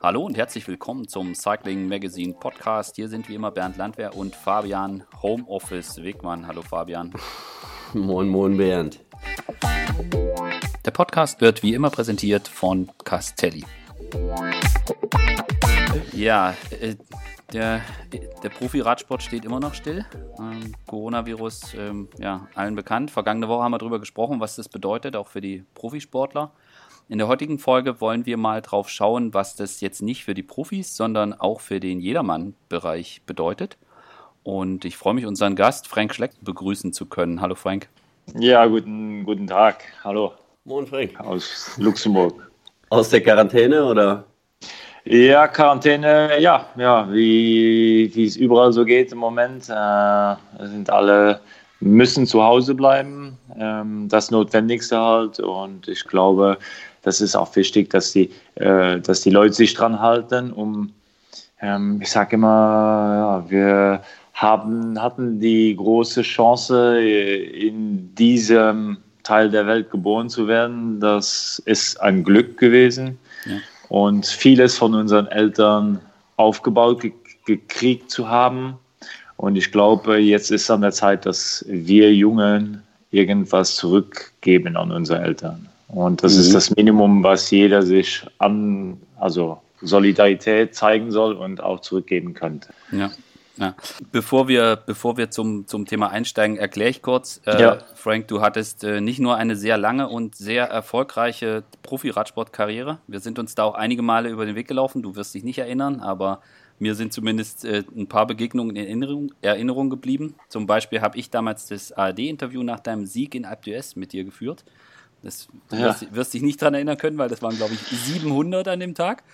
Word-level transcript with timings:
Hallo 0.00 0.22
und 0.22 0.36
herzlich 0.36 0.68
willkommen 0.68 1.08
zum 1.08 1.34
Cycling 1.34 1.88
Magazine 1.88 2.32
Podcast. 2.32 2.94
Hier 2.94 3.08
sind 3.08 3.28
wie 3.28 3.34
immer 3.34 3.50
Bernd 3.50 3.76
Landwehr 3.76 4.16
und 4.16 4.36
Fabian 4.36 5.02
Homeoffice 5.22 6.00
Wegmann. 6.00 6.46
Hallo 6.46 6.62
Fabian. 6.62 7.12
Moin, 7.94 8.28
moin 8.28 8.56
Bernd. 8.56 9.00
Der 10.84 10.90
Podcast 10.92 11.40
wird 11.40 11.64
wie 11.64 11.74
immer 11.74 11.90
präsentiert 11.90 12.46
von 12.46 12.88
Castelli. 13.02 13.64
Ja, 16.12 16.54
äh, 16.80 16.94
der, 17.52 17.80
der 18.44 18.48
Profi-Radsport 18.50 19.20
steht 19.20 19.44
immer 19.44 19.58
noch 19.58 19.74
still. 19.74 20.06
Ähm, 20.38 20.74
Coronavirus, 20.86 21.74
ähm, 21.74 22.08
ja, 22.18 22.46
allen 22.54 22.76
bekannt. 22.76 23.10
Vergangene 23.10 23.48
Woche 23.48 23.64
haben 23.64 23.72
wir 23.72 23.78
darüber 23.78 23.98
gesprochen, 23.98 24.38
was 24.38 24.54
das 24.54 24.68
bedeutet, 24.68 25.16
auch 25.16 25.26
für 25.26 25.40
die 25.40 25.64
Profisportler. 25.74 26.52
In 27.10 27.16
der 27.16 27.26
heutigen 27.26 27.58
Folge 27.58 28.02
wollen 28.02 28.26
wir 28.26 28.36
mal 28.36 28.60
drauf 28.60 28.90
schauen, 28.90 29.32
was 29.32 29.56
das 29.56 29.80
jetzt 29.80 30.02
nicht 30.02 30.24
für 30.24 30.34
die 30.34 30.42
Profis, 30.42 30.94
sondern 30.94 31.32
auch 31.32 31.60
für 31.60 31.80
den 31.80 32.00
Jedermann-Bereich 32.00 33.22
bedeutet. 33.24 33.78
Und 34.42 34.84
ich 34.84 34.98
freue 34.98 35.14
mich, 35.14 35.24
unseren 35.24 35.56
Gast 35.56 35.88
Frank 35.88 36.14
Schleck 36.14 36.32
begrüßen 36.42 36.92
zu 36.92 37.06
können. 37.06 37.40
Hallo 37.40 37.54
Frank. 37.54 37.88
Ja, 38.38 38.66
guten, 38.66 39.24
guten 39.24 39.46
Tag. 39.46 39.84
Hallo. 40.04 40.34
Moin 40.64 40.86
Frank. 40.86 41.18
Aus 41.18 41.78
Luxemburg. 41.78 42.34
Aus 42.90 43.08
der 43.08 43.22
Quarantäne 43.22 43.86
oder? 43.86 44.24
Ja, 45.06 45.48
Quarantäne, 45.48 46.38
ja, 46.38 46.66
ja, 46.76 47.10
wie, 47.10 48.10
wie 48.14 48.26
es 48.26 48.36
überall 48.36 48.70
so 48.74 48.84
geht 48.84 49.12
im 49.12 49.18
Moment. 49.18 49.70
Äh, 49.70 50.36
sind 50.66 50.90
alle 50.90 51.40
müssen 51.80 52.26
zu 52.26 52.42
Hause 52.42 52.74
bleiben, 52.74 53.38
ähm, 53.58 54.08
das 54.08 54.30
Notwendigste 54.30 54.98
halt. 54.98 55.40
Und 55.40 55.88
ich 55.88 56.04
glaube, 56.04 56.58
das 57.02 57.20
ist 57.20 57.36
auch 57.36 57.54
wichtig, 57.56 57.90
dass 57.90 58.12
die, 58.12 58.30
äh, 58.56 59.00
dass 59.00 59.22
die 59.22 59.30
Leute 59.30 59.54
sich 59.54 59.74
dran 59.74 60.00
halten, 60.00 60.52
um, 60.52 60.92
ähm, 61.60 62.00
ich 62.02 62.10
sage 62.10 62.36
immer, 62.36 62.46
ja, 63.46 63.50
wir 63.50 64.02
haben, 64.34 65.00
hatten 65.00 65.40
die 65.40 65.74
große 65.74 66.22
Chance, 66.22 67.00
in 67.00 68.14
diesem 68.14 68.98
Teil 69.24 69.50
der 69.50 69.66
Welt 69.66 69.90
geboren 69.90 70.30
zu 70.30 70.46
werden. 70.46 71.00
Das 71.00 71.60
ist 71.66 72.00
ein 72.00 72.22
Glück 72.22 72.56
gewesen. 72.56 73.18
Ja. 73.44 73.56
Und 73.88 74.26
vieles 74.26 74.78
von 74.78 74.94
unseren 74.94 75.26
Eltern 75.26 76.00
aufgebaut, 76.36 77.00
ge 77.00 77.12
gekriegt 77.46 78.10
zu 78.10 78.28
haben. 78.28 78.78
Und 79.38 79.56
ich 79.56 79.72
glaube, 79.72 80.18
jetzt 80.18 80.50
ist 80.50 80.70
an 80.70 80.82
der 80.82 80.92
Zeit, 80.92 81.24
dass 81.24 81.64
wir 81.66 82.14
Jungen 82.14 82.82
irgendwas 83.10 83.76
zurückgeben 83.76 84.76
an 84.76 84.92
unsere 84.92 85.22
Eltern. 85.22 85.66
Und 85.88 86.22
das 86.22 86.34
mhm. 86.34 86.40
ist 86.40 86.54
das 86.54 86.76
Minimum, 86.76 87.22
was 87.22 87.50
jeder 87.50 87.82
sich 87.82 88.24
an, 88.38 88.98
also 89.18 89.60
Solidarität 89.80 90.74
zeigen 90.74 91.10
soll 91.10 91.34
und 91.34 91.62
auch 91.62 91.80
zurückgeben 91.80 92.34
könnte. 92.34 92.68
Ja. 92.92 93.10
Ja. 93.58 93.74
Bevor 94.12 94.46
wir, 94.46 94.76
bevor 94.76 95.16
wir 95.16 95.30
zum, 95.30 95.66
zum 95.66 95.84
Thema 95.84 96.10
einsteigen, 96.10 96.56
erkläre 96.56 96.90
ich 96.90 97.02
kurz. 97.02 97.40
Äh, 97.44 97.60
ja. 97.60 97.78
Frank, 97.96 98.28
du 98.28 98.40
hattest 98.40 98.84
äh, 98.84 99.00
nicht 99.00 99.18
nur 99.18 99.34
eine 99.34 99.56
sehr 99.56 99.76
lange 99.76 100.08
und 100.08 100.36
sehr 100.36 100.66
erfolgreiche 100.66 101.64
Profi-Radsportkarriere. 101.82 102.98
Wir 103.08 103.20
sind 103.20 103.38
uns 103.38 103.56
da 103.56 103.64
auch 103.64 103.74
einige 103.74 104.02
Male 104.02 104.28
über 104.28 104.46
den 104.46 104.54
Weg 104.54 104.68
gelaufen. 104.68 105.02
Du 105.02 105.16
wirst 105.16 105.34
dich 105.34 105.42
nicht 105.42 105.58
erinnern, 105.58 106.00
aber 106.00 106.40
mir 106.78 106.94
sind 106.94 107.12
zumindest 107.12 107.64
äh, 107.64 107.82
ein 107.96 108.06
paar 108.06 108.26
Begegnungen 108.26 108.76
in 108.76 108.84
Erinnerung, 108.84 109.32
Erinnerung 109.42 109.90
geblieben. 109.90 110.34
Zum 110.48 110.66
Beispiel 110.66 111.00
habe 111.00 111.18
ich 111.18 111.30
damals 111.30 111.66
das 111.66 111.90
ARD-Interview 111.90 112.62
nach 112.62 112.78
deinem 112.78 113.06
Sieg 113.06 113.34
in 113.34 113.44
Alpe 113.44 113.70
d'Huez 113.70 113.98
mit 113.98 114.12
dir 114.12 114.22
geführt. 114.22 114.64
Das 115.22 115.48
ja. 115.72 115.78
wirst, 115.78 116.14
wirst 116.14 116.34
dich 116.34 116.42
nicht 116.42 116.60
daran 116.62 116.74
erinnern 116.74 116.96
können, 116.96 117.18
weil 117.18 117.28
das 117.28 117.42
waren, 117.42 117.56
glaube 117.56 117.74
ich, 117.74 117.80
700 117.80 118.68
an 118.68 118.80
dem 118.80 118.94
Tag. 118.94 119.24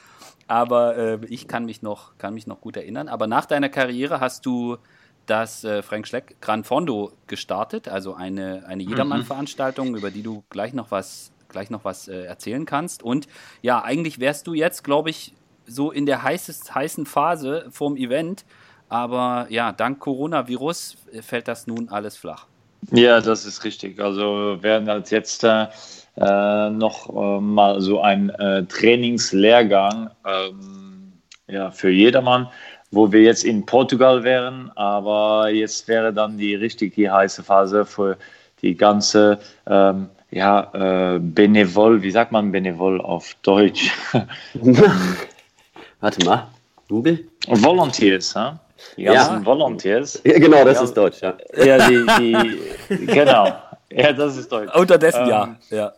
Aber 0.46 0.96
äh, 0.96 1.18
ich 1.28 1.48
kann 1.48 1.64
mich, 1.64 1.82
noch, 1.82 2.16
kann 2.18 2.34
mich 2.34 2.46
noch 2.46 2.60
gut 2.60 2.76
erinnern. 2.76 3.08
Aber 3.08 3.26
nach 3.26 3.46
deiner 3.46 3.68
Karriere 3.68 4.20
hast 4.20 4.44
du 4.46 4.78
das 5.26 5.64
äh, 5.64 5.82
Frank 5.82 6.06
Schleck 6.06 6.36
Gran 6.40 6.64
Fondo 6.64 7.12
gestartet, 7.26 7.88
also 7.88 8.14
eine, 8.14 8.64
eine 8.66 8.82
mhm. 8.82 8.90
Jedermann-Veranstaltung, 8.90 9.90
mhm. 9.90 9.96
über 9.96 10.10
die 10.10 10.22
du 10.22 10.44
gleich 10.50 10.74
noch 10.74 10.90
was, 10.90 11.32
gleich 11.48 11.70
noch 11.70 11.84
was 11.84 12.08
äh, 12.08 12.24
erzählen 12.24 12.66
kannst. 12.66 13.02
Und 13.02 13.26
ja, 13.62 13.82
eigentlich 13.82 14.20
wärst 14.20 14.46
du 14.46 14.54
jetzt, 14.54 14.84
glaube 14.84 15.10
ich, 15.10 15.34
so 15.66 15.90
in 15.90 16.04
der 16.04 16.22
heißest, 16.22 16.74
heißen 16.74 17.06
Phase 17.06 17.66
vom 17.70 17.96
Event. 17.96 18.44
Aber 18.90 19.46
ja, 19.48 19.72
dank 19.72 19.98
Coronavirus 20.00 20.98
fällt 21.22 21.48
das 21.48 21.66
nun 21.66 21.88
alles 21.88 22.18
flach. 22.18 22.46
Ja, 22.90 23.20
das 23.20 23.46
ist 23.46 23.64
richtig. 23.64 24.00
Also 24.00 24.62
werden 24.62 24.88
als 24.88 25.10
jetzt 25.10 25.44
äh, 25.44 25.66
äh, 26.16 26.70
noch 26.70 27.08
äh, 27.08 27.40
mal 27.40 27.80
so 27.80 28.00
ein 28.00 28.30
äh, 28.30 28.64
Trainingslehrgang 28.64 30.10
ähm, 30.26 31.12
ja, 31.48 31.70
für 31.70 31.90
jedermann, 31.90 32.48
wo 32.90 33.10
wir 33.10 33.22
jetzt 33.22 33.44
in 33.44 33.66
Portugal 33.66 34.22
wären, 34.22 34.70
aber 34.76 35.50
jetzt 35.50 35.88
wäre 35.88 36.12
dann 36.12 36.38
die 36.38 36.54
richtig 36.54 36.94
die 36.94 37.10
heiße 37.10 37.42
Phase 37.42 37.84
für 37.84 38.16
die 38.62 38.76
ganze 38.76 39.38
ähm, 39.66 40.08
ja, 40.30 41.14
äh, 41.14 41.18
Benevol, 41.18 42.02
wie 42.02 42.10
sagt 42.10 42.32
man 42.32 42.50
Benevol 42.50 43.00
auf 43.00 43.34
Deutsch? 43.42 43.90
Warte 46.00 46.24
mal, 46.24 46.48
Google? 46.88 47.24
Volunteers, 47.46 48.34
huh? 48.34 48.54
Die 48.96 49.04
ganzen 49.04 49.40
ja. 49.40 49.46
Volunteers. 49.46 50.20
Ja, 50.24 50.38
genau, 50.38 50.64
das 50.64 50.78
ja, 50.78 50.84
ist 50.84 50.94
Deutsch, 50.94 51.20
ja. 51.22 51.34
Ja, 51.56 51.88
die, 51.88 52.06
die, 52.18 53.06
genau. 53.06 53.52
Ja, 53.90 54.12
das 54.12 54.36
ist 54.36 54.50
Deutsch. 54.50 54.74
Unterdessen 54.74 55.22
ähm, 55.22 55.28
ja. 55.28 55.56
ja. 55.70 55.92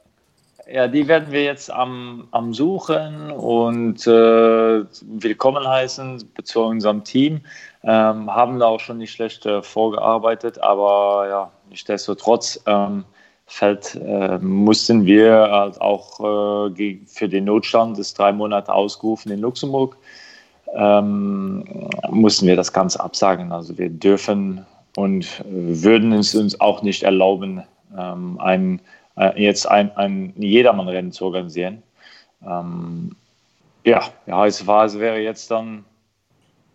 Ja, 0.69 0.89
die 0.89 1.07
werden 1.07 1.31
wir 1.31 1.45
jetzt 1.45 1.71
am, 1.71 2.27
am 2.33 2.53
Suchen 2.53 3.31
und 3.31 4.05
äh, 4.05 4.85
willkommen 5.03 5.67
heißen 5.67 6.25
zu 6.43 6.63
unserem 6.63 7.05
Team. 7.05 7.43
Ähm, 7.85 8.35
haben 8.35 8.59
da 8.59 8.67
auch 8.67 8.81
schon 8.81 8.99
nicht 8.99 9.13
schlecht 9.13 9.47
äh, 9.47 9.63
vorgearbeitet, 9.63 10.59
aber 10.59 11.27
ja, 11.29 11.51
nichtsdestotrotz 11.71 12.61
ähm, 12.67 13.05
fällt, 13.47 13.95
äh, 13.95 14.39
mussten 14.39 15.07
wir 15.07 15.49
halt 15.53 15.81
auch 15.81 16.19
äh, 16.19 16.99
für 17.07 17.29
den 17.29 17.45
Notstand 17.45 17.97
des 17.97 18.13
drei 18.15 18.33
Monate 18.33 18.73
ausgerufen 18.75 19.31
in 19.31 19.41
Luxemburg, 19.41 19.97
ähm, 20.75 21.65
mussten 22.11 22.47
wir 22.47 22.57
das 22.57 22.73
Ganze 22.73 23.01
absagen. 23.01 23.53
Also 23.53 23.77
wir 23.79 23.91
dürfen 23.91 24.65
und 24.97 25.45
würden 25.47 26.13
es 26.13 26.35
uns 26.35 26.61
auch 26.61 26.83
nicht 26.83 27.03
erlauben, 27.03 27.63
ähm, 27.97 28.41
einen 28.41 28.81
äh, 29.17 29.43
jetzt 29.43 29.69
ein, 29.69 29.95
ein 29.97 30.33
Jedermann-Rennen 30.37 31.13
zu 31.13 31.27
organisieren. 31.27 31.83
Ähm, 32.47 33.15
ja, 33.85 34.03
die 34.27 34.33
heiße 34.33 34.65
Phase 34.65 34.99
wäre 35.01 35.19
jetzt 35.21 35.51
dann, 35.51 35.85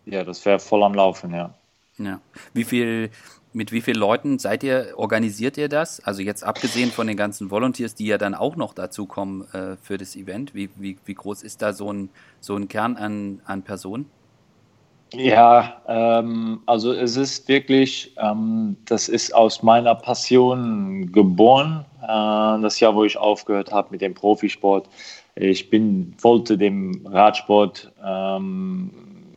ja, 0.06 0.24
das 0.24 0.44
wäre 0.44 0.58
voll 0.58 0.82
am 0.82 0.94
Laufen, 0.94 1.34
ja. 1.34 1.52
Ja. 1.98 2.20
Wie 2.54 2.64
viel, 2.64 3.10
mit 3.52 3.72
wie 3.72 3.80
vielen 3.80 3.98
Leuten 3.98 4.38
seid 4.38 4.62
ihr, 4.62 4.94
organisiert 4.96 5.56
ihr 5.56 5.68
das? 5.68 6.00
Also 6.00 6.22
jetzt 6.22 6.44
abgesehen 6.44 6.90
von 6.90 7.06
den 7.06 7.16
ganzen 7.16 7.50
Volunteers, 7.50 7.94
die 7.94 8.06
ja 8.06 8.18
dann 8.18 8.34
auch 8.34 8.56
noch 8.56 8.74
dazukommen 8.74 9.46
äh, 9.52 9.76
für 9.82 9.98
das 9.98 10.16
Event, 10.16 10.54
wie, 10.54 10.70
wie, 10.76 10.96
wie 11.04 11.14
groß 11.14 11.42
ist 11.42 11.62
da 11.62 11.72
so 11.72 11.92
ein, 11.92 12.08
so 12.40 12.56
ein 12.56 12.68
Kern 12.68 12.96
an, 12.96 13.40
an 13.44 13.62
Personen? 13.62 14.06
Ja, 15.14 15.82
ähm, 15.88 16.62
also 16.66 16.92
es 16.92 17.16
ist 17.16 17.46
wirklich, 17.48 18.14
ähm, 18.16 18.76
das 18.86 19.08
ist 19.08 19.34
aus 19.34 19.62
meiner 19.62 19.94
Passion 19.94 21.12
geboren. 21.12 21.84
Äh, 22.02 22.06
das 22.62 22.80
Jahr, 22.80 22.94
wo 22.94 23.04
ich 23.04 23.18
aufgehört 23.18 23.72
habe 23.72 23.88
mit 23.90 24.00
dem 24.00 24.14
Profisport. 24.14 24.88
Ich 25.34 25.70
bin, 25.70 26.14
wollte 26.20 26.56
dem 26.56 27.06
Radsport, 27.06 27.92
ähm, 28.04 28.90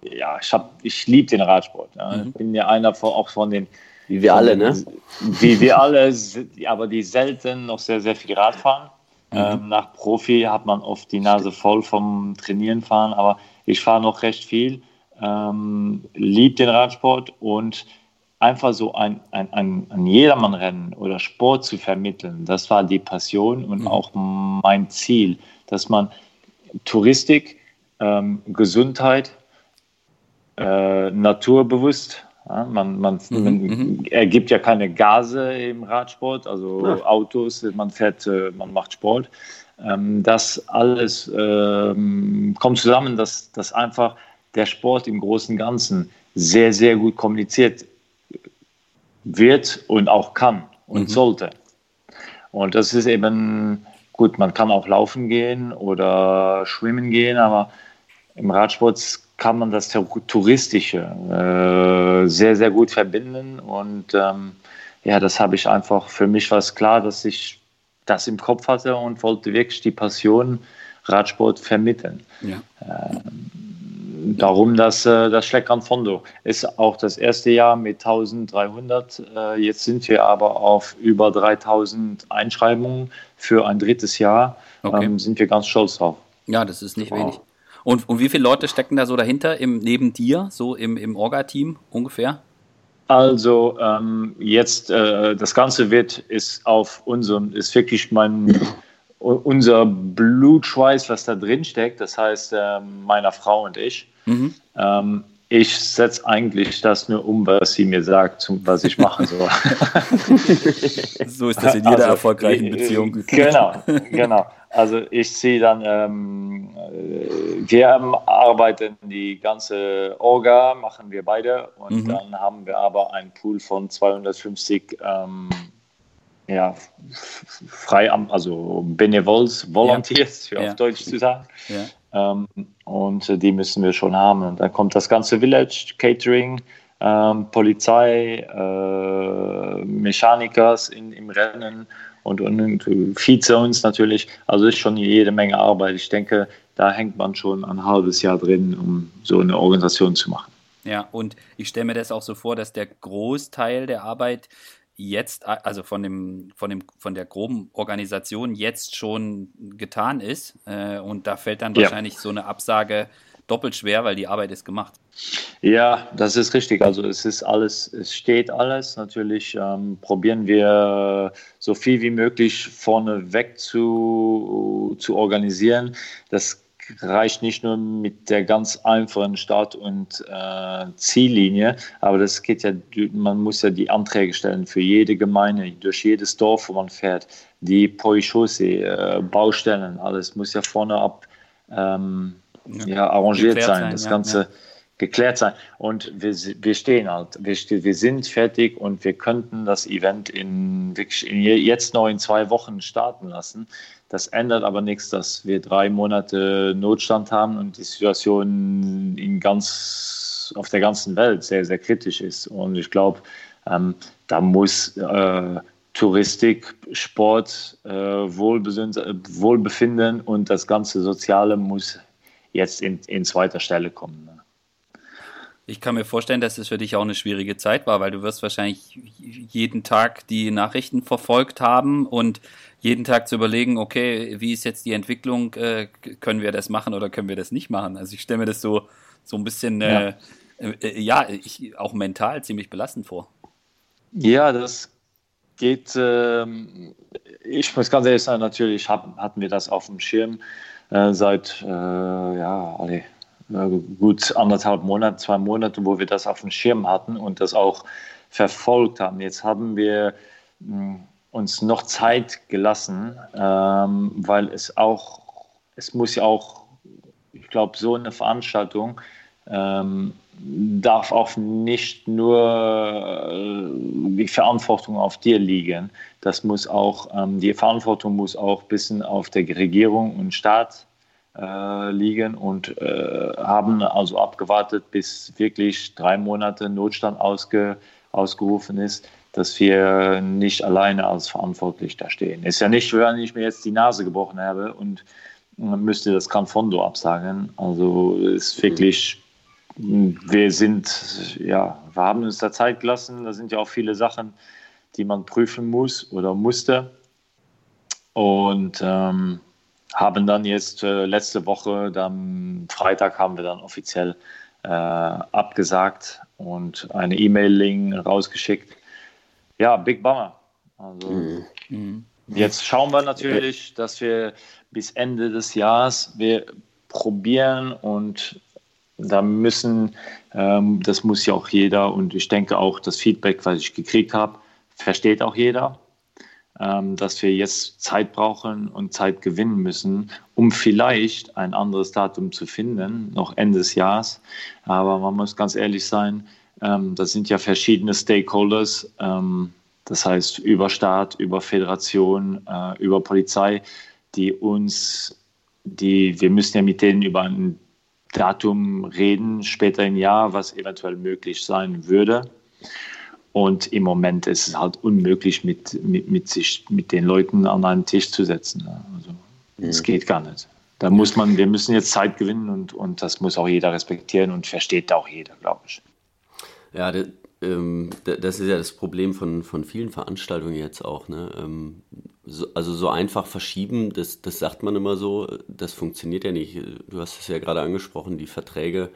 ja, 0.03 0.37
ich, 0.41 0.53
hab, 0.53 0.73
ich 0.83 1.07
liebe 1.07 1.29
den 1.29 1.41
Radsport. 1.41 1.89
Ja. 1.95 2.17
Mhm. 2.17 2.27
Ich 2.27 2.33
bin 2.35 2.55
ja 2.55 2.67
einer 2.67 2.93
von, 2.93 3.09
auch 3.09 3.29
von 3.29 3.49
den. 3.49 3.67
Wie 4.07 4.21
wir 4.21 4.35
alle, 4.35 4.55
ne? 4.55 4.75
Wie 5.19 5.59
wir 5.59 5.79
alle, 5.79 6.13
aber 6.67 6.87
die 6.87 7.03
selten 7.03 7.65
noch 7.65 7.79
sehr, 7.79 8.01
sehr 8.01 8.15
viel 8.15 8.35
Rad 8.35 8.55
fahren. 8.55 8.89
Mhm. 9.31 9.37
Ähm, 9.37 9.69
nach 9.69 9.93
Profi 9.93 10.41
hat 10.41 10.65
man 10.65 10.81
oft 10.81 11.11
die 11.11 11.19
Nase 11.19 11.51
voll 11.51 11.81
vom 11.81 12.35
Trainieren 12.37 12.81
fahren, 12.81 13.13
aber 13.13 13.37
ich 13.65 13.81
fahre 13.81 14.01
noch 14.01 14.21
recht 14.21 14.45
viel 14.45 14.81
ähm, 15.21 16.03
liebt 16.13 16.59
den 16.59 16.69
Radsport 16.69 17.33
und 17.39 17.85
einfach 18.39 18.73
so 18.73 18.93
ein, 18.93 19.21
ein, 19.31 19.51
ein, 19.53 19.87
ein 19.89 20.05
Jedermannrennen 20.05 20.93
oder 20.93 21.19
Sport 21.19 21.65
zu 21.65 21.77
vermitteln, 21.77 22.45
das 22.45 22.69
war 22.69 22.83
die 22.83 22.99
Passion 22.99 23.65
und 23.65 23.81
mhm. 23.81 23.87
auch 23.87 24.11
mein 24.13 24.89
Ziel, 24.89 25.37
dass 25.67 25.89
man 25.89 26.11
Touristik, 26.83 27.57
ähm, 27.99 28.41
Gesundheit, 28.47 29.35
äh, 30.57 31.11
naturbewusst, 31.11 32.24
ja, 32.47 32.63
man, 32.65 32.99
man, 32.99 33.19
mhm. 33.29 33.43
man 33.43 33.53
mhm. 33.61 34.05
ergibt 34.11 34.49
ja 34.49 34.59
keine 34.59 34.89
Gase 34.89 35.53
im 35.53 35.83
Radsport, 35.83 36.45
also 36.45 36.85
ja. 36.85 37.05
Autos, 37.05 37.63
man 37.73 37.89
fährt, 37.89 38.27
äh, 38.27 38.51
man 38.51 38.71
macht 38.71 38.93
Sport. 38.93 39.29
Ähm, 39.83 40.23
das 40.23 40.67
alles 40.69 41.31
ähm, 41.35 42.55
kommt 42.59 42.77
zusammen, 42.77 43.17
dass, 43.17 43.51
dass 43.51 43.73
einfach 43.73 44.15
der 44.53 44.65
Sport 44.65 45.07
im 45.07 45.19
Großen 45.19 45.53
und 45.53 45.59
Ganzen 45.59 46.09
sehr, 46.35 46.71
sehr 46.71 46.95
gut 46.95 47.15
kommuniziert 47.15 47.85
wird 49.23 49.83
und 49.87 50.07
auch 50.07 50.33
kann 50.33 50.63
und 50.87 51.03
mhm. 51.03 51.07
sollte. 51.07 51.49
Und 52.51 52.75
das 52.75 52.93
ist 52.93 53.07
eben 53.07 53.85
gut, 54.13 54.37
man 54.37 54.53
kann 54.53 54.71
auch 54.71 54.87
laufen 54.87 55.27
gehen 55.27 55.73
oder 55.73 56.65
schwimmen 56.65 57.09
gehen, 57.09 57.37
aber 57.37 57.69
im 58.35 58.51
Radsport 58.51 59.19
kann 59.37 59.59
man 59.59 59.71
das 59.71 59.89
Touristische 60.27 60.99
äh, 61.29 62.27
sehr, 62.27 62.55
sehr 62.55 62.71
gut 62.71 62.91
verbinden. 62.91 63.59
Und 63.59 64.13
ähm, 64.13 64.53
ja, 65.03 65.19
das 65.19 65.39
habe 65.39 65.55
ich 65.55 65.67
einfach, 65.67 66.09
für 66.09 66.27
mich 66.27 66.49
war 66.51 66.59
es 66.59 66.73
klar, 66.73 67.01
dass 67.01 67.25
ich 67.25 67.59
das 68.05 68.27
im 68.27 68.37
Kopf 68.37 68.67
hatte 68.67 68.95
und 68.95 69.21
wollte 69.23 69.53
wirklich 69.53 69.81
die 69.81 69.91
Passion 69.91 70.59
Radsport 71.05 71.59
vermitteln. 71.59 72.23
Ja. 72.41 72.61
Ähm, 72.81 73.51
darum 74.37 74.75
das, 74.75 75.05
äh, 75.05 75.29
das 75.29 75.45
Schleckern 75.45 75.81
Fondo 75.81 76.23
ist 76.43 76.79
auch 76.79 76.97
das 76.97 77.17
erste 77.17 77.51
Jahr 77.51 77.75
mit 77.75 78.05
1300. 78.05 79.21
Äh, 79.35 79.61
jetzt 79.61 79.83
sind 79.83 80.07
wir 80.07 80.23
aber 80.23 80.59
auf 80.59 80.95
über 80.99 81.31
3000 81.31 82.25
Einschreibungen 82.29 83.11
für 83.37 83.67
ein 83.67 83.79
drittes 83.79 84.17
Jahr. 84.17 84.57
Okay. 84.83 85.05
Ähm, 85.05 85.19
sind 85.19 85.39
wir 85.39 85.47
ganz 85.47 85.67
stolz 85.67 85.97
drauf. 85.97 86.17
Ja, 86.47 86.65
das 86.65 86.81
ist 86.81 86.97
nicht 86.97 87.11
wow. 87.11 87.19
wenig. 87.19 87.39
Und, 87.85 88.09
und 88.09 88.19
wie 88.19 88.29
viele 88.29 88.43
Leute 88.43 88.67
stecken 88.67 88.95
da 88.95 89.05
so 89.05 89.15
dahinter, 89.15 89.57
im, 89.59 89.77
neben 89.77 90.11
dir, 90.11 90.47
so 90.51 90.75
im, 90.75 90.97
im 90.97 91.15
Orga-Team 91.15 91.77
ungefähr? 91.91 92.41
Also 93.07 93.77
ähm, 93.79 94.35
jetzt 94.39 94.89
äh, 94.89 95.35
das 95.35 95.53
Ganze 95.53 95.91
wird 95.91 96.17
ist 96.17 96.65
auf 96.65 97.03
unserem 97.05 97.53
ist 97.53 97.75
wirklich 97.75 98.11
mein 98.11 98.59
unser 99.19 99.85
Blutschweiß, 99.85 101.09
was 101.09 101.25
da 101.25 101.35
drin 101.35 101.63
steckt. 101.63 102.01
Das 102.01 102.17
heißt 102.17 102.53
äh, 102.53 102.79
meiner 103.05 103.31
Frau 103.31 103.65
und 103.65 103.77
ich. 103.77 104.11
Mhm. 104.25 104.55
Ähm, 104.75 105.23
ich 105.55 105.79
setze 105.79 106.25
eigentlich 106.25 106.81
das 106.81 107.07
nur 107.07 107.25
um, 107.25 107.47
was 107.47 107.73
sie 107.73 107.85
mir 107.85 108.03
sagt, 108.03 108.51
was 108.65 108.83
ich 108.83 108.97
machen 108.97 109.25
soll. 109.25 109.47
so 111.27 111.49
ist 111.49 111.63
das 111.63 111.75
in 111.75 111.83
jeder 111.83 111.95
also, 111.95 112.09
erfolgreichen 112.09 112.71
Beziehung. 112.71 113.23
Genau, 113.27 113.71
genau. 114.11 114.45
Also 114.69 115.03
ich 115.11 115.31
sehe 115.31 115.61
dann, 115.61 115.81
ähm, 115.85 116.75
wir 117.65 117.89
arbeiten 117.89 118.97
die 119.03 119.39
ganze 119.39 120.17
Orga, 120.19 120.75
machen 120.75 121.09
wir 121.09 121.23
beide 121.23 121.69
und 121.77 122.03
mhm. 122.03 122.09
dann 122.09 122.35
haben 122.37 122.65
wir 122.65 122.77
aber 122.77 123.13
einen 123.13 123.31
Pool 123.31 123.61
von 123.61 123.89
250 123.89 124.97
ähm, 125.01 125.49
ja, 126.47 126.75
frei, 127.69 128.11
also 128.11 128.83
Benevols, 128.85 129.73
Volunteers, 129.73 130.49
ja. 130.49 130.59
auf 130.59 130.75
Deutsch 130.75 131.03
zu 131.03 131.17
sagen. 131.17 131.47
Ja. 131.69 132.31
Ähm, 132.33 132.47
und 132.85 133.41
die 133.41 133.51
müssen 133.51 133.83
wir 133.83 133.93
schon 133.93 134.15
haben. 134.15 134.43
Und 134.43 134.59
dann 134.59 134.71
kommt 134.71 134.95
das 134.95 135.09
ganze 135.09 135.39
Village, 135.39 135.93
Catering, 135.97 136.61
ähm, 137.01 137.47
Polizei, 137.51 138.37
äh, 138.37 139.85
Mechanikers 139.85 140.89
in, 140.89 141.11
im 141.11 141.29
Rennen 141.29 141.87
und, 142.23 142.41
und, 142.41 142.87
und 142.87 143.19
Feed-Zones 143.19 143.83
natürlich. 143.83 144.27
Also 144.47 144.67
ist 144.67 144.77
schon 144.77 144.97
jede 144.97 145.31
Menge 145.31 145.57
Arbeit. 145.57 145.95
Ich 145.95 146.09
denke, 146.09 146.47
da 146.75 146.91
hängt 146.91 147.17
man 147.17 147.35
schon 147.35 147.65
ein 147.65 147.83
halbes 147.83 148.21
Jahr 148.21 148.37
drin, 148.37 148.77
um 148.79 149.11
so 149.23 149.39
eine 149.39 149.57
Organisation 149.57 150.15
zu 150.15 150.29
machen. 150.29 150.51
Ja, 150.83 151.07
und 151.11 151.35
ich 151.57 151.69
stelle 151.69 151.85
mir 151.85 151.95
das 151.95 152.11
auch 152.11 152.21
so 152.21 152.35
vor, 152.35 152.55
dass 152.55 152.71
der 152.71 152.85
Großteil 152.85 153.87
der 153.87 154.03
Arbeit 154.03 154.47
jetzt, 154.95 155.45
also 155.45 155.83
von 155.83 156.03
dem, 156.03 156.51
von 156.55 156.69
dem, 156.69 156.83
von 156.97 157.13
der 157.15 157.25
groben 157.25 157.69
Organisation 157.73 158.55
jetzt 158.55 158.95
schon 158.95 159.49
getan 159.77 160.21
ist. 160.21 160.55
Äh, 160.65 160.99
und 160.99 161.27
da 161.27 161.37
fällt 161.37 161.61
dann 161.61 161.75
wahrscheinlich 161.75 162.13
ja. 162.15 162.19
so 162.19 162.29
eine 162.29 162.45
Absage 162.45 163.07
doppelt 163.47 163.75
schwer, 163.75 164.03
weil 164.03 164.15
die 164.15 164.27
Arbeit 164.27 164.51
ist 164.51 164.65
gemacht. 164.65 164.93
Ja, 165.61 166.07
das 166.15 166.35
ist 166.35 166.53
richtig. 166.53 166.81
Also 166.81 167.03
es 167.03 167.25
ist 167.25 167.43
alles, 167.43 167.91
es 167.93 168.13
steht 168.13 168.49
alles. 168.49 168.97
Natürlich 168.97 169.55
ähm, 169.55 169.97
probieren 170.01 170.47
wir 170.47 171.31
so 171.59 171.75
viel 171.75 172.01
wie 172.01 172.09
möglich 172.09 172.67
vorne 172.67 173.31
weg 173.33 173.59
zu, 173.59 174.95
zu 174.99 175.15
organisieren. 175.15 175.95
Das 176.29 176.64
reicht 177.01 177.41
nicht 177.41 177.63
nur 177.63 177.77
mit 177.77 178.29
der 178.29 178.43
ganz 178.43 178.77
einfachen 178.83 179.37
Start- 179.37 179.75
und 179.75 180.23
äh, 180.29 180.85
Ziellinie, 180.95 181.75
aber 182.01 182.17
das 182.17 182.41
geht 182.41 182.63
ja, 182.63 182.73
man 183.11 183.41
muss 183.41 183.61
ja 183.61 183.69
die 183.69 183.89
Anträge 183.89 184.33
stellen 184.33 184.65
für 184.65 184.81
jede 184.81 185.15
Gemeinde, 185.15 185.71
durch 185.71 186.03
jedes 186.03 186.37
Dorf, 186.37 186.69
wo 186.69 186.73
man 186.73 186.89
fährt, 186.89 187.27
die 187.61 187.87
Poichaussee, 187.87 188.83
äh, 188.83 189.21
Baustellen, 189.21 189.99
alles 189.99 190.35
muss 190.35 190.53
ja 190.53 190.61
vorne 190.61 190.95
ab 190.95 191.27
ähm, 191.71 192.35
ja, 192.65 192.87
ja, 192.87 193.09
arrangiert 193.09 193.61
sein, 193.61 193.81
sein, 193.81 193.91
das 193.91 194.03
ja, 194.05 194.09
Ganze 194.09 194.47
geklärt 194.97 195.37
sein. 195.37 195.53
Und 195.77 196.11
wir, 196.15 196.33
wir 196.33 196.73
stehen 196.73 197.09
halt, 197.09 197.37
wir, 197.39 197.55
wir 197.55 197.95
sind 197.95 198.27
fertig 198.27 198.77
und 198.77 199.03
wir 199.03 199.13
könnten 199.13 199.65
das 199.65 199.87
Event 199.87 200.29
in, 200.29 200.95
wirklich 200.95 201.29
in, 201.29 201.41
jetzt 201.41 201.93
noch 201.93 202.07
in 202.07 202.19
zwei 202.19 202.49
Wochen 202.49 202.81
starten 202.81 203.27
lassen. 203.27 203.67
Das 204.15 204.27
ändert 204.27 204.63
aber 204.63 204.79
nichts, 204.79 205.09
dass 205.09 205.45
wir 205.45 205.59
drei 205.59 205.89
Monate 205.89 206.73
Notstand 206.73 207.33
haben 207.33 207.57
und 207.57 207.77
die 207.77 207.83
Situation 207.83 209.17
in 209.17 209.41
ganz, 209.41 210.53
auf 210.55 210.69
der 210.69 210.79
ganzen 210.79 211.17
Welt 211.17 211.43
sehr, 211.43 211.65
sehr 211.65 211.77
kritisch 211.77 212.21
ist. 212.21 212.47
Und 212.47 212.77
ich 212.77 212.89
glaube, 212.89 213.19
ähm, 213.69 213.93
da 214.27 214.39
muss 214.39 214.95
äh, 214.95 215.59
Touristik, 215.93 216.73
Sport, 216.93 217.77
äh, 217.83 217.89
Wohlbefinden 217.89 220.21
und 220.21 220.49
das 220.49 220.65
ganze 220.65 221.01
Soziale 221.01 221.57
muss 221.57 221.99
jetzt 222.53 222.81
in, 222.81 222.97
in 223.07 223.25
zweiter 223.25 223.59
Stelle 223.59 223.89
kommen. 223.89 224.23
Ne? 224.23 224.39
Ich 225.67 225.81
kann 225.81 225.95
mir 225.95 226.05
vorstellen, 226.05 226.41
dass 226.41 226.59
es 226.59 226.67
für 226.67 226.77
dich 226.77 226.95
auch 226.95 227.01
eine 227.01 227.15
schwierige 227.15 227.57
Zeit 227.57 227.87
war, 227.87 227.99
weil 227.99 228.11
du 228.11 228.21
wirst 228.21 228.43
wahrscheinlich 228.43 228.99
jeden 229.17 229.81
Tag 229.81 230.27
die 230.27 230.51
Nachrichten 230.51 231.01
verfolgt 231.01 231.59
haben 231.59 232.05
und 232.05 232.39
jeden 232.81 233.03
Tag 233.03 233.27
zu 233.27 233.35
überlegen, 233.35 233.79
okay, 233.79 234.39
wie 234.39 234.53
ist 234.53 234.63
jetzt 234.63 234.85
die 234.85 234.93
Entwicklung, 234.93 235.55
äh, 235.55 235.87
können 236.19 236.41
wir 236.41 236.51
das 236.51 236.69
machen 236.69 236.93
oder 236.93 237.09
können 237.09 237.29
wir 237.29 237.35
das 237.35 237.51
nicht 237.51 237.71
machen? 237.71 237.97
Also 237.97 238.13
ich 238.13 238.21
stelle 238.21 238.37
mir 238.37 238.45
das 238.45 238.61
so, 238.61 238.87
so 239.23 239.37
ein 239.37 239.43
bisschen, 239.43 239.81
äh, 239.81 240.13
ja, 240.59 240.69
äh, 240.81 240.99
ja 241.01 241.29
ich, 241.29 241.75
auch 241.79 241.93
mental 241.93 242.43
ziemlich 242.43 242.69
belastend 242.69 243.07
vor. 243.07 243.27
Ja, 244.11 244.51
das 244.51 244.91
geht, 245.57 245.95
äh, 245.95 246.45
ich 247.43 247.75
muss 247.75 247.89
ganz 247.89 248.05
ehrlich 248.05 248.23
sagen, 248.23 248.39
natürlich 248.39 248.87
hab, 248.87 249.17
hatten 249.17 249.41
wir 249.41 249.49
das 249.49 249.67
auf 249.69 249.87
dem 249.87 249.99
Schirm 249.99 250.39
äh, 250.91 251.13
seit, 251.13 251.63
äh, 251.63 251.67
ja, 251.67 252.75
alle, 252.77 253.03
gut 253.49 254.35
anderthalb 254.35 254.83
Monate, 254.83 255.17
zwei 255.17 255.37
Monate, 255.37 255.85
wo 255.85 255.99
wir 255.99 256.05
das 256.05 256.25
auf 256.27 256.41
dem 256.41 256.51
Schirm 256.51 256.87
hatten 256.87 257.17
und 257.17 257.39
das 257.39 257.53
auch 257.53 257.83
verfolgt 258.29 258.99
haben. 258.99 259.21
Jetzt 259.21 259.43
haben 259.43 259.75
wir 259.75 260.13
mh, 260.59 260.77
hm, 260.77 261.03
uns 261.31 261.61
noch 261.61 261.83
Zeit 261.83 262.47
gelassen, 262.47 263.17
ähm, 263.35 264.11
weil 264.15 264.47
es 264.47 264.77
auch, 264.77 265.19
es 265.75 265.93
muss 265.93 266.15
ja 266.15 266.23
auch, 266.23 266.63
ich 267.33 267.49
glaube, 267.49 267.77
so 267.77 267.95
eine 267.95 268.11
Veranstaltung 268.11 269.01
ähm, 269.47 270.13
darf 270.39 271.11
auch 271.11 271.35
nicht 271.35 272.07
nur 272.07 272.39
äh, 273.29 273.69
die 274.17 274.27
Verantwortung 274.27 274.97
auf 274.97 275.17
dir 275.17 275.37
liegen. 275.37 275.89
Das 276.21 276.43
muss 276.43 276.67
auch, 276.67 277.07
ähm, 277.13 277.39
die 277.39 277.53
Verantwortung 277.53 278.15
muss 278.15 278.35
auch 278.35 278.61
ein 278.61 278.67
bisschen 278.69 279.01
auf 279.01 279.29
der 279.29 279.47
Regierung 279.47 280.15
und 280.15 280.33
Staat 280.33 280.84
äh, 281.37 281.91
liegen 281.91 282.35
und 282.35 282.77
äh, 282.77 283.33
haben 283.37 283.81
also 283.81 284.19
abgewartet, 284.19 284.89
bis 284.91 285.33
wirklich 285.37 285.95
drei 285.95 286.17
Monate 286.17 286.69
Notstand 286.69 287.19
ausge, 287.19 287.77
ausgerufen 288.11 288.77
ist 288.77 289.07
dass 289.35 289.59
wir 289.59 290.21
nicht 290.21 290.63
alleine 290.63 291.05
als 291.05 291.27
verantwortlich 291.27 291.97
da 291.97 292.09
stehen. 292.09 292.43
Ist 292.45 292.61
ja 292.61 292.69
nicht, 292.69 292.93
wenn 292.93 293.19
ich 293.19 293.35
mir 293.35 293.41
jetzt 293.41 293.65
die 293.65 293.71
Nase 293.71 294.05
gebrochen 294.05 294.39
habe 294.39 294.73
und 294.73 295.03
müsste 295.57 296.13
das 296.13 296.29
Gran 296.29 296.47
Fondo 296.47 296.85
absagen. 296.85 297.49
Also 297.57 298.15
ist 298.15 298.63
wirklich, 298.63 299.21
wir 299.75 300.51
sind, 300.51 301.37
ja, 301.37 301.77
wir 301.93 302.01
haben 302.01 302.23
uns 302.23 302.37
da 302.37 302.49
Zeit 302.49 302.79
gelassen. 302.79 303.25
Da 303.25 303.33
sind 303.33 303.51
ja 303.51 303.57
auch 303.57 303.67
viele 303.67 303.93
Sachen, 303.93 304.33
die 304.95 305.03
man 305.03 305.25
prüfen 305.25 305.69
muss 305.69 306.09
oder 306.13 306.33
musste. 306.33 306.91
Und 308.13 308.79
ähm, 308.81 309.41
haben 309.95 310.27
dann 310.27 310.45
jetzt 310.45 310.83
äh, 310.83 311.05
letzte 311.05 311.45
Woche, 311.47 311.91
dann 311.91 312.67
Freitag 312.69 313.17
haben 313.17 313.37
wir 313.37 313.43
dann 313.43 313.59
offiziell 313.59 314.15
äh, 314.63 314.67
abgesagt 314.67 316.21
und 316.37 316.87
eine 316.93 317.17
E-Mail-Link 317.17 318.05
rausgeschickt 318.05 318.75
ja, 319.57 319.77
Big 319.77 320.03
Bummer. 320.03 320.39
Also 320.77 321.09
mhm. 321.09 321.45
mhm. 321.69 322.05
jetzt 322.27 322.65
schauen 322.65 322.91
wir 322.91 323.01
natürlich, 323.01 323.73
dass 323.73 324.01
wir 324.01 324.33
bis 324.71 324.91
Ende 324.91 325.29
des 325.29 325.55
Jahres 325.55 326.13
wir 326.17 326.45
probieren 326.89 327.71
und 327.71 328.39
da 328.97 329.21
müssen, 329.21 329.95
ähm, 330.33 330.81
das 330.83 331.03
muss 331.03 331.25
ja 331.25 331.33
auch 331.33 331.49
jeder 331.49 331.93
und 331.93 332.13
ich 332.13 332.27
denke 332.27 332.57
auch 332.57 332.79
das 332.79 332.97
Feedback, 332.97 333.45
was 333.45 333.59
ich 333.59 333.73
gekriegt 333.73 334.13
habe, 334.13 334.39
versteht 334.75 335.21
auch 335.21 335.35
jeder, 335.35 335.79
dass 336.57 337.21
wir 337.21 337.35
jetzt 337.35 337.81
Zeit 337.81 338.13
brauchen 338.13 338.69
und 338.69 338.93
Zeit 338.93 339.21
gewinnen 339.21 339.57
müssen, 339.57 340.09
um 340.35 340.51
vielleicht 340.51 341.35
ein 341.35 341.53
anderes 341.53 341.91
Datum 341.91 342.31
zu 342.31 342.45
finden, 342.45 343.11
noch 343.13 343.35
Ende 343.35 343.57
des 343.57 343.75
Jahres. 343.75 344.21
Aber 344.63 344.99
man 344.99 345.15
muss 345.15 345.35
ganz 345.35 345.55
ehrlich 345.55 345.85
sein, 345.85 346.25
ähm, 346.61 346.95
das 346.95 347.11
sind 347.11 347.29
ja 347.29 347.37
verschiedene 347.37 347.93
Stakeholders, 347.93 348.91
ähm, 348.99 349.53
das 349.85 350.05
heißt 350.05 350.39
über 350.39 350.69
Staat, 350.69 351.15
über 351.15 351.41
Föderation, 351.41 352.41
äh, 352.47 352.81
über 352.81 353.01
Polizei, 353.01 353.61
die 354.15 354.31
uns, 354.31 355.21
die, 355.63 356.19
wir 356.19 356.29
müssen 356.29 356.57
ja 356.57 356.63
mit 356.63 356.81
denen 356.81 357.01
über 357.01 357.21
einen 357.21 357.59
Datum 358.13 358.85
reden, 358.85 359.43
später 359.43 359.85
im 359.85 359.97
Jahr, 359.97 360.31
was 360.31 360.55
eventuell 360.55 360.95
möglich 360.95 361.43
sein 361.43 361.87
würde. 361.87 362.29
Und 363.35 363.67
im 363.73 363.83
Moment 363.83 364.27
ist 364.27 364.47
es 364.47 364.57
halt 364.57 364.81
unmöglich, 364.81 365.43
mit, 365.43 365.83
mit, 365.83 366.09
mit, 366.09 366.29
sich, 366.29 366.63
mit 366.69 366.93
den 366.93 367.03
Leuten 367.03 367.45
an 367.45 367.65
einen 367.65 367.85
Tisch 367.85 368.09
zu 368.09 368.23
setzen. 368.23 368.65
Also, 368.95 369.09
es 369.57 369.79
mhm. 369.79 369.83
geht 369.83 370.07
gar 370.07 370.21
nicht. 370.21 370.47
Da 370.79 370.89
muss 370.89 371.17
man, 371.17 371.35
wir 371.35 371.45
müssen 371.45 371.75
jetzt 371.75 371.91
Zeit 371.91 372.17
gewinnen 372.17 372.47
und, 372.47 372.71
und 372.71 373.01
das 373.01 373.19
muss 373.19 373.37
auch 373.37 373.49
jeder 373.49 373.73
respektieren 373.73 374.31
und 374.31 374.47
versteht 374.47 374.93
auch 374.93 375.09
jeder, 375.09 375.33
glaube 375.41 375.59
ich. 375.67 375.81
Ja, 376.71 376.93
das, 376.93 377.07
ähm, 377.41 377.89
das 378.05 378.39
ist 378.39 378.47
ja 378.47 378.57
das 378.57 378.71
Problem 378.71 379.13
von, 379.13 379.43
von 379.43 379.65
vielen 379.65 379.89
Veranstaltungen 379.89 380.55
jetzt 380.55 380.85
auch. 380.85 381.09
Ne? 381.09 381.29
Ähm, 381.37 381.81
so, 382.25 382.47
also 382.53 382.73
so 382.73 382.87
einfach 382.87 383.25
verschieben, 383.25 383.91
das, 383.91 384.21
das 384.21 384.39
sagt 384.39 384.63
man 384.63 384.77
immer 384.77 384.95
so, 384.95 385.27
das 385.49 385.73
funktioniert 385.73 386.23
ja 386.23 386.31
nicht. 386.31 386.57
Du 386.87 387.01
hast 387.01 387.19
es 387.19 387.27
ja 387.27 387.39
gerade 387.39 387.59
angesprochen, 387.59 388.17
die 388.17 388.27
Verträge 388.27 388.91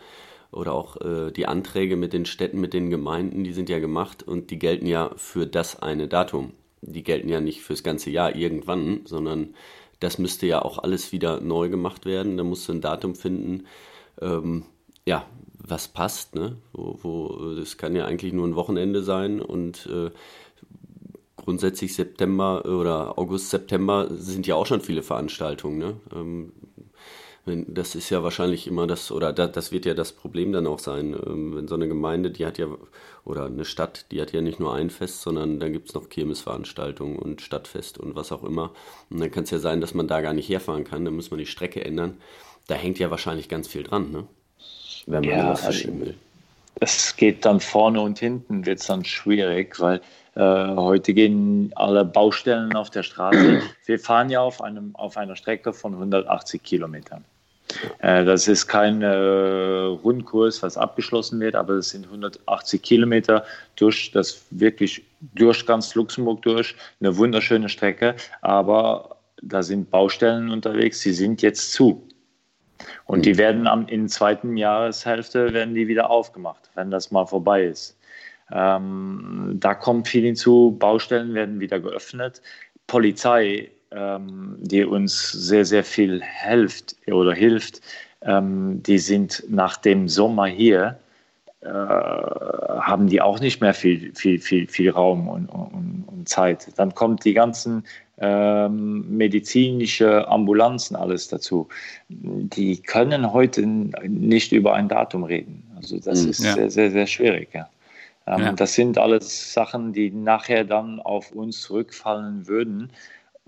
oder 0.52 0.74
auch 0.74 0.98
äh, 1.02 1.32
die 1.32 1.46
Anträge 1.46 1.96
mit 1.96 2.14
den 2.14 2.26
Städten, 2.26 2.60
mit 2.60 2.74
den 2.74 2.90
Gemeinden, 2.90 3.44
die 3.44 3.54
sind 3.54 3.70
ja 3.70 3.80
gemacht 3.80 4.24
und 4.24 4.52
die 4.52 4.60
gelten 4.60 4.88
ja 4.88 5.12
für 5.16 5.46
das 5.46 5.82
eine 5.82 6.08
Datum. 6.08 6.54
Die 6.82 7.04
gelten 7.04 7.30
ja 7.30 7.42
nicht 7.42 7.62
fürs 7.62 7.84
ganze 7.84 8.10
Jahr 8.10 8.36
irgendwann, 8.36 9.02
sondern 9.06 9.54
das 10.00 10.18
müsste 10.18 10.48
ja 10.48 10.62
auch 10.62 10.80
alles 10.80 11.12
wieder 11.12 11.42
neu 11.42 11.70
gemacht 11.70 12.06
werden. 12.06 12.38
Da 12.38 12.44
musst 12.44 12.68
du 12.68 12.74
ein 12.74 12.82
Datum 12.82 13.16
finden, 13.16 13.66
ähm, 14.22 14.64
ja, 15.06 15.26
was 15.58 15.88
passt, 15.88 16.36
ne? 16.36 16.58
Wo, 16.72 16.98
wo, 17.02 17.56
das 17.56 17.78
kann 17.78 17.96
ja 17.96 18.06
eigentlich 18.06 18.34
nur 18.34 18.48
ein 18.48 18.56
Wochenende 18.56 19.04
sein 19.04 19.42
und 19.42 19.88
äh, 19.88 20.10
grundsätzlich 21.36 21.96
September 21.96 22.66
oder 22.66 23.18
August, 23.18 23.50
September 23.50 24.08
sind 24.12 24.48
ja 24.48 24.56
auch 24.56 24.66
schon 24.66 24.82
viele 24.82 25.04
Veranstaltungen. 25.04 25.78
Ne? 25.78 26.00
Ähm, 26.14 26.52
das 27.68 27.96
ist 27.96 28.10
ja 28.10 28.24
wahrscheinlich 28.24 28.68
immer 28.68 28.88
das, 28.88 29.12
oder 29.12 29.34
das 29.34 29.72
wird 29.72 29.86
ja 29.86 29.94
das 29.94 30.12
Problem 30.12 30.52
dann 30.52 30.68
auch 30.68 30.80
sein, 30.80 31.14
ähm, 31.14 31.56
wenn 31.56 31.68
so 31.68 31.76
eine 31.76 31.88
Gemeinde, 31.88 32.32
die 32.32 32.46
hat 32.46 32.58
ja, 32.58 32.68
oder 33.26 33.46
eine 33.46 33.66
Stadt, 33.66 34.06
die 34.12 34.22
hat 34.22 34.32
ja 34.32 34.42
nicht 34.42 34.60
nur 34.60 34.74
ein 34.74 34.90
Fest, 34.90 35.22
sondern 35.22 35.60
dann 35.60 35.74
gibt 35.74 35.90
es 35.90 35.96
noch 35.96 36.10
Kirmesveranstaltungen 36.10 37.18
und 37.18 37.42
Stadtfest 37.42 37.98
und 37.98 38.16
was 38.16 38.32
auch 38.32 38.44
immer. 38.44 38.72
Und 39.10 39.20
dann 39.20 39.32
kann 39.32 39.44
es 39.44 39.52
ja 39.52 39.60
sein, 39.60 39.82
dass 39.82 39.94
man 39.94 40.08
da 40.08 40.22
gar 40.22 40.34
nicht 40.34 40.50
herfahren 40.50 40.84
kann, 40.84 41.06
dann 41.06 41.16
muss 41.16 41.32
man 41.32 41.38
die 41.38 41.46
Strecke 41.46 41.84
ändern. 41.84 42.18
Da 42.68 42.76
hängt 42.76 43.00
ja 43.00 43.12
wahrscheinlich 43.12 43.50
ganz 43.50 43.68
viel 43.68 43.84
dran, 43.84 44.12
ne? 44.12 44.28
wenn 45.06 45.22
man 45.22 45.30
ja, 45.30 45.50
was 45.50 45.62
verschieben 45.62 46.02
will. 46.02 46.16
Es 46.80 47.16
geht 47.16 47.46
dann 47.46 47.60
vorne 47.60 48.00
und 48.00 48.20
hinten, 48.20 48.66
wird 48.66 48.80
es 48.80 48.88
dann 48.88 49.04
schwierig, 49.04 49.80
weil 49.80 50.02
äh, 50.36 50.76
heute 50.76 51.14
gehen 51.14 51.72
alle 51.76 52.06
Baustellen 52.06 52.76
auf 52.76 52.90
der 52.90 53.04
Straße. 53.04 53.62
Wir 53.86 54.00
fahren 54.00 54.30
ja 54.30 54.42
auf, 54.42 54.62
einem, 54.62 54.96
auf 54.96 55.18
einer 55.18 55.36
Strecke 55.36 55.74
von 55.74 55.94
180 55.94 56.64
Kilometern. 56.64 57.26
Äh, 58.00 58.26
das 58.26 58.48
ist 58.48 58.68
kein 58.68 59.02
äh, 59.02 59.08
Rundkurs, 59.08 60.62
was 60.64 60.78
abgeschlossen 60.78 61.40
wird, 61.40 61.56
aber 61.56 61.76
es 61.76 61.90
sind 61.90 62.06
180 62.06 62.82
Kilometer 62.82 63.46
durch 63.76 64.12
das 64.12 64.46
wirklich 64.52 65.04
durch 65.36 65.66
ganz 65.66 65.96
Luxemburg 65.96 66.42
durch. 66.42 66.76
Eine 67.00 67.16
wunderschöne 67.18 67.70
Strecke, 67.70 68.16
aber 68.42 69.18
da 69.42 69.64
sind 69.64 69.90
Baustellen 69.90 70.50
unterwegs, 70.50 71.02
die 71.02 71.14
sind 71.14 71.42
jetzt 71.42 71.74
zu. 71.74 72.06
Und 73.06 73.26
die 73.26 73.38
werden 73.38 73.68
am, 73.68 73.88
in 73.88 74.02
der 74.02 74.10
zweiten 74.10 74.56
Jahreshälfte 74.56 75.54
werden 75.54 75.76
die 75.76 75.88
wieder 75.88 76.10
aufgemacht, 76.10 76.70
wenn 76.76 76.92
das 76.92 77.12
mal 77.12 77.26
vorbei 77.26 77.66
ist. 77.66 77.98
Ähm, 78.52 79.58
da 79.60 79.76
kommt 79.76 80.08
viel 80.08 80.24
hinzu, 80.24 80.76
Baustellen 80.80 81.34
werden 81.34 81.60
wieder 81.60 81.80
geöffnet. 81.80 82.42
Polizei, 82.88 83.70
ähm, 83.92 84.58
die 84.60 84.84
uns 84.84 85.32
sehr, 85.32 85.66
sehr 85.66 85.84
viel 85.84 86.22
hilft 86.24 86.96
oder 87.08 87.34
hilft, 87.34 87.82
ähm, 88.22 88.84
die 88.84 89.00
sind 89.00 89.44
nach 89.48 89.78
dem 89.78 90.08
Sommer 90.08 90.48
hier, 90.48 91.00
äh, 91.62 91.68
haben 91.68 93.08
die 93.08 93.22
auch 93.22 93.40
nicht 93.40 93.62
mehr 93.62 93.74
viel, 93.74 94.14
viel, 94.16 94.40
viel, 94.40 94.68
viel 94.68 94.92
Raum 94.92 95.28
und, 95.28 95.48
und, 95.48 96.06
und 96.08 96.30
Zeit. 96.30 96.68
Dann 96.78 96.94
kommt 96.96 97.26
die 97.26 97.34
ganzen 97.34 97.84
ähm, 98.18 99.06
medizinische 99.18 100.28
Ambulanzen 100.28 100.96
alles 100.96 101.28
dazu. 101.30 101.68
Die 102.10 102.82
können 102.82 103.32
heute 103.32 103.66
nicht 103.66 104.52
über 104.52 104.74
ein 104.74 104.90
Datum 104.90 105.24
reden. 105.24 105.64
Also 105.78 106.00
das 106.00 106.24
mhm, 106.24 106.30
ist 106.30 106.44
ja. 106.44 106.54
sehr, 106.54 106.70
sehr, 106.70 106.92
sehr 106.92 107.08
schwierig. 107.08 107.50
Ja. 107.54 107.70
Ähm, 108.28 108.42
ja. 108.42 108.52
Das 108.54 108.74
sind 108.74 108.98
alles 108.98 109.54
Sachen, 109.54 109.94
die 109.94 110.12
nachher 110.12 110.64
dann 110.64 111.00
auf 111.00 111.32
uns 111.32 111.62
zurückfallen 111.62 112.48
würden. 112.48 112.92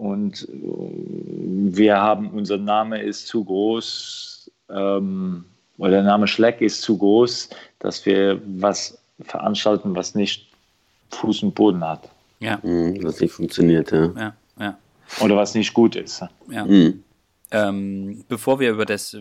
Und 0.01 0.50
äh, 0.50 1.75
wir 1.77 1.96
haben, 1.96 2.31
unser 2.31 2.58
Name 2.58 3.03
ist 3.03 3.27
zu 3.27 3.43
groß, 3.43 4.50
ähm, 4.72 5.46
oder 5.77 5.91
der 5.91 6.03
Name 6.03 6.25
Schleck 6.25 6.60
ist 6.60 6.81
zu 6.81 6.98
groß, 6.98 7.50
dass 7.77 8.03
wir 8.08 8.41
was 8.58 8.98
veranstalten, 9.20 9.93
was 9.93 10.15
nicht 10.15 10.48
Fuß 11.12 11.43
und 11.43 11.53
Boden 11.53 11.84
hat. 11.84 12.10
Ja. 12.39 12.60
Mhm, 12.63 13.03
was 13.03 13.20
nicht 13.20 13.31
funktioniert, 13.31 13.91
ja. 13.91 14.12
ja, 14.17 14.36
ja. 14.60 14.77
Oder 15.20 15.36
was 15.36 15.53
nicht 15.53 15.72
gut 15.72 15.96
ist. 15.96 16.24
Ja. 16.50 16.65
Mhm. 16.65 17.03
Ähm, 17.51 18.25
bevor 18.27 18.60
wir 18.60 18.72
über 18.72 18.86
das 18.86 19.15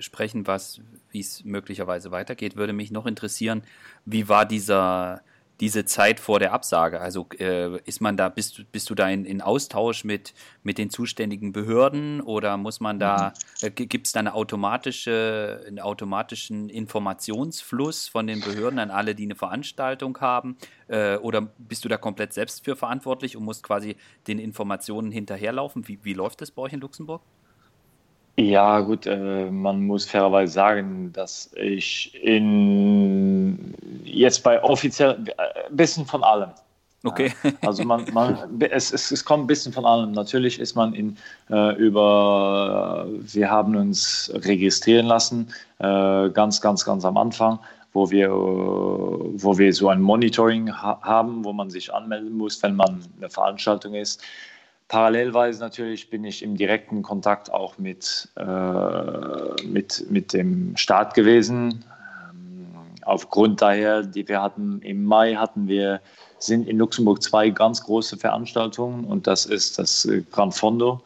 sprechen, 0.00 0.48
was, 0.48 0.80
wie 1.12 1.20
es 1.20 1.44
möglicherweise 1.44 2.10
weitergeht, 2.10 2.56
würde 2.56 2.72
mich 2.72 2.90
noch 2.90 3.06
interessieren, 3.06 3.62
wie 4.04 4.28
war 4.28 4.46
dieser, 4.46 5.20
diese 5.60 5.84
Zeit 5.84 6.20
vor 6.20 6.38
der 6.38 6.52
Absage? 6.52 7.00
Also 7.00 7.26
äh, 7.38 7.78
ist 7.84 8.00
man 8.00 8.16
da, 8.16 8.28
bist, 8.28 8.70
bist 8.72 8.90
du 8.90 8.94
da 8.94 9.08
in, 9.08 9.24
in 9.24 9.40
Austausch 9.40 10.04
mit, 10.04 10.34
mit 10.62 10.78
den 10.78 10.90
zuständigen 10.90 11.52
Behörden 11.52 12.20
oder 12.20 12.56
muss 12.56 12.80
man 12.80 12.98
da, 12.98 13.32
äh, 13.60 13.70
gibt 13.70 14.06
es 14.06 14.12
da 14.12 14.20
eine 14.20 14.34
automatische, 14.34 15.62
einen 15.66 15.80
automatischen 15.80 16.68
Informationsfluss 16.68 18.08
von 18.08 18.26
den 18.26 18.40
Behörden 18.40 18.78
an 18.78 18.90
alle, 18.90 19.14
die 19.14 19.24
eine 19.24 19.36
Veranstaltung 19.36 20.18
haben? 20.20 20.56
Äh, 20.88 21.16
oder 21.16 21.42
bist 21.58 21.84
du 21.84 21.88
da 21.88 21.96
komplett 21.96 22.32
selbst 22.32 22.64
für 22.64 22.76
verantwortlich 22.76 23.36
und 23.36 23.44
musst 23.44 23.62
quasi 23.62 23.96
den 24.26 24.38
Informationen 24.38 25.12
hinterherlaufen? 25.12 25.86
Wie, 25.88 25.98
wie 26.02 26.14
läuft 26.14 26.40
das 26.40 26.50
bei 26.50 26.62
euch 26.62 26.72
in 26.72 26.80
Luxemburg? 26.80 27.22
Ja, 28.36 28.80
gut, 28.80 29.06
äh, 29.06 29.48
man 29.50 29.86
muss 29.86 30.06
fairerweise 30.06 30.52
sagen, 30.52 31.12
dass 31.12 31.52
ich 31.54 32.12
in 32.22 33.74
jetzt 34.04 34.42
bei 34.42 34.62
offiziell 34.62 35.14
ein 35.14 35.26
äh, 35.26 35.32
bisschen 35.70 36.04
von 36.04 36.24
allem. 36.24 36.50
Okay. 37.04 37.32
also 37.62 37.84
man, 37.84 38.06
man 38.12 38.38
es, 38.60 38.92
es, 38.92 39.10
es, 39.10 39.24
kommt 39.24 39.44
ein 39.44 39.46
bisschen 39.46 39.72
von 39.72 39.84
allem. 39.84 40.12
Natürlich 40.12 40.58
ist 40.58 40.74
man 40.74 40.94
in 40.94 41.16
äh, 41.50 41.76
über, 41.76 43.06
wir 43.20 43.50
haben 43.50 43.76
uns 43.76 44.32
registrieren 44.34 45.06
lassen, 45.06 45.48
äh, 45.78 46.30
ganz, 46.30 46.60
ganz, 46.60 46.84
ganz 46.84 47.04
am 47.04 47.16
Anfang, 47.16 47.58
wo 47.92 48.10
wir, 48.10 48.30
wo 48.30 49.58
wir 49.58 49.72
so 49.74 49.90
ein 49.90 50.00
Monitoring 50.00 50.72
ha 50.72 50.98
haben, 51.02 51.44
wo 51.44 51.52
man 51.52 51.70
sich 51.70 51.92
anmelden 51.92 52.36
muss, 52.36 52.60
wenn 52.62 52.74
man 52.74 53.04
eine 53.18 53.28
Veranstaltung 53.28 53.94
ist. 53.94 54.22
Parallelweise 54.88 55.60
natürlich 55.60 56.10
bin 56.10 56.24
ich 56.24 56.42
im 56.42 56.56
direkten 56.56 57.02
Kontakt 57.02 57.52
auch 57.52 57.78
mit, 57.78 58.28
äh, 58.36 59.64
mit, 59.64 60.06
mit 60.10 60.32
dem 60.32 60.76
Staat 60.76 61.14
gewesen. 61.14 61.84
Ähm, 62.30 62.66
aufgrund 63.02 63.62
daher, 63.62 64.02
die 64.02 64.28
wir 64.28 64.42
hatten 64.42 64.80
im 64.82 65.04
Mai 65.04 65.34
hatten 65.34 65.68
wir 65.68 66.00
sind 66.38 66.68
in 66.68 66.78
Luxemburg 66.78 67.22
zwei 67.22 67.50
ganz 67.50 67.82
große 67.82 68.18
Veranstaltungen 68.18 69.04
und 69.04 69.26
das 69.26 69.46
ist 69.46 69.78
das 69.78 70.06
Grand 70.30 70.54
Fondo 70.54 71.00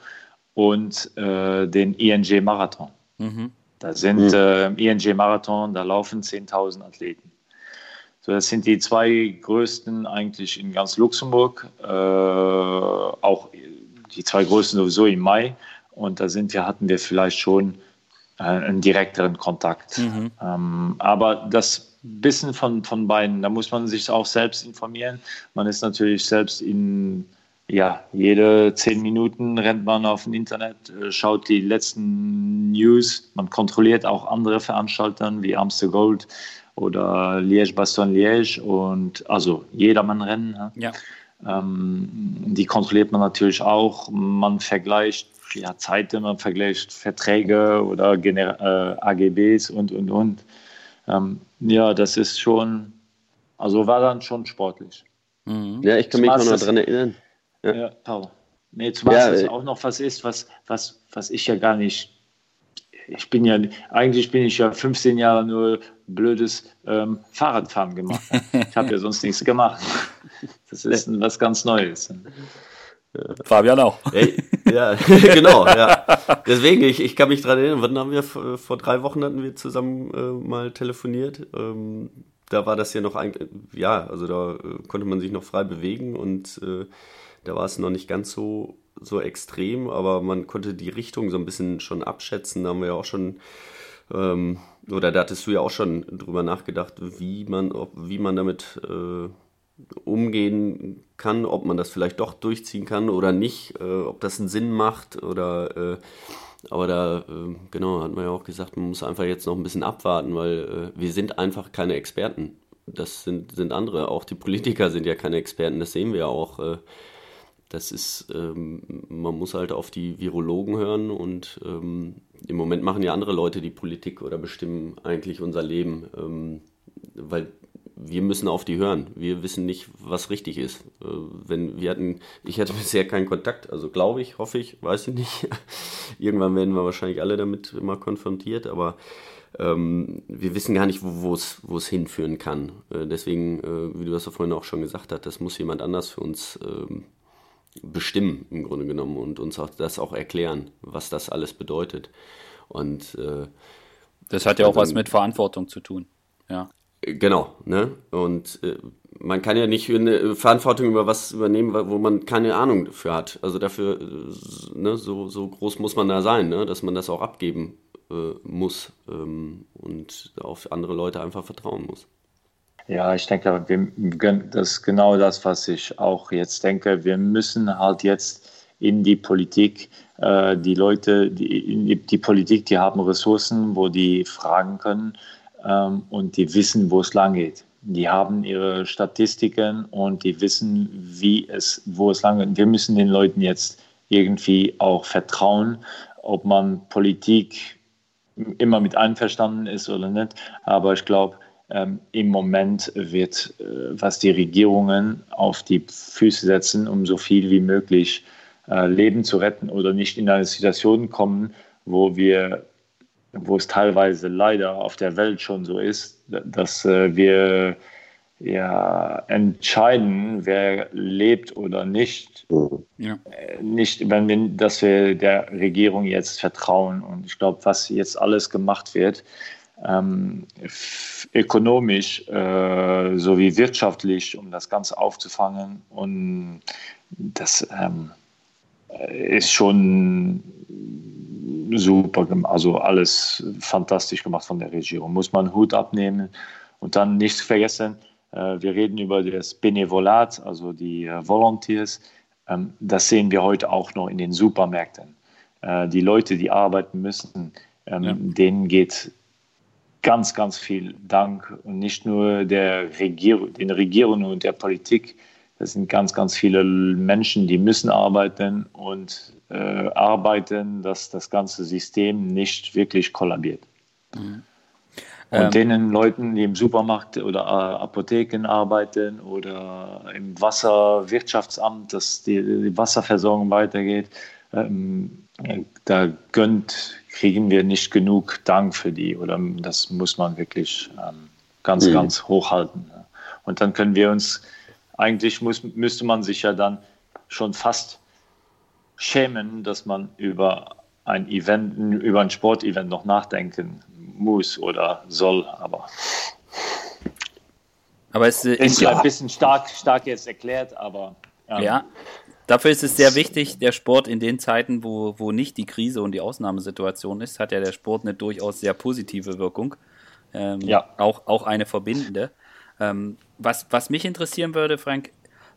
und 0.54 1.16
äh, 1.16 1.66
den 1.68 1.94
ING 1.94 2.44
Marathon. 2.44 2.90
Mhm. 3.18 3.52
Da 3.78 3.94
sind 3.94 4.18
mhm. 4.18 4.35
äh, 4.35 4.90
ING 4.90 5.16
Marathon, 5.16 5.73
da 5.73 5.85
laufen 5.85 6.23
10.000 6.23 6.82
Athleten. 6.82 7.30
So, 8.20 8.32
das 8.32 8.49
sind 8.49 8.66
die 8.66 8.78
zwei 8.78 9.38
größten 9.40 10.06
eigentlich 10.06 10.61
in 10.61 10.73
ganz 10.73 10.97
Luxemburg, 10.99 11.68
äh, 11.80 11.87
auch 11.87 13.49
die 14.17 14.25
zwei 14.25 14.45
größten 14.45 14.79
sowieso 14.79 15.07
im 15.07 15.21
Mai. 15.21 15.55
Und 15.93 16.21
da 16.21 16.29
sind 16.29 16.53
wir, 16.53 16.67
hatten 16.67 16.88
wir 16.88 16.99
vielleicht 16.99 17.38
schon 17.38 17.75
äh, 18.38 18.45
einen 18.45 18.81
direkteren 18.81 19.37
Kontakt. 19.37 19.99
Mhm. 19.99 20.31
Ähm, 20.41 20.95
aber 20.99 21.49
das 21.50 21.88
bisschen 22.03 22.55
von, 22.55 22.85
von 22.85 23.07
beiden, 23.07 23.43
da 23.43 23.49
muss 23.49 23.71
man 23.71 23.87
sich 23.87 24.09
auch 24.11 24.27
selbst 24.27 24.65
informieren. 24.65 25.21
Man 25.55 25.67
ist 25.67 25.83
natürlich 25.83 26.25
selbst 26.25 26.62
in, 26.62 27.25
ja, 27.69 28.03
jede 28.12 28.75
zehn 28.75 29.03
Minuten 29.03 29.59
rennt 29.59 29.85
man 29.85 30.07
auf 30.07 30.25
dem 30.25 30.35
Internet, 30.35 30.77
äh, 30.91 31.11
schaut 31.11 31.49
die 31.49 31.61
letzten 31.61 32.71
News. 32.71 33.31
Man 33.35 33.50
kontrolliert 33.50 34.07
auch 34.07 34.27
andere 34.31 34.61
Veranstalter 34.61 35.31
wie 35.43 35.57
Amstel 35.57 35.91
Gold 35.91 36.29
oder 36.77 37.41
Liège-Bastogne-Liège 37.41 38.61
und 38.61 39.29
also 39.29 39.65
Jedermann-Rennen. 39.73 40.71
Ja. 40.77 40.93
Ähm, 41.47 42.09
die 42.47 42.66
kontrolliert 42.66 43.12
man 43.12 43.21
natürlich 43.21 43.62
auch. 43.62 44.11
Man 44.11 44.61
vergleicht 44.61 45.28
ja, 45.54 45.76
Zeiten, 45.76 46.23
man 46.23 46.38
vergleicht 46.38 46.92
Verträge 46.92 47.83
oder 47.85 48.16
Gener 48.16 48.61
äh, 48.61 49.04
AGBs 49.04 49.71
und, 49.71 49.92
und, 49.92 50.11
und. 50.11 50.45
Ähm, 51.07 51.40
ja, 51.61 51.95
das 51.95 52.16
ist 52.16 52.38
schon, 52.38 52.92
also 53.57 53.87
war 53.87 54.00
dann 54.00 54.21
schon 54.21 54.45
sportlich. 54.47 55.04
Mhm. 55.47 55.80
Ja, 55.83 55.97
ich 55.97 56.11
kann 56.11 56.21
mich 56.21 56.30
auch 56.30 56.38
noch 56.38 56.59
daran 56.59 56.76
erinnern. 56.76 57.14
Ja, 57.62 57.75
ja 57.75 57.88
Paul. 58.04 58.28
Nee, 58.73 58.92
zumal 58.92 59.14
ja, 59.14 59.30
das 59.30 59.42
äh, 59.42 59.49
auch 59.49 59.62
noch 59.62 59.83
was 59.83 60.00
ist, 60.00 60.23
was, 60.25 60.49
was, 60.66 61.02
was 61.12 61.30
ich 61.30 61.47
ja 61.47 61.57
gar 61.57 61.76
nicht 61.76 62.14
ich 63.09 63.30
bin 63.30 63.45
ja, 63.45 63.59
eigentlich 63.90 64.30
bin 64.30 64.45
ich 64.45 64.59
ja 64.59 64.71
15 64.71 65.16
Jahre 65.16 65.42
nur 65.45 65.80
blödes 66.07 66.71
ähm, 66.87 67.18
Fahrradfahren 67.33 67.95
gemacht. 67.95 68.21
Ich 68.52 68.76
habe 68.76 68.90
ja 68.90 68.99
sonst 68.99 69.23
nichts 69.23 69.42
gemacht. 69.45 69.83
Das 70.70 70.84
ist 70.84 71.20
was 71.20 71.38
ganz 71.38 71.64
Neues. 71.64 72.12
Fabian 73.44 73.80
auch. 73.80 73.98
Ey, 74.12 74.37
ja, 74.70 74.94
genau, 75.06 75.66
ja. 75.66 76.04
Deswegen, 76.46 76.82
ich, 76.82 77.00
ich 77.00 77.16
kann 77.16 77.28
mich 77.28 77.42
dran 77.42 77.58
erinnern, 77.58 77.82
wann 77.82 77.98
haben 77.98 78.10
wir, 78.10 78.22
vor 78.22 78.76
drei 78.76 79.02
Wochen 79.02 79.25
hatten 79.25 79.42
wir 79.42 79.56
zusammen 79.56 80.12
äh, 80.12 80.46
mal 80.46 80.72
telefoniert. 80.72 81.46
Ähm, 81.56 82.10
da 82.48 82.66
war 82.66 82.76
das 82.76 82.94
ja 82.94 83.00
noch 83.00 83.14
ein, 83.14 83.32
ja, 83.72 84.06
also 84.06 84.26
da 84.26 84.54
äh, 84.54 84.82
konnte 84.87 85.06
man 85.06 85.20
sich 85.20 85.32
noch 85.32 85.42
frei 85.42 85.64
bewegen 85.64 86.16
und 86.16 86.60
äh, 86.62 86.87
da 87.44 87.54
war 87.54 87.64
es 87.64 87.78
noch 87.78 87.90
nicht 87.90 88.08
ganz 88.08 88.32
so, 88.32 88.78
so 89.00 89.20
extrem, 89.20 89.88
aber 89.88 90.22
man 90.22 90.46
konnte 90.46 90.75
die 90.75 90.88
Richtung 90.88 91.30
so 91.30 91.38
ein 91.38 91.44
bisschen 91.44 91.80
schon 91.80 92.02
abschätzen. 92.02 92.64
Da 92.64 92.70
haben 92.70 92.80
wir 92.80 92.88
ja 92.88 92.94
auch 92.94 93.04
schon, 93.04 93.40
ähm, 94.12 94.58
oder 94.90 95.12
da 95.12 95.20
hattest 95.20 95.46
du 95.46 95.52
ja 95.52 95.60
auch 95.60 95.70
schon 95.70 96.04
drüber 96.10 96.42
nachgedacht, 96.42 96.94
wie 96.98 97.44
man, 97.44 97.72
ob, 97.72 97.92
wie 97.96 98.18
man 98.18 98.37
damit 98.37 98.80
äh, 98.84 99.28
umgehen 100.04 101.04
kann, 101.16 101.44
ob 101.44 101.64
man 101.64 101.76
das 101.76 101.90
vielleicht 101.90 102.20
doch 102.20 102.35
durchziehen 102.35 102.85
kann 102.85 103.08
oder 103.08 103.32
nicht, 103.32 103.80
äh, 103.80 104.02
ob 104.02 104.20
das 104.20 104.38
einen 104.40 104.49
Sinn 104.49 104.73
macht 104.73 105.23
oder 105.23 105.94
äh, 105.94 105.99
aber 106.70 106.87
da, 106.87 107.18
äh, 107.20 107.54
genau, 107.70 108.02
hat 108.02 108.14
man 108.14 108.25
ja 108.25 108.30
auch 108.30 108.44
gesagt, 108.44 108.76
man 108.76 108.88
muss 108.88 109.02
einfach 109.02 109.25
jetzt 109.25 109.47
noch 109.47 109.56
ein 109.56 109.62
bisschen 109.62 109.82
abwarten, 109.82 110.35
weil 110.35 110.92
äh, 110.97 111.00
wir 111.00 111.12
sind 111.12 111.38
einfach 111.38 111.73
keine 111.73 111.94
Experten. 111.94 112.56
Das 112.87 113.25
sind, 113.25 113.54
sind 113.54 113.73
andere. 113.73 114.08
Auch 114.08 114.25
die 114.25 114.35
Politiker 114.35 114.90
sind 114.90 115.06
ja 115.06 115.14
keine 115.14 115.37
Experten, 115.37 115.78
das 115.78 115.92
sehen 115.92 116.12
wir 116.12 116.20
ja 116.20 116.26
auch. 116.26 116.58
Äh, 116.58 116.78
das 117.68 117.92
ist, 117.92 118.28
ähm, 118.35 118.82
man 119.08 119.38
muss 119.38 119.54
halt 119.54 119.73
auf 119.73 119.90
die 119.90 120.18
Virologen 120.18 120.78
hören 120.78 121.11
und 121.11 121.61
ähm, 121.64 122.16
im 122.47 122.56
Moment 122.56 122.82
machen 122.82 123.02
ja 123.02 123.12
andere 123.12 123.32
Leute 123.32 123.61
die 123.61 123.70
Politik 123.70 124.23
oder 124.23 124.38
bestimmen 124.38 124.97
eigentlich 125.04 125.42
unser 125.42 125.62
Leben, 125.62 126.08
ähm, 126.16 126.61
weil 127.14 127.52
wir 128.00 128.23
müssen 128.23 128.49
auf 128.49 128.64
die 128.64 128.76
hören. 128.76 129.09
Wir 129.17 129.43
wissen 129.43 129.67
nicht, 129.67 129.88
was 129.99 130.31
richtig 130.31 130.57
ist. 130.57 130.83
Äh, 131.02 131.07
wenn 131.47 131.81
wir 131.81 131.90
hatten, 131.90 132.21
ich 132.45 132.61
hatte 132.61 132.73
bisher 132.78 133.07
keinen 133.07 133.26
Kontakt, 133.26 133.71
also 133.71 133.88
glaube 133.88 134.23
ich, 134.23 134.38
hoffe 134.38 134.59
ich, 134.59 134.83
weiß 134.83 135.09
ich 135.09 135.14
nicht. 135.14 135.49
Irgendwann 136.19 136.55
werden 136.55 136.75
wir 136.75 136.85
wahrscheinlich 136.85 137.21
alle 137.21 137.37
damit 137.37 137.73
immer 137.73 137.97
konfrontiert, 137.97 138.67
aber 138.67 138.97
ähm, 139.59 140.23
wir 140.28 140.55
wissen 140.55 140.75
gar 140.75 140.87
nicht, 140.87 141.00
wo 141.02 141.35
es 141.35 141.88
hinführen 141.88 142.38
kann. 142.38 142.73
Äh, 142.90 143.07
deswegen, 143.07 143.61
äh, 143.61 143.99
wie 143.99 144.05
du 144.05 144.12
das 144.12 144.26
ja 144.26 144.33
vorhin 144.33 144.52
auch 144.52 144.64
schon 144.64 144.81
gesagt 144.81 145.11
hast, 145.12 145.26
das 145.26 145.40
muss 145.40 145.59
jemand 145.59 145.83
anders 145.83 146.11
für 146.11 146.21
uns 146.21 146.59
ähm, 146.62 147.05
bestimmen 147.83 148.47
im 148.50 148.64
Grunde 148.64 148.87
genommen 148.87 149.17
und 149.17 149.40
uns 149.40 149.59
auch 149.59 149.71
das 149.71 149.99
auch 149.99 150.12
erklären, 150.12 150.71
was 150.83 151.11
das 151.11 151.28
alles 151.28 151.52
bedeutet. 151.52 152.11
Und 152.69 153.14
äh, 153.17 153.47
das 154.28 154.47
hat 154.47 154.59
ja 154.59 154.67
auch 154.67 154.76
was 154.76 154.93
mit 154.93 155.09
Verantwortung 155.09 155.69
zu 155.69 155.81
tun. 155.81 156.07
Ja. 156.49 156.71
Genau, 157.15 157.55
ne? 157.65 157.93
Und 158.11 158.61
äh, 158.62 158.77
man 159.21 159.43
kann 159.43 159.57
ja 159.57 159.67
nicht 159.67 159.91
eine 159.91 160.35
Verantwortung 160.35 160.87
über 160.87 161.07
was 161.07 161.33
übernehmen, 161.33 161.75
wo 161.91 161.99
man 161.99 162.25
keine 162.27 162.55
Ahnung 162.55 162.87
dafür 162.87 163.15
hat. 163.15 163.38
Also 163.43 163.59
dafür, 163.59 164.00
äh, 164.00 164.79
ne, 164.79 164.97
so, 164.97 165.29
so 165.29 165.49
groß 165.49 165.79
muss 165.79 165.97
man 165.97 166.09
da 166.09 166.23
sein, 166.23 166.49
ne? 166.49 166.67
dass 166.67 166.83
man 166.83 166.95
das 166.95 167.11
auch 167.11 167.21
abgeben 167.21 167.79
äh, 168.11 168.33
muss 168.43 168.93
ähm, 169.09 169.67
und 169.75 170.33
auf 170.41 170.71
andere 170.73 170.95
Leute 170.95 171.21
einfach 171.21 171.45
vertrauen 171.45 171.87
muss. 171.87 172.07
Ja, 172.87 173.15
ich 173.15 173.27
denke, 173.27 173.65
wir, 173.67 174.33
das 174.50 174.71
ist 174.71 174.83
genau 174.83 175.19
das, 175.19 175.45
was 175.45 175.69
ich 175.69 175.99
auch 175.99 176.33
jetzt 176.33 176.65
denke. 176.65 177.05
Wir 177.05 177.19
müssen 177.19 177.79
halt 177.79 178.03
jetzt 178.03 178.50
in 178.81 179.03
die 179.03 179.17
Politik, 179.17 179.91
äh, 180.19 180.57
die 180.57 180.75
Leute, 180.75 181.31
die, 181.31 181.97
die 181.97 182.19
Politik, 182.19 182.67
die 182.67 182.79
haben 182.79 183.00
Ressourcen, 183.00 183.77
wo 183.77 183.88
die 183.88 184.25
fragen 184.25 184.79
können 184.79 185.18
ähm, 185.64 186.03
und 186.11 186.37
die 186.37 186.53
wissen, 186.55 186.90
wo 186.90 187.01
es 187.01 187.14
lang 187.14 187.35
geht. 187.35 187.64
Die 187.83 188.09
haben 188.09 188.44
ihre 188.44 188.87
Statistiken 188.87 189.85
und 189.87 190.25
die 190.25 190.40
wissen, 190.40 190.88
wie 190.92 191.49
es, 191.49 191.83
wo 191.87 192.11
es 192.11 192.23
lang 192.23 192.38
geht. 192.38 192.57
Wir 192.57 192.66
müssen 192.66 192.97
den 192.97 193.09
Leuten 193.09 193.40
jetzt 193.40 193.83
irgendwie 194.09 194.75
auch 194.79 195.05
vertrauen, 195.05 195.79
ob 196.23 196.44
man 196.44 196.81
Politik 196.88 197.79
immer 198.59 198.81
mit 198.81 198.97
einverstanden 198.97 199.66
ist 199.66 199.88
oder 199.88 200.09
nicht. 200.09 200.35
Aber 200.64 200.92
ich 200.92 201.05
glaube, 201.05 201.37
ähm, 201.71 202.01
im 202.12 202.29
Moment 202.29 202.90
wird, 202.94 203.55
äh, 203.59 203.64
was 204.01 204.18
die 204.18 204.31
Regierungen 204.31 205.23
auf 205.31 205.62
die 205.62 205.85
Füße 205.88 206.47
setzen, 206.47 206.88
um 206.88 207.05
so 207.05 207.16
viel 207.16 207.51
wie 207.51 207.61
möglich 207.61 208.25
äh, 208.68 208.87
Leben 208.87 209.25
zu 209.25 209.38
retten 209.38 209.68
oder 209.68 209.92
nicht 209.92 210.18
in 210.18 210.29
eine 210.29 210.44
Situation 210.44 211.11
kommen, 211.11 211.55
wo 211.85 212.16
wir 212.16 212.64
wo 213.44 213.57
es 213.57 213.66
teilweise 213.66 214.29
leider 214.29 214.74
auf 214.74 214.96
der 214.96 215.16
Welt 215.16 215.40
schon 215.40 215.64
so 215.64 215.79
ist, 215.79 216.22
dass 216.29 216.85
äh, 216.85 217.14
wir 217.14 217.77
ja 218.40 219.18
entscheiden, 219.29 220.46
wer 220.46 220.88
lebt 220.92 221.57
oder 221.57 221.85
nicht. 221.85 222.46
Ja. 222.98 223.18
Äh, 223.31 223.62
nicht, 223.62 224.09
wenn 224.09 224.29
wir, 224.29 224.48
dass 224.51 224.83
wir 224.83 225.14
der 225.14 225.51
Regierung 225.51 226.05
jetzt 226.05 226.40
vertrauen. 226.40 227.03
Und 227.03 227.27
ich 227.27 227.38
glaube, 227.38 227.64
was 227.64 227.88
jetzt 227.88 228.20
alles 228.20 228.48
gemacht 228.51 228.94
wird, 228.94 229.24
ähm, 229.85 230.46
ökonomisch 231.35 232.29
äh, 232.29 233.16
sowie 233.16 233.57
wirtschaftlich, 233.57 234.37
um 234.37 234.51
das 234.51 234.68
Ganze 234.68 234.98
aufzufangen. 234.98 235.83
Und 235.90 236.61
das 237.11 237.66
ähm, 237.79 238.11
ist 239.11 239.53
schon 239.53 240.42
super, 241.77 242.27
also 242.44 242.79
alles 242.79 243.44
fantastisch 243.61 244.22
gemacht 244.22 244.44
von 244.44 244.59
der 244.59 244.72
Regierung. 244.72 245.12
Muss 245.12 245.33
man 245.33 245.55
Hut 245.55 245.74
abnehmen 245.74 246.29
und 246.81 246.96
dann 246.96 247.16
nicht 247.18 247.40
vergessen, 247.40 247.96
äh, 248.33 248.61
wir 248.61 248.74
reden 248.74 248.98
über 248.98 249.22
das 249.22 249.55
Benevolat, 249.55 250.40
also 250.44 250.72
die 250.72 251.07
äh, 251.07 251.27
Volunteers. 251.27 252.01
Ähm, 252.48 252.72
das 252.81 253.09
sehen 253.09 253.31
wir 253.31 253.42
heute 253.42 253.70
auch 253.70 253.94
noch 253.94 254.09
in 254.09 254.18
den 254.18 254.33
Supermärkten. 254.33 255.16
Äh, 255.62 255.88
die 255.88 256.01
Leute, 256.01 256.37
die 256.37 256.51
arbeiten 256.51 257.03
müssen, 257.03 257.53
ähm, 257.87 258.03
ja. 258.05 258.14
denen 258.18 258.68
geht 258.68 259.11
ganz, 260.03 260.35
ganz 260.35 260.59
viel 260.59 260.94
Dank 261.07 261.59
und 261.64 261.79
nicht 261.79 262.07
nur 262.07 262.44
der 262.44 262.98
Regierung, 262.98 263.53
den 263.55 263.70
Regierungen 263.70 264.24
und 264.24 264.44
der 264.44 264.53
Politik. 264.53 265.16
Das 265.59 265.73
sind 265.73 265.88
ganz, 265.88 266.12
ganz 266.14 266.37
viele 266.37 266.62
Menschen, 266.62 267.47
die 267.47 267.59
müssen 267.59 267.90
arbeiten 267.90 268.66
und 268.73 269.33
äh, 269.51 269.88
arbeiten, 269.94 270.83
dass 270.83 271.11
das 271.11 271.31
ganze 271.31 271.64
System 271.64 272.29
nicht 272.29 272.75
wirklich 272.75 273.12
kollabiert. 273.12 273.62
Mhm. 274.14 274.42
Und 275.31 275.40
ähm, 275.40 275.51
denen 275.51 275.90
Leuten, 275.90 276.35
die 276.35 276.44
im 276.44 276.55
Supermarkt 276.55 277.18
oder 277.18 277.40
äh, 277.40 277.83
Apotheken 277.83 278.47
arbeiten 278.47 279.21
oder 279.21 280.05
im 280.14 280.40
Wasserwirtschaftsamt, 280.40 281.92
dass 281.92 282.23
die, 282.23 282.42
die 282.42 282.77
Wasserversorgung 282.77 283.51
weitergeht, 283.51 284.09
ähm, 284.55 285.25
da 285.85 286.09
gönnt, 286.33 286.97
kriegen 287.11 287.51
wir 287.51 287.62
nicht 287.62 287.90
genug 287.90 288.40
Dank 288.44 288.75
für 288.75 288.90
die. 288.90 289.16
Oder 289.16 289.38
das 289.59 289.90
muss 289.90 290.18
man 290.18 290.37
wirklich 290.37 290.90
ähm, 290.97 291.29
ganz, 291.62 291.87
mhm. 291.87 291.92
ganz 291.92 292.25
hochhalten. 292.25 292.90
Und 293.44 293.61
dann 293.61 293.73
können 293.73 293.94
wir 293.94 294.11
uns, 294.11 294.42
eigentlich 294.98 295.40
muss, 295.40 295.62
müsste 295.62 296.04
man 296.04 296.22
sich 296.22 296.42
ja 296.42 296.52
dann 296.52 296.78
schon 297.28 297.54
fast 297.54 298.00
schämen, 298.96 299.64
dass 299.64 299.87
man 299.87 300.11
über 300.18 300.76
ein 301.04 301.28
Event, 301.30 301.78
über 302.02 302.20
ein 302.20 302.28
Sportevent 302.28 302.90
noch 302.90 303.06
nachdenken 303.06 303.80
muss 304.16 304.58
oder 304.58 305.04
soll, 305.08 305.46
aber. 305.46 305.87
Aber 308.12 308.26
es 308.26 308.44
ist 308.44 308.80
ja 308.80 308.96
ein 308.96 309.02
bisschen 309.02 309.28
stark, 309.28 309.70
stark 309.70 310.06
jetzt 310.06 310.26
erklärt, 310.26 310.76
aber. 310.76 311.14
Ja. 311.48 311.61
ja. 311.61 311.84
Dafür 312.46 312.70
ist 312.70 312.82
es 312.82 312.96
sehr 312.96 313.14
wichtig, 313.14 313.58
der 313.58 313.72
Sport 313.72 314.08
in 314.08 314.20
den 314.20 314.38
Zeiten, 314.38 314.82
wo, 314.82 315.14
wo 315.18 315.32
nicht 315.32 315.58
die 315.58 315.66
Krise 315.66 316.02
und 316.02 316.12
die 316.12 316.20
Ausnahmesituation 316.20 317.20
ist, 317.20 317.38
hat 317.38 317.52
ja 317.52 317.61
der 317.61 317.72
Sport 317.72 318.02
eine 318.02 318.14
durchaus 318.14 318.61
sehr 318.61 318.72
positive 318.72 319.38
Wirkung. 319.38 319.76
Ähm, 320.32 320.61
ja. 320.62 320.88
Auch, 320.96 321.26
auch 321.26 321.42
eine 321.42 321.66
verbindende. 321.66 322.30
Ähm, 322.81 323.17
was, 323.38 323.67
was 323.71 323.91
mich 323.91 324.05
interessieren 324.05 324.55
würde, 324.55 324.79
Frank, 324.79 325.11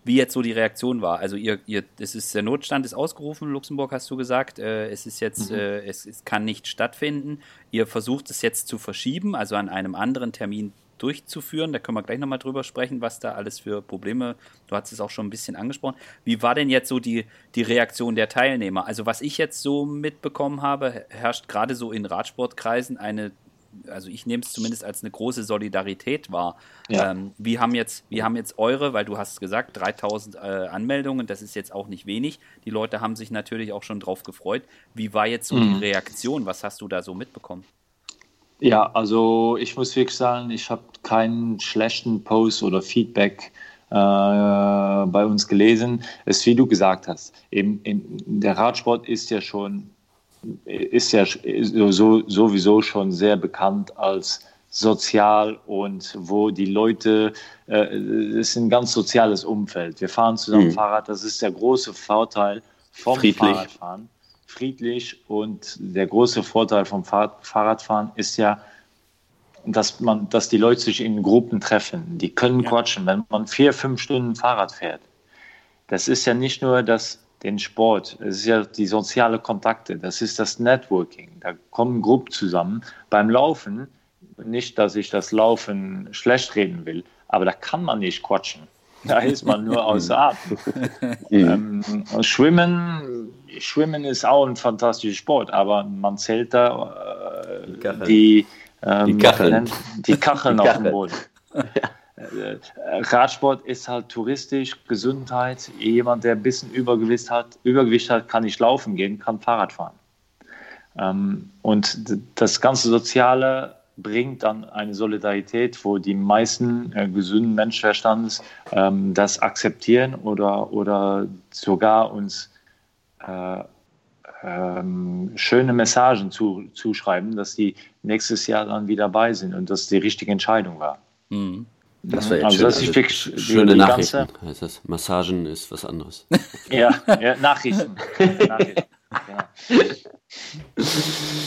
wie 0.04 0.16
jetzt 0.16 0.34
so 0.34 0.42
die 0.42 0.52
Reaktion 0.52 1.02
war. 1.02 1.20
Also 1.20 1.36
ihr, 1.36 1.60
ihr, 1.68 1.84
es 2.00 2.16
ist 2.16 2.34
der 2.34 2.42
Notstand 2.42 2.86
ist 2.86 2.94
ausgerufen, 2.94 3.52
Luxemburg 3.52 3.92
hast 3.92 4.10
du 4.10 4.18
gesagt. 4.18 4.58
Äh, 4.58 4.90
es 4.90 5.06
ist 5.06 5.20
jetzt, 5.20 5.52
mhm. 5.52 5.58
äh, 5.58 5.80
es, 5.82 6.06
es 6.06 6.26
kann 6.26 6.44
nicht 6.44 6.68
stattfinden. 6.68 7.40
Ihr 7.70 7.86
versucht 7.86 8.30
es 8.32 8.42
jetzt 8.42 8.68
zu 8.68 8.78
verschieben, 8.78 9.36
also 9.36 9.56
an 9.56 9.70
einem 9.70 9.96
anderen 9.96 10.32
Termin 10.32 10.74
durchzuführen. 10.98 11.74
Da 11.74 11.80
können 11.80 11.98
wir 11.98 12.04
gleich 12.04 12.20
nochmal 12.20 12.40
drüber 12.40 12.64
sprechen, 12.64 13.02
was 13.02 13.20
da 13.20 13.34
alles 13.34 13.60
für 13.60 13.82
Probleme, 13.82 14.36
du 14.68 14.76
hast 14.76 14.92
es 14.92 15.02
auch 15.02 15.10
schon 15.10 15.28
ein 15.28 15.32
bisschen 15.32 15.56
angesprochen. 15.56 15.96
Wie 16.24 16.42
war 16.42 16.56
denn 16.56 16.70
jetzt 16.70 16.90
so 16.90 17.00
die, 17.00 17.26
die 17.56 17.64
Reaktion 17.64 18.16
der 18.16 18.30
Teilnehmer? 18.30 18.88
Also 18.88 19.06
was 19.06 19.22
ich 19.22 19.38
jetzt 19.38 19.62
so 19.62 19.86
mitbekommen 19.86 20.62
habe, 20.62 21.06
herrscht 21.10 21.48
gerade 21.48 21.76
so 21.76 21.92
in 21.92 22.06
Radsportkreisen 22.06 22.98
eine 22.98 23.32
also 23.88 24.10
ich 24.10 24.26
nehme 24.26 24.44
es 24.44 24.52
zumindest 24.52 24.84
als 24.84 25.04
eine 25.04 25.12
große 25.12 25.44
Solidarität 25.44 26.32
wahr. 26.32 26.56
Ja. 26.90 27.12
Ähm, 27.12 27.32
wie, 27.38 27.60
haben 27.60 27.76
jetzt, 27.76 28.04
wie 28.10 28.24
haben 28.24 28.36
jetzt 28.36 28.58
eure, 28.58 28.94
weil 28.94 29.06
du 29.06 29.18
hast 29.18 29.40
gesagt, 29.40 29.78
3000 29.78 30.36
äh, 30.36 30.40
Anmeldungen, 30.40 31.28
das 31.28 31.42
ist 31.42 31.56
jetzt 31.56 31.74
auch 31.74 31.88
nicht 31.88 32.06
wenig. 32.06 32.40
Die 32.66 32.70
Leute 32.70 33.02
haben 33.02 33.16
sich 33.16 33.32
natürlich 33.32 33.74
auch 33.74 33.84
schon 33.84 34.00
drauf 34.00 34.24
gefreut. 34.24 34.64
Wie 34.94 35.14
war 35.14 35.28
jetzt 35.28 35.48
so 35.48 35.56
mhm. 35.56 35.76
die 35.76 35.86
Reaktion? 35.86 36.46
Was 36.46 36.64
hast 36.64 36.82
du 36.82 36.88
da 36.88 37.02
so 37.02 37.14
mitbekommen? 37.14 37.64
Ja, 38.60 38.92
also 38.94 39.58
ich 39.58 39.76
muss 39.76 39.96
wirklich 39.96 40.16
sagen, 40.16 40.52
ich 40.52 40.70
habe 40.70 40.84
keinen 41.02 41.60
schlechten 41.60 42.24
Post 42.24 42.62
oder 42.62 42.82
Feedback 42.82 43.52
äh, 43.90 43.94
bei 43.94 45.26
uns 45.26 45.48
gelesen. 45.48 46.04
Es 46.26 46.38
ist 46.38 46.46
wie 46.46 46.56
du 46.56 46.68
gesagt 46.68 47.08
hast, 47.08 47.34
eben, 47.50 47.82
eben, 47.84 48.18
der 48.26 48.58
Radsport 48.58 49.10
ist 49.10 49.32
ja 49.32 49.42
schon 49.42 49.90
ist 50.66 51.12
ja 51.12 51.26
so, 51.26 52.28
sowieso 52.28 52.82
schon 52.82 53.12
sehr 53.12 53.38
bekannt 53.38 53.98
als 53.98 54.42
sozial 54.70 55.60
und 55.66 56.16
wo 56.18 56.50
die 56.50 56.66
Leute, 56.66 57.34
äh, 57.68 57.84
es 57.84 58.50
ist 58.52 58.56
ein 58.56 58.70
ganz 58.70 58.94
soziales 58.94 59.44
Umfeld. 59.44 60.00
Wir 60.00 60.10
fahren 60.10 60.38
zusammen 60.38 60.68
mhm. 60.68 60.72
Fahrrad, 60.72 61.10
das 61.10 61.24
ist 61.24 61.42
der 61.42 61.52
große 61.52 61.94
Vorteil 61.94 62.64
vom 62.92 63.18
Friedlich. 63.18 63.36
Fahrradfahren. 63.38 64.10
Friedlich 64.48 65.22
und 65.30 65.78
der 65.80 66.08
große 66.08 66.44
Vorteil 66.44 66.86
vom 66.86 67.04
Fahrradfahren 67.04 68.12
ist 68.16 68.38
ja, 68.38 68.62
dass 69.66 70.00
man, 70.00 70.28
dass 70.30 70.50
die 70.50 70.58
Leute 70.58 70.82
sich 70.82 71.02
in 71.02 71.22
Gruppen 71.22 71.62
treffen. 71.62 72.18
Die 72.18 72.34
können 72.34 72.62
ja. 72.62 72.70
quatschen, 72.70 73.06
wenn 73.06 73.24
man 73.30 73.48
vier, 73.48 73.74
fünf 73.74 74.02
Stunden 74.02 74.36
Fahrrad 74.36 74.72
fährt. 74.72 75.02
Das 75.88 76.08
ist 76.08 76.26
ja 76.26 76.34
nicht 76.34 76.62
nur 76.62 76.84
das 76.84 77.20
den 77.44 77.58
Sport, 77.60 78.18
es 78.22 78.38
ist 78.38 78.46
ja 78.46 78.64
die 78.64 78.86
soziale 78.86 79.40
Kontakte, 79.40 79.98
das 79.98 80.22
ist 80.22 80.40
das 80.40 80.60
Networking. 80.60 81.30
Da 81.40 81.54
kommen 81.72 82.02
Gruppen 82.02 82.32
zusammen. 82.32 82.84
Beim 83.10 83.30
Laufen, 83.30 83.88
nicht, 84.44 84.78
dass 84.78 84.96
ich 84.96 85.10
das 85.10 85.32
Laufen 85.32 86.10
schlecht 86.12 86.56
reden 86.56 86.86
will, 86.86 87.04
aber 87.28 87.46
da 87.46 87.54
kann 87.54 87.84
man 87.84 88.00
nicht 88.00 88.22
quatschen. 88.24 88.68
Da 89.04 89.20
ist 89.20 89.44
man 89.44 89.66
nur 89.66 89.84
außer 89.84 90.18
Atem. 90.18 90.58
ähm, 91.32 91.84
Schwimmen, 92.22 93.32
Schwimmen 93.58 94.06
ist 94.06 94.24
auch 94.26 94.46
ein 94.46 94.56
fantastischer 94.56 95.18
Sport, 95.18 95.52
aber 95.52 95.84
man 95.84 96.18
zählt 96.18 96.54
da 96.54 97.64
äh, 97.64 98.06
die, 98.06 98.46
ähm, 98.84 99.06
die 99.08 99.18
Kacheln, 99.18 99.70
die 100.06 100.18
Kacheln 100.18 100.60
auf 100.60 100.74
dem 100.74 100.92
Boden. 100.92 101.14
Ja. 101.54 101.64
Äh, 102.34 102.58
Radsport 103.02 103.66
ist 103.66 103.88
halt 103.88 104.10
touristisch, 104.10 104.78
Gesundheit. 104.88 105.72
Jemand, 105.80 106.24
der 106.24 106.34
ein 106.34 106.44
bisschen 106.44 106.72
Übergewicht 106.72 107.30
hat, 107.30 107.58
Übergewicht 107.64 108.10
hat, 108.10 108.28
kann 108.28 108.44
nicht 108.44 108.60
laufen 108.60 108.96
gehen, 108.96 109.20
kann 109.20 109.40
Fahrrad 109.40 109.74
fahren. 109.74 109.96
Ähm, 110.98 111.50
und 111.62 111.98
das 112.36 112.62
ganze 112.62 112.90
Soziale 112.90 113.76
bringt 113.98 114.44
dann 114.44 114.64
eine 114.66 114.94
Solidarität, 114.94 115.84
wo 115.86 115.98
die 115.98 116.16
meisten 116.16 116.92
äh, 116.94 117.08
gesunden 117.08 117.56
Menschenverstandes 117.56 118.44
ähm, 118.72 119.14
das 119.14 119.40
akzeptieren 119.40 120.16
oder, 120.16 120.72
oder 120.72 121.28
sogar 121.52 122.12
uns 122.12 122.50
äh, 123.26 123.64
ähm, 124.44 125.32
schöne 125.36 125.74
Messagen 125.74 126.32
zu, 126.32 126.64
zuschreiben, 126.74 127.36
dass 127.36 127.56
die 127.56 127.76
nächstes 128.02 128.48
Jahr 128.48 128.66
dann 128.66 128.88
wieder 128.88 129.04
dabei 129.04 129.34
sind 129.34 129.54
und 129.54 129.70
das 129.70 129.88
die 129.88 129.98
richtige 129.98 130.32
Entscheidung 130.32 130.80
war. 130.80 130.98
Mhm. 131.30 131.66
Das 132.04 132.30
war 132.30 132.38
jetzt 132.38 132.46
also 132.46 132.58
schön, 132.58 132.66
das 132.66 132.82
ist 132.82 132.96
wirklich 132.96 133.26
also 133.34 133.38
schöne 133.38 133.72
die, 133.74 133.78
Nachrichten. 133.78 134.18
Ganze... 134.18 134.42
Heißt 134.42 134.62
das. 134.62 134.82
Massagen 134.86 135.46
ist 135.46 135.72
was 135.72 135.86
anderes. 135.86 136.26
ja, 136.70 136.90
ja, 137.20 137.36
Nachrichten. 137.36 137.96
Nachrichten. 138.48 138.84
Genau. 139.28 139.44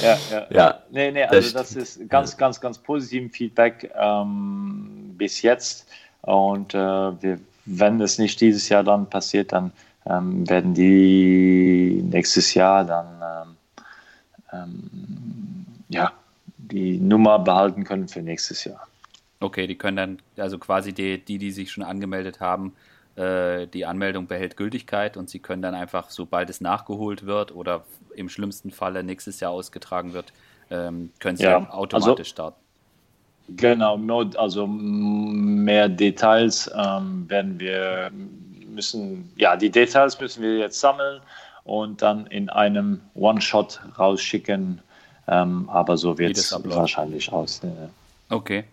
Ja, 0.02 0.18
ja. 0.30 0.46
ja. 0.50 0.82
Nee, 0.90 1.10
nee, 1.10 1.24
also 1.24 1.52
das, 1.52 1.72
das 1.72 1.76
ist 1.76 2.08
ganz, 2.08 2.36
ganz, 2.36 2.60
ganz 2.60 2.78
positiven 2.78 3.30
Feedback 3.30 3.90
ähm, 3.98 5.14
bis 5.16 5.42
jetzt. 5.42 5.88
Und 6.22 6.74
äh, 6.74 6.78
wir, 6.78 7.40
wenn 7.64 8.00
es 8.00 8.18
nicht 8.18 8.40
dieses 8.40 8.68
Jahr 8.68 8.84
dann 8.84 9.08
passiert, 9.08 9.52
dann 9.52 9.72
ähm, 10.06 10.48
werden 10.48 10.74
die 10.74 12.02
nächstes 12.10 12.54
Jahr 12.54 12.84
dann 12.84 13.06
ähm, 13.22 13.56
ähm 14.52 14.90
ja, 15.88 16.12
die 16.56 16.98
Nummer 16.98 17.38
behalten 17.38 17.84
können 17.84 18.08
für 18.08 18.20
nächstes 18.20 18.64
Jahr. 18.64 18.86
Okay, 19.44 19.66
die 19.66 19.76
können 19.76 19.96
dann, 19.96 20.18
also 20.42 20.58
quasi 20.58 20.94
die, 20.94 21.22
die, 21.22 21.36
die 21.36 21.50
sich 21.50 21.70
schon 21.70 21.84
angemeldet 21.84 22.40
haben, 22.40 22.72
äh, 23.16 23.66
die 23.66 23.84
Anmeldung 23.84 24.26
behält 24.26 24.56
Gültigkeit 24.56 25.18
und 25.18 25.28
sie 25.28 25.38
können 25.38 25.60
dann 25.60 25.74
einfach, 25.74 26.08
sobald 26.08 26.48
es 26.48 26.62
nachgeholt 26.62 27.26
wird 27.26 27.54
oder 27.54 27.84
im 28.16 28.30
schlimmsten 28.30 28.70
Falle 28.70 29.04
nächstes 29.04 29.40
Jahr 29.40 29.52
ausgetragen 29.52 30.14
wird, 30.14 30.32
ähm, 30.70 31.10
können 31.18 31.36
sie 31.36 31.44
ja, 31.44 31.70
automatisch 31.70 32.08
also, 32.08 32.24
starten. 32.24 32.56
Genau, 33.50 33.98
also 34.36 34.66
mehr 34.66 35.90
Details 35.90 36.70
ähm, 36.74 37.28
werden 37.28 37.60
wir 37.60 38.10
müssen, 38.66 39.30
ja, 39.36 39.56
die 39.56 39.70
Details 39.70 40.18
müssen 40.18 40.42
wir 40.42 40.56
jetzt 40.56 40.80
sammeln 40.80 41.20
und 41.64 42.00
dann 42.00 42.26
in 42.28 42.48
einem 42.48 43.02
One-Shot 43.12 43.80
rausschicken. 43.98 44.80
Ähm, 45.28 45.68
aber 45.68 45.98
so 45.98 46.16
wird 46.16 46.38
es 46.38 46.50
wahrscheinlich 46.64 47.30
aus. 47.30 47.62
Äh, 47.62 47.68
okay. 48.30 48.64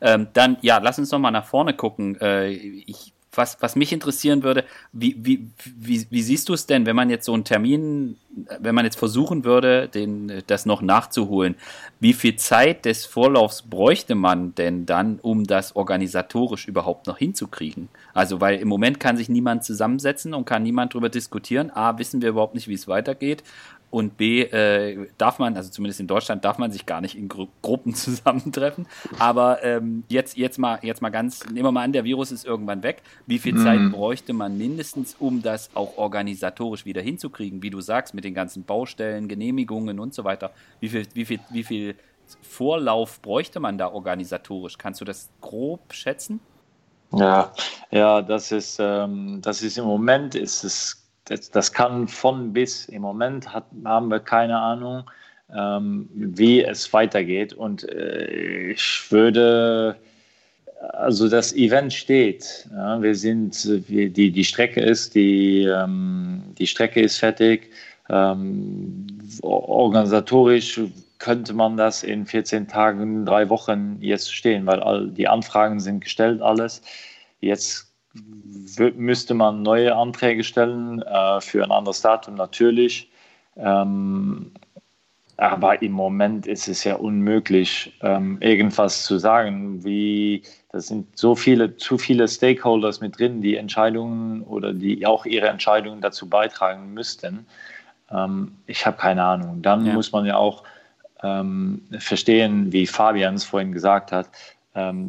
Ähm, 0.00 0.28
dann, 0.32 0.56
ja, 0.62 0.78
lass 0.78 0.98
uns 0.98 1.10
noch 1.10 1.18
mal 1.18 1.30
nach 1.30 1.46
vorne 1.46 1.74
gucken. 1.74 2.20
Äh, 2.20 2.50
ich, 2.50 3.12
was, 3.36 3.58
was 3.60 3.76
mich 3.76 3.92
interessieren 3.92 4.42
würde, 4.42 4.64
wie, 4.92 5.16
wie, 5.18 5.48
wie, 5.64 6.06
wie 6.10 6.22
siehst 6.22 6.48
du 6.48 6.54
es 6.54 6.66
denn, 6.66 6.86
wenn 6.86 6.96
man 6.96 7.10
jetzt 7.10 7.26
so 7.26 7.34
einen 7.34 7.44
Termin, 7.44 8.16
wenn 8.60 8.74
man 8.74 8.84
jetzt 8.84 8.98
versuchen 8.98 9.44
würde, 9.44 9.88
den, 9.88 10.42
das 10.46 10.66
noch 10.66 10.82
nachzuholen, 10.82 11.54
wie 12.00 12.12
viel 12.12 12.36
Zeit 12.36 12.84
des 12.84 13.06
Vorlaufs 13.06 13.62
bräuchte 13.62 14.14
man 14.14 14.54
denn 14.54 14.86
dann, 14.86 15.18
um 15.20 15.44
das 15.44 15.76
organisatorisch 15.76 16.68
überhaupt 16.68 17.06
noch 17.06 17.18
hinzukriegen? 17.18 17.88
Also, 18.14 18.40
weil 18.40 18.58
im 18.58 18.68
Moment 18.68 19.00
kann 19.00 19.16
sich 19.16 19.28
niemand 19.28 19.64
zusammensetzen 19.64 20.34
und 20.34 20.44
kann 20.44 20.62
niemand 20.62 20.94
darüber 20.94 21.08
diskutieren. 21.08 21.70
A, 21.70 21.98
wissen 21.98 22.22
wir 22.22 22.30
überhaupt 22.30 22.54
nicht, 22.54 22.68
wie 22.68 22.74
es 22.74 22.88
weitergeht 22.88 23.42
und 23.90 24.16
B, 24.16 24.42
äh, 24.42 25.08
darf 25.16 25.38
man, 25.38 25.56
also 25.56 25.70
zumindest 25.70 26.00
in 26.00 26.06
Deutschland, 26.06 26.44
darf 26.44 26.58
man 26.58 26.72
sich 26.72 26.86
gar 26.86 27.00
nicht 27.00 27.16
in 27.16 27.28
Gru 27.28 27.46
Gruppen 27.62 27.94
zusammentreffen. 27.94 28.86
Aber 29.18 29.62
ähm, 29.62 30.04
jetzt, 30.08 30.36
jetzt, 30.36 30.58
mal, 30.58 30.78
jetzt 30.82 31.02
mal 31.02 31.10
ganz, 31.10 31.46
nehmen 31.46 31.64
wir 31.64 31.72
mal 31.72 31.84
an, 31.84 31.92
der 31.92 32.04
Virus 32.04 32.32
ist 32.32 32.44
irgendwann 32.44 32.82
weg. 32.82 33.02
Wie 33.26 33.38
viel 33.38 33.56
Zeit 33.62 33.80
mhm. 33.80 33.92
bräuchte 33.92 34.32
man 34.32 34.58
mindestens, 34.58 35.16
um 35.18 35.40
das 35.42 35.70
auch 35.74 35.96
organisatorisch 35.96 36.84
wieder 36.84 37.00
hinzukriegen? 37.00 37.62
Wie 37.62 37.70
du 37.70 37.80
sagst, 37.80 38.12
mit 38.12 38.24
den 38.24 38.34
ganzen 38.34 38.64
Baustellen, 38.64 39.28
Genehmigungen 39.28 40.00
und 40.00 40.14
so 40.14 40.24
weiter. 40.24 40.50
Wie 40.80 40.88
viel, 40.88 41.06
wie 41.14 41.24
viel, 41.24 41.40
wie 41.50 41.64
viel 41.64 41.94
Vorlauf 42.42 43.22
bräuchte 43.22 43.60
man 43.60 43.78
da 43.78 43.88
organisatorisch? 43.88 44.78
Kannst 44.78 45.00
du 45.00 45.04
das 45.04 45.28
grob 45.40 45.92
schätzen? 45.92 46.40
Ja, 47.12 47.52
ja, 47.90 48.20
das 48.20 48.50
ist, 48.50 48.78
ähm, 48.80 49.40
das 49.42 49.62
ist 49.62 49.78
im 49.78 49.84
Moment 49.84 50.34
ist 50.34 50.64
es 50.64 51.05
das, 51.26 51.50
das 51.50 51.72
kann 51.72 52.08
von 52.08 52.52
bis. 52.52 52.86
Im 52.86 53.02
Moment 53.02 53.52
hat, 53.52 53.66
haben 53.84 54.08
wir 54.08 54.20
keine 54.20 54.58
Ahnung, 54.58 55.04
ähm, 55.54 56.08
wie 56.14 56.62
es 56.64 56.92
weitergeht. 56.92 57.52
Und 57.52 57.88
äh, 57.88 58.70
ich 58.72 59.06
würde, 59.10 59.96
also 60.92 61.28
das 61.28 61.54
Event 61.54 61.92
steht. 61.92 62.68
Ja, 62.72 63.02
wir 63.02 63.14
sind, 63.14 63.88
wir, 63.88 64.08
die, 64.10 64.30
die 64.30 64.44
Strecke 64.44 64.80
ist, 64.80 65.14
die, 65.14 65.64
ähm, 65.64 66.42
die 66.58 66.66
Strecke 66.66 67.00
ist 67.00 67.18
fertig. 67.18 67.70
Ähm, 68.08 69.06
organisatorisch 69.42 70.80
könnte 71.18 71.54
man 71.54 71.76
das 71.76 72.02
in 72.02 72.26
14 72.26 72.68
Tagen, 72.68 73.26
drei 73.26 73.48
Wochen 73.48 73.96
jetzt 74.00 74.32
stehen, 74.32 74.66
weil 74.66 74.80
all 74.80 75.08
die 75.08 75.26
Anfragen 75.26 75.80
sind 75.80 76.00
gestellt, 76.00 76.40
alles. 76.42 76.82
Jetzt 77.40 77.85
müsste 78.96 79.34
man 79.34 79.62
neue 79.62 79.94
Anträge 79.94 80.44
stellen 80.44 81.02
äh, 81.02 81.40
für 81.40 81.64
ein 81.64 81.70
anderes 81.70 82.00
Datum 82.00 82.34
natürlich. 82.34 83.10
Ähm, 83.56 84.52
aber 85.38 85.82
im 85.82 85.92
Moment 85.92 86.46
ist 86.46 86.66
es 86.66 86.84
ja 86.84 86.94
unmöglich, 86.94 87.92
ähm, 88.00 88.38
irgendwas 88.40 89.04
zu 89.04 89.18
sagen. 89.18 89.84
Wie, 89.84 90.42
da 90.72 90.80
sind 90.80 91.18
so 91.18 91.34
viele, 91.34 91.76
zu 91.76 91.98
viele 91.98 92.26
Stakeholders 92.26 93.00
mit 93.00 93.18
drin, 93.18 93.42
die 93.42 93.56
Entscheidungen 93.56 94.42
oder 94.42 94.72
die 94.72 95.04
auch 95.04 95.26
ihre 95.26 95.48
Entscheidungen 95.48 96.00
dazu 96.00 96.28
beitragen 96.28 96.94
müssten. 96.94 97.46
Ähm, 98.10 98.52
ich 98.66 98.86
habe 98.86 98.96
keine 98.96 99.24
Ahnung. 99.24 99.60
Dann 99.60 99.84
ja. 99.84 99.92
muss 99.92 100.10
man 100.10 100.24
ja 100.24 100.36
auch 100.36 100.62
ähm, 101.22 101.82
verstehen, 101.98 102.72
wie 102.72 102.86
Fabian 102.86 103.34
es 103.34 103.44
vorhin 103.44 103.72
gesagt 103.72 104.12
hat, 104.12 104.30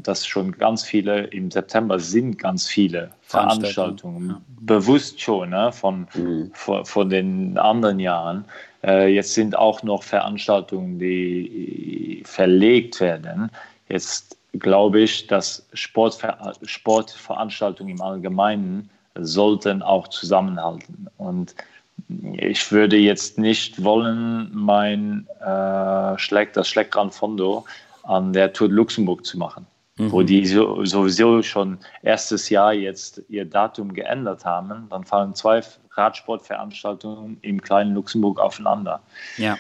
dass 0.03 0.25
schon 0.25 0.53
ganz 0.53 0.83
viele, 0.83 1.25
im 1.25 1.51
September 1.51 1.99
sind 1.99 2.39
ganz 2.39 2.67
viele 2.67 3.11
Veranstaltungen, 3.21 4.29
ja. 4.29 4.41
bewusst 4.61 5.19
schon 5.19 5.49
ne, 5.49 5.71
von, 5.73 6.07
mhm. 6.13 6.51
von, 6.53 6.85
von, 6.85 7.09
den 7.09 7.57
anderen 7.57 7.99
Jahren. 7.99 8.45
Äh, 8.83 9.13
jetzt 9.13 9.33
sind 9.33 9.57
auch 9.57 9.83
noch 9.83 10.03
Veranstaltungen, 10.03 10.99
die 10.99 12.23
verlegt 12.25 13.01
werden. 13.01 13.51
Jetzt 13.89 14.37
glaube 14.53 15.01
ich, 15.01 15.27
dass 15.27 15.67
Sportver 15.73 16.53
Sportveranstaltungen 16.63 17.95
im 17.95 18.01
Allgemeinen 18.01 18.89
sollten 19.15 19.81
auch 19.81 20.07
zusammenhalten. 20.07 21.07
Und 21.17 21.55
ich 22.37 22.71
würde 22.71 22.95
jetzt 22.95 23.37
nicht 23.37 23.83
wollen, 23.83 24.49
mein 24.53 25.27
äh, 25.41 26.17
Schleck, 26.17 26.53
das 26.53 26.69
Schleckrand 26.69 27.13
Fondo 27.13 27.65
an 28.07 28.33
der 28.33 28.53
Tour 28.53 28.69
de 28.69 28.75
Luxemburg 28.75 29.25
zu 29.25 29.37
machen. 29.37 29.67
Mhm. 29.97 30.11
Wo 30.11 30.21
die 30.21 30.45
so, 30.45 30.85
sowieso 30.85 31.41
schon 31.41 31.77
erstes 32.03 32.49
Jahr 32.49 32.73
jetzt 32.73 33.21
ihr 33.29 33.45
Datum 33.45 33.93
geändert 33.93 34.45
haben, 34.45 34.87
dann 34.89 35.03
fallen 35.03 35.33
zwei 35.33 35.61
Radsportveranstaltungen 35.91 37.37
im 37.41 37.61
kleinen 37.61 37.95
Luxemburg 37.95 38.39
aufeinander. 38.39 39.01
Ja. 39.37 39.57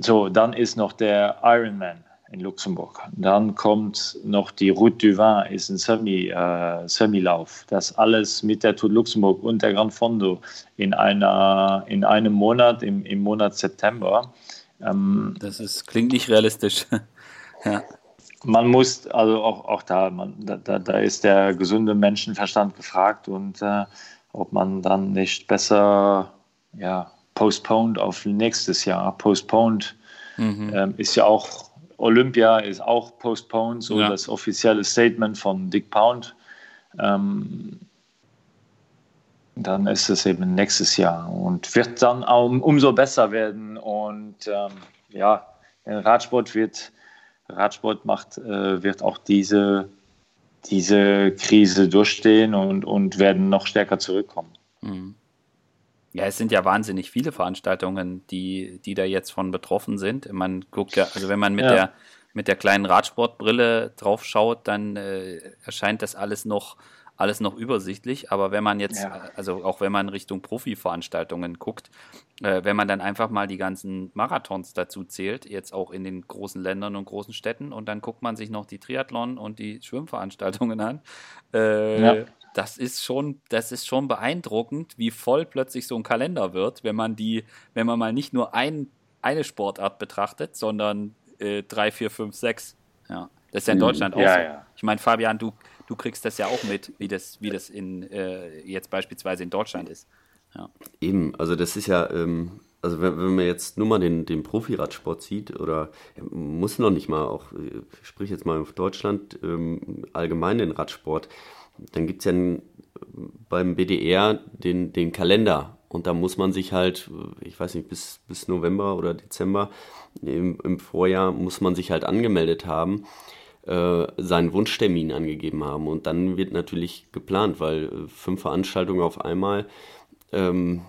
So, 0.00 0.28
dann 0.28 0.52
ist 0.52 0.76
noch 0.76 0.92
der 0.92 1.38
Ironman 1.42 2.04
in 2.30 2.40
Luxemburg. 2.40 3.00
Dann 3.12 3.54
kommt 3.54 4.18
noch 4.22 4.50
die 4.50 4.68
Route 4.70 4.98
du 4.98 5.16
Vin, 5.16 5.52
ist 5.54 5.70
ein 5.70 5.78
Semi, 5.78 6.28
äh, 6.28 6.86
Semilauf. 6.86 7.64
Das 7.68 7.96
alles 7.96 8.42
mit 8.42 8.62
der 8.64 8.76
Tour 8.76 8.90
Luxemburg 8.90 9.42
und 9.42 9.62
der 9.62 9.72
Gran 9.72 9.90
Fondo 9.90 10.40
in, 10.76 10.92
einer, 10.92 11.84
in 11.86 12.04
einem 12.04 12.34
Monat, 12.34 12.82
im, 12.82 13.06
im 13.06 13.20
Monat 13.20 13.56
September. 13.56 14.32
Ähm, 14.82 15.36
das 15.40 15.58
ist, 15.60 15.86
klingt 15.86 16.12
nicht 16.12 16.28
realistisch. 16.28 16.86
ja. 17.64 17.82
Man 18.44 18.68
muss, 18.68 19.06
also 19.08 19.42
auch, 19.42 19.64
auch 19.64 19.82
da, 19.82 20.10
man, 20.10 20.34
da, 20.38 20.78
da 20.78 20.98
ist 20.98 21.24
der 21.24 21.54
gesunde 21.54 21.94
Menschenverstand 21.94 22.76
gefragt 22.76 23.26
und 23.26 23.60
äh, 23.62 23.84
ob 24.32 24.52
man 24.52 24.80
dann 24.80 25.12
nicht 25.12 25.48
besser 25.48 26.32
ja, 26.74 27.10
postponed 27.34 27.98
auf 27.98 28.24
nächstes 28.24 28.84
Jahr. 28.84 29.16
Postponed 29.18 29.96
mhm. 30.36 30.72
ähm, 30.74 30.94
ist 30.98 31.16
ja 31.16 31.24
auch, 31.24 31.70
Olympia 31.96 32.58
ist 32.58 32.80
auch 32.80 33.18
postponed, 33.18 33.82
so 33.82 34.00
ja. 34.00 34.08
das 34.08 34.28
offizielle 34.28 34.84
Statement 34.84 35.36
von 35.36 35.68
Dick 35.70 35.90
Pound. 35.90 36.36
Ähm, 37.00 37.80
dann 39.56 39.86
ist 39.88 40.08
es 40.08 40.24
eben 40.24 40.54
nächstes 40.54 40.96
Jahr 40.96 41.28
und 41.32 41.74
wird 41.74 42.00
dann 42.00 42.22
auch 42.22 42.48
umso 42.48 42.92
besser 42.92 43.32
werden. 43.32 43.76
Und 43.76 44.46
ähm, 44.46 44.70
ja, 45.08 45.44
Radsport 45.86 46.54
wird, 46.54 46.92
Radsport 47.48 48.04
macht, 48.04 48.38
äh, 48.38 48.82
wird 48.82 49.02
auch 49.02 49.18
diese, 49.18 49.88
diese 50.66 51.32
Krise 51.32 51.88
durchstehen 51.88 52.54
und, 52.54 52.84
und 52.84 53.18
werden 53.18 53.48
noch 53.48 53.66
stärker 53.66 53.98
zurückkommen. 53.98 54.52
Mhm. 54.80 55.14
Ja, 56.12 56.24
es 56.24 56.38
sind 56.38 56.50
ja 56.52 56.64
wahnsinnig 56.64 57.10
viele 57.10 57.32
Veranstaltungen, 57.32 58.26
die, 58.28 58.80
die 58.84 58.94
da 58.94 59.04
jetzt 59.04 59.30
von 59.30 59.50
betroffen 59.50 59.98
sind. 59.98 60.32
Man 60.32 60.64
guckt 60.70 60.96
ja, 60.96 61.06
also 61.14 61.28
wenn 61.28 61.38
man 61.38 61.54
mit 61.54 61.66
ja. 61.66 61.74
der 61.74 61.92
mit 62.38 62.46
der 62.46 62.56
kleinen 62.56 62.86
Radsportbrille 62.86 63.92
drauf 63.96 64.24
schaut, 64.24 64.68
dann 64.68 64.96
äh, 64.96 65.38
erscheint 65.64 66.02
das 66.02 66.14
alles 66.14 66.44
noch 66.44 66.76
alles 67.18 67.40
noch 67.40 67.54
übersichtlich. 67.54 68.32
Aber 68.32 68.50
wenn 68.50 68.64
man 68.64 68.80
jetzt, 68.80 69.02
ja. 69.02 69.28
also 69.36 69.64
auch 69.64 69.82
wenn 69.82 69.92
man 69.92 70.08
Richtung 70.08 70.40
Profi-Veranstaltungen 70.40 71.58
guckt, 71.58 71.90
äh, 72.42 72.64
wenn 72.64 72.76
man 72.76 72.88
dann 72.88 73.02
einfach 73.02 73.28
mal 73.28 73.46
die 73.46 73.58
ganzen 73.58 74.10
Marathons 74.14 74.72
dazu 74.72 75.04
zählt, 75.04 75.44
jetzt 75.44 75.74
auch 75.74 75.90
in 75.90 76.04
den 76.04 76.26
großen 76.26 76.62
Ländern 76.62 76.96
und 76.96 77.04
großen 77.04 77.34
Städten, 77.34 77.72
und 77.74 77.86
dann 77.86 78.00
guckt 78.00 78.22
man 78.22 78.36
sich 78.36 78.48
noch 78.48 78.64
die 78.64 78.78
Triathlon 78.78 79.36
und 79.36 79.58
die 79.58 79.82
Schwimmveranstaltungen 79.82 80.80
an, 80.80 81.00
äh, 81.52 82.00
ja 82.00 82.24
das 82.54 82.76
ist 82.76 83.04
schon, 83.04 83.40
das 83.50 83.70
ist 83.70 83.86
schon 83.86 84.08
beeindruckend, 84.08 84.98
wie 84.98 85.12
voll 85.12 85.46
plötzlich 85.46 85.86
so 85.86 85.96
ein 85.96 86.02
Kalender 86.02 86.54
wird, 86.54 86.82
wenn 86.82 86.96
man 86.96 87.14
die, 87.14 87.44
wenn 87.74 87.86
man 87.86 87.98
mal 87.98 88.12
nicht 88.12 88.32
nur 88.32 88.52
ein, 88.52 88.90
eine 89.22 89.44
Sportart 89.44 90.00
betrachtet, 90.00 90.56
sondern 90.56 91.14
äh, 91.38 91.62
drei, 91.62 91.92
vier, 91.92 92.10
fünf, 92.10 92.34
sechs. 92.34 92.76
Ja, 93.08 93.30
das 93.52 93.62
ist 93.62 93.68
ja 93.68 93.72
in 93.72 93.78
mhm. 93.78 93.82
Deutschland 93.82 94.14
auch 94.16 94.20
ja, 94.20 94.34
so. 94.34 94.40
Ja. 94.40 94.66
Ich 94.74 94.82
meine, 94.82 94.98
Fabian, 94.98 95.38
du, 95.38 95.52
du 95.88 95.96
kriegst 95.96 96.24
das 96.24 96.38
ja 96.38 96.46
auch 96.46 96.62
mit, 96.64 96.92
wie 96.98 97.08
das, 97.08 97.40
wie 97.40 97.50
das 97.50 97.70
in 97.70 98.04
äh, 98.12 98.60
jetzt 98.60 98.90
beispielsweise 98.90 99.42
in 99.42 99.50
Deutschland 99.50 99.88
ist. 99.88 100.06
Ja. 100.54 100.68
Eben, 101.00 101.34
also 101.36 101.56
das 101.56 101.76
ist 101.76 101.86
ja, 101.86 102.10
ähm, 102.10 102.60
also 102.82 103.00
wenn, 103.00 103.16
wenn, 103.16 103.34
man 103.34 103.46
jetzt 103.46 103.78
nur 103.78 103.86
mal 103.86 103.98
den, 103.98 104.26
den 104.26 104.42
Profiradsport 104.42 105.22
sieht, 105.22 105.58
oder 105.58 105.90
muss 106.30 106.78
noch 106.78 106.90
nicht 106.90 107.08
mal 107.08 107.24
auch, 107.24 107.46
ich 108.02 108.06
spreche 108.06 108.34
jetzt 108.34 108.44
mal 108.44 108.60
auf 108.60 108.72
Deutschland, 108.72 109.38
ähm, 109.42 110.04
allgemein 110.12 110.58
den 110.58 110.72
Radsport, 110.72 111.28
dann 111.92 112.06
gibt 112.06 112.20
es 112.20 112.24
ja 112.26 112.32
beim 113.48 113.76
BDR 113.76 114.34
den, 114.52 114.92
den 114.92 115.12
Kalender. 115.12 115.78
Und 115.88 116.06
da 116.06 116.12
muss 116.12 116.36
man 116.36 116.52
sich 116.52 116.74
halt, 116.74 117.10
ich 117.40 117.58
weiß 117.58 117.74
nicht, 117.74 117.88
bis, 117.88 118.20
bis 118.28 118.46
November 118.46 118.96
oder 118.96 119.14
Dezember 119.14 119.70
im, 120.20 120.58
im 120.62 120.78
Vorjahr 120.78 121.32
muss 121.32 121.62
man 121.62 121.74
sich 121.74 121.90
halt 121.90 122.04
angemeldet 122.04 122.66
haben, 122.66 123.06
äh, 123.68 124.06
seinen 124.16 124.52
Wunschtermin 124.52 125.12
angegeben 125.12 125.62
haben. 125.64 125.86
Und 125.86 126.06
dann 126.06 126.36
wird 126.36 126.52
natürlich 126.52 127.06
geplant, 127.12 127.60
weil 127.60 127.84
äh, 127.84 128.08
fünf 128.08 128.40
Veranstaltungen 128.42 129.02
auf 129.02 129.20
einmal 129.20 129.66
ähm, 130.32 130.82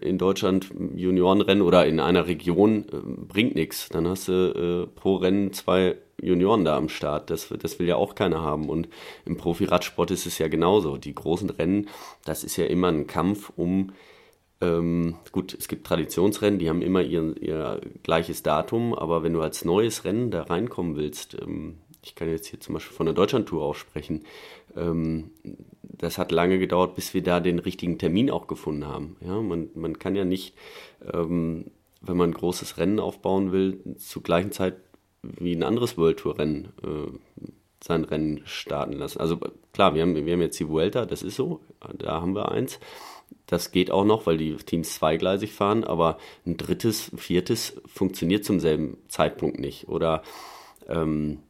in 0.00 0.18
Deutschland 0.18 0.70
Juniorenrennen 0.94 1.62
oder 1.62 1.86
in 1.86 2.00
einer 2.00 2.26
Region 2.26 2.86
äh, 2.92 2.96
bringt 3.28 3.54
nichts. 3.54 3.88
Dann 3.88 4.08
hast 4.08 4.28
du 4.28 4.32
äh, 4.32 4.98
pro 4.98 5.16
Rennen 5.16 5.52
zwei 5.52 5.96
Junioren 6.20 6.64
da 6.64 6.76
am 6.76 6.88
Start. 6.88 7.30
Das, 7.30 7.48
das 7.48 7.78
will 7.78 7.86
ja 7.86 7.96
auch 7.96 8.14
keiner 8.14 8.42
haben. 8.42 8.68
Und 8.68 8.88
im 9.24 9.36
Profi-Radsport 9.36 10.10
ist 10.10 10.26
es 10.26 10.38
ja 10.38 10.48
genauso. 10.48 10.96
Die 10.96 11.14
großen 11.14 11.50
Rennen, 11.50 11.88
das 12.24 12.44
ist 12.44 12.56
ja 12.56 12.66
immer 12.66 12.88
ein 12.88 13.06
Kampf 13.06 13.52
um. 13.56 13.92
Ähm, 14.60 15.16
gut, 15.32 15.54
es 15.54 15.68
gibt 15.68 15.86
Traditionsrennen, 15.86 16.58
die 16.58 16.68
haben 16.68 16.82
immer 16.82 17.02
ihr, 17.02 17.34
ihr 17.40 17.80
gleiches 18.02 18.42
Datum, 18.42 18.94
aber 18.94 19.22
wenn 19.22 19.32
du 19.32 19.42
als 19.42 19.64
neues 19.64 20.04
Rennen 20.04 20.30
da 20.30 20.42
reinkommen 20.42 20.96
willst, 20.96 21.36
ähm, 21.40 21.78
ich 22.04 22.14
kann 22.14 22.28
jetzt 22.28 22.46
hier 22.46 22.60
zum 22.60 22.74
Beispiel 22.74 22.96
von 22.96 23.06
der 23.06 23.14
Deutschlandtour 23.14 23.64
auch 23.64 23.74
sprechen, 23.74 24.24
ähm, 24.76 25.30
das 25.82 26.18
hat 26.18 26.32
lange 26.32 26.58
gedauert, 26.58 26.94
bis 26.94 27.14
wir 27.14 27.22
da 27.22 27.40
den 27.40 27.58
richtigen 27.58 27.98
Termin 27.98 28.30
auch 28.30 28.46
gefunden 28.46 28.86
haben. 28.86 29.16
Ja, 29.20 29.40
man, 29.40 29.70
man 29.74 29.98
kann 29.98 30.16
ja 30.16 30.24
nicht, 30.24 30.54
ähm, 31.12 31.70
wenn 32.00 32.16
man 32.16 32.30
ein 32.30 32.34
großes 32.34 32.76
Rennen 32.78 33.00
aufbauen 33.00 33.52
will, 33.52 33.80
zur 33.96 34.22
gleichen 34.22 34.52
Zeit 34.52 34.76
wie 35.22 35.54
ein 35.54 35.62
anderes 35.62 35.96
World 35.96 36.18
Tour 36.18 36.38
Rennen 36.38 36.68
äh, 36.82 37.46
sein 37.82 38.04
Rennen 38.04 38.42
starten 38.44 38.94
lassen. 38.94 39.20
Also 39.20 39.38
klar, 39.72 39.94
wir 39.94 40.02
haben, 40.02 40.14
wir 40.14 40.32
haben 40.32 40.40
jetzt 40.40 40.58
die 40.58 40.68
Vuelta, 40.68 41.06
das 41.06 41.22
ist 41.22 41.36
so, 41.36 41.60
da 41.98 42.20
haben 42.20 42.34
wir 42.34 42.50
eins. 42.50 42.80
Das 43.46 43.72
geht 43.72 43.90
auch 43.90 44.04
noch, 44.04 44.26
weil 44.26 44.38
die 44.38 44.54
Teams 44.56 44.94
zweigleisig 44.94 45.52
fahren, 45.52 45.84
aber 45.84 46.18
ein 46.46 46.56
drittes, 46.56 47.10
viertes 47.16 47.80
funktioniert 47.86 48.44
zum 48.44 48.60
selben 48.60 48.98
Zeitpunkt 49.08 49.58
nicht. 49.58 49.88
Oder 49.88 50.22
ähm, 50.88 51.40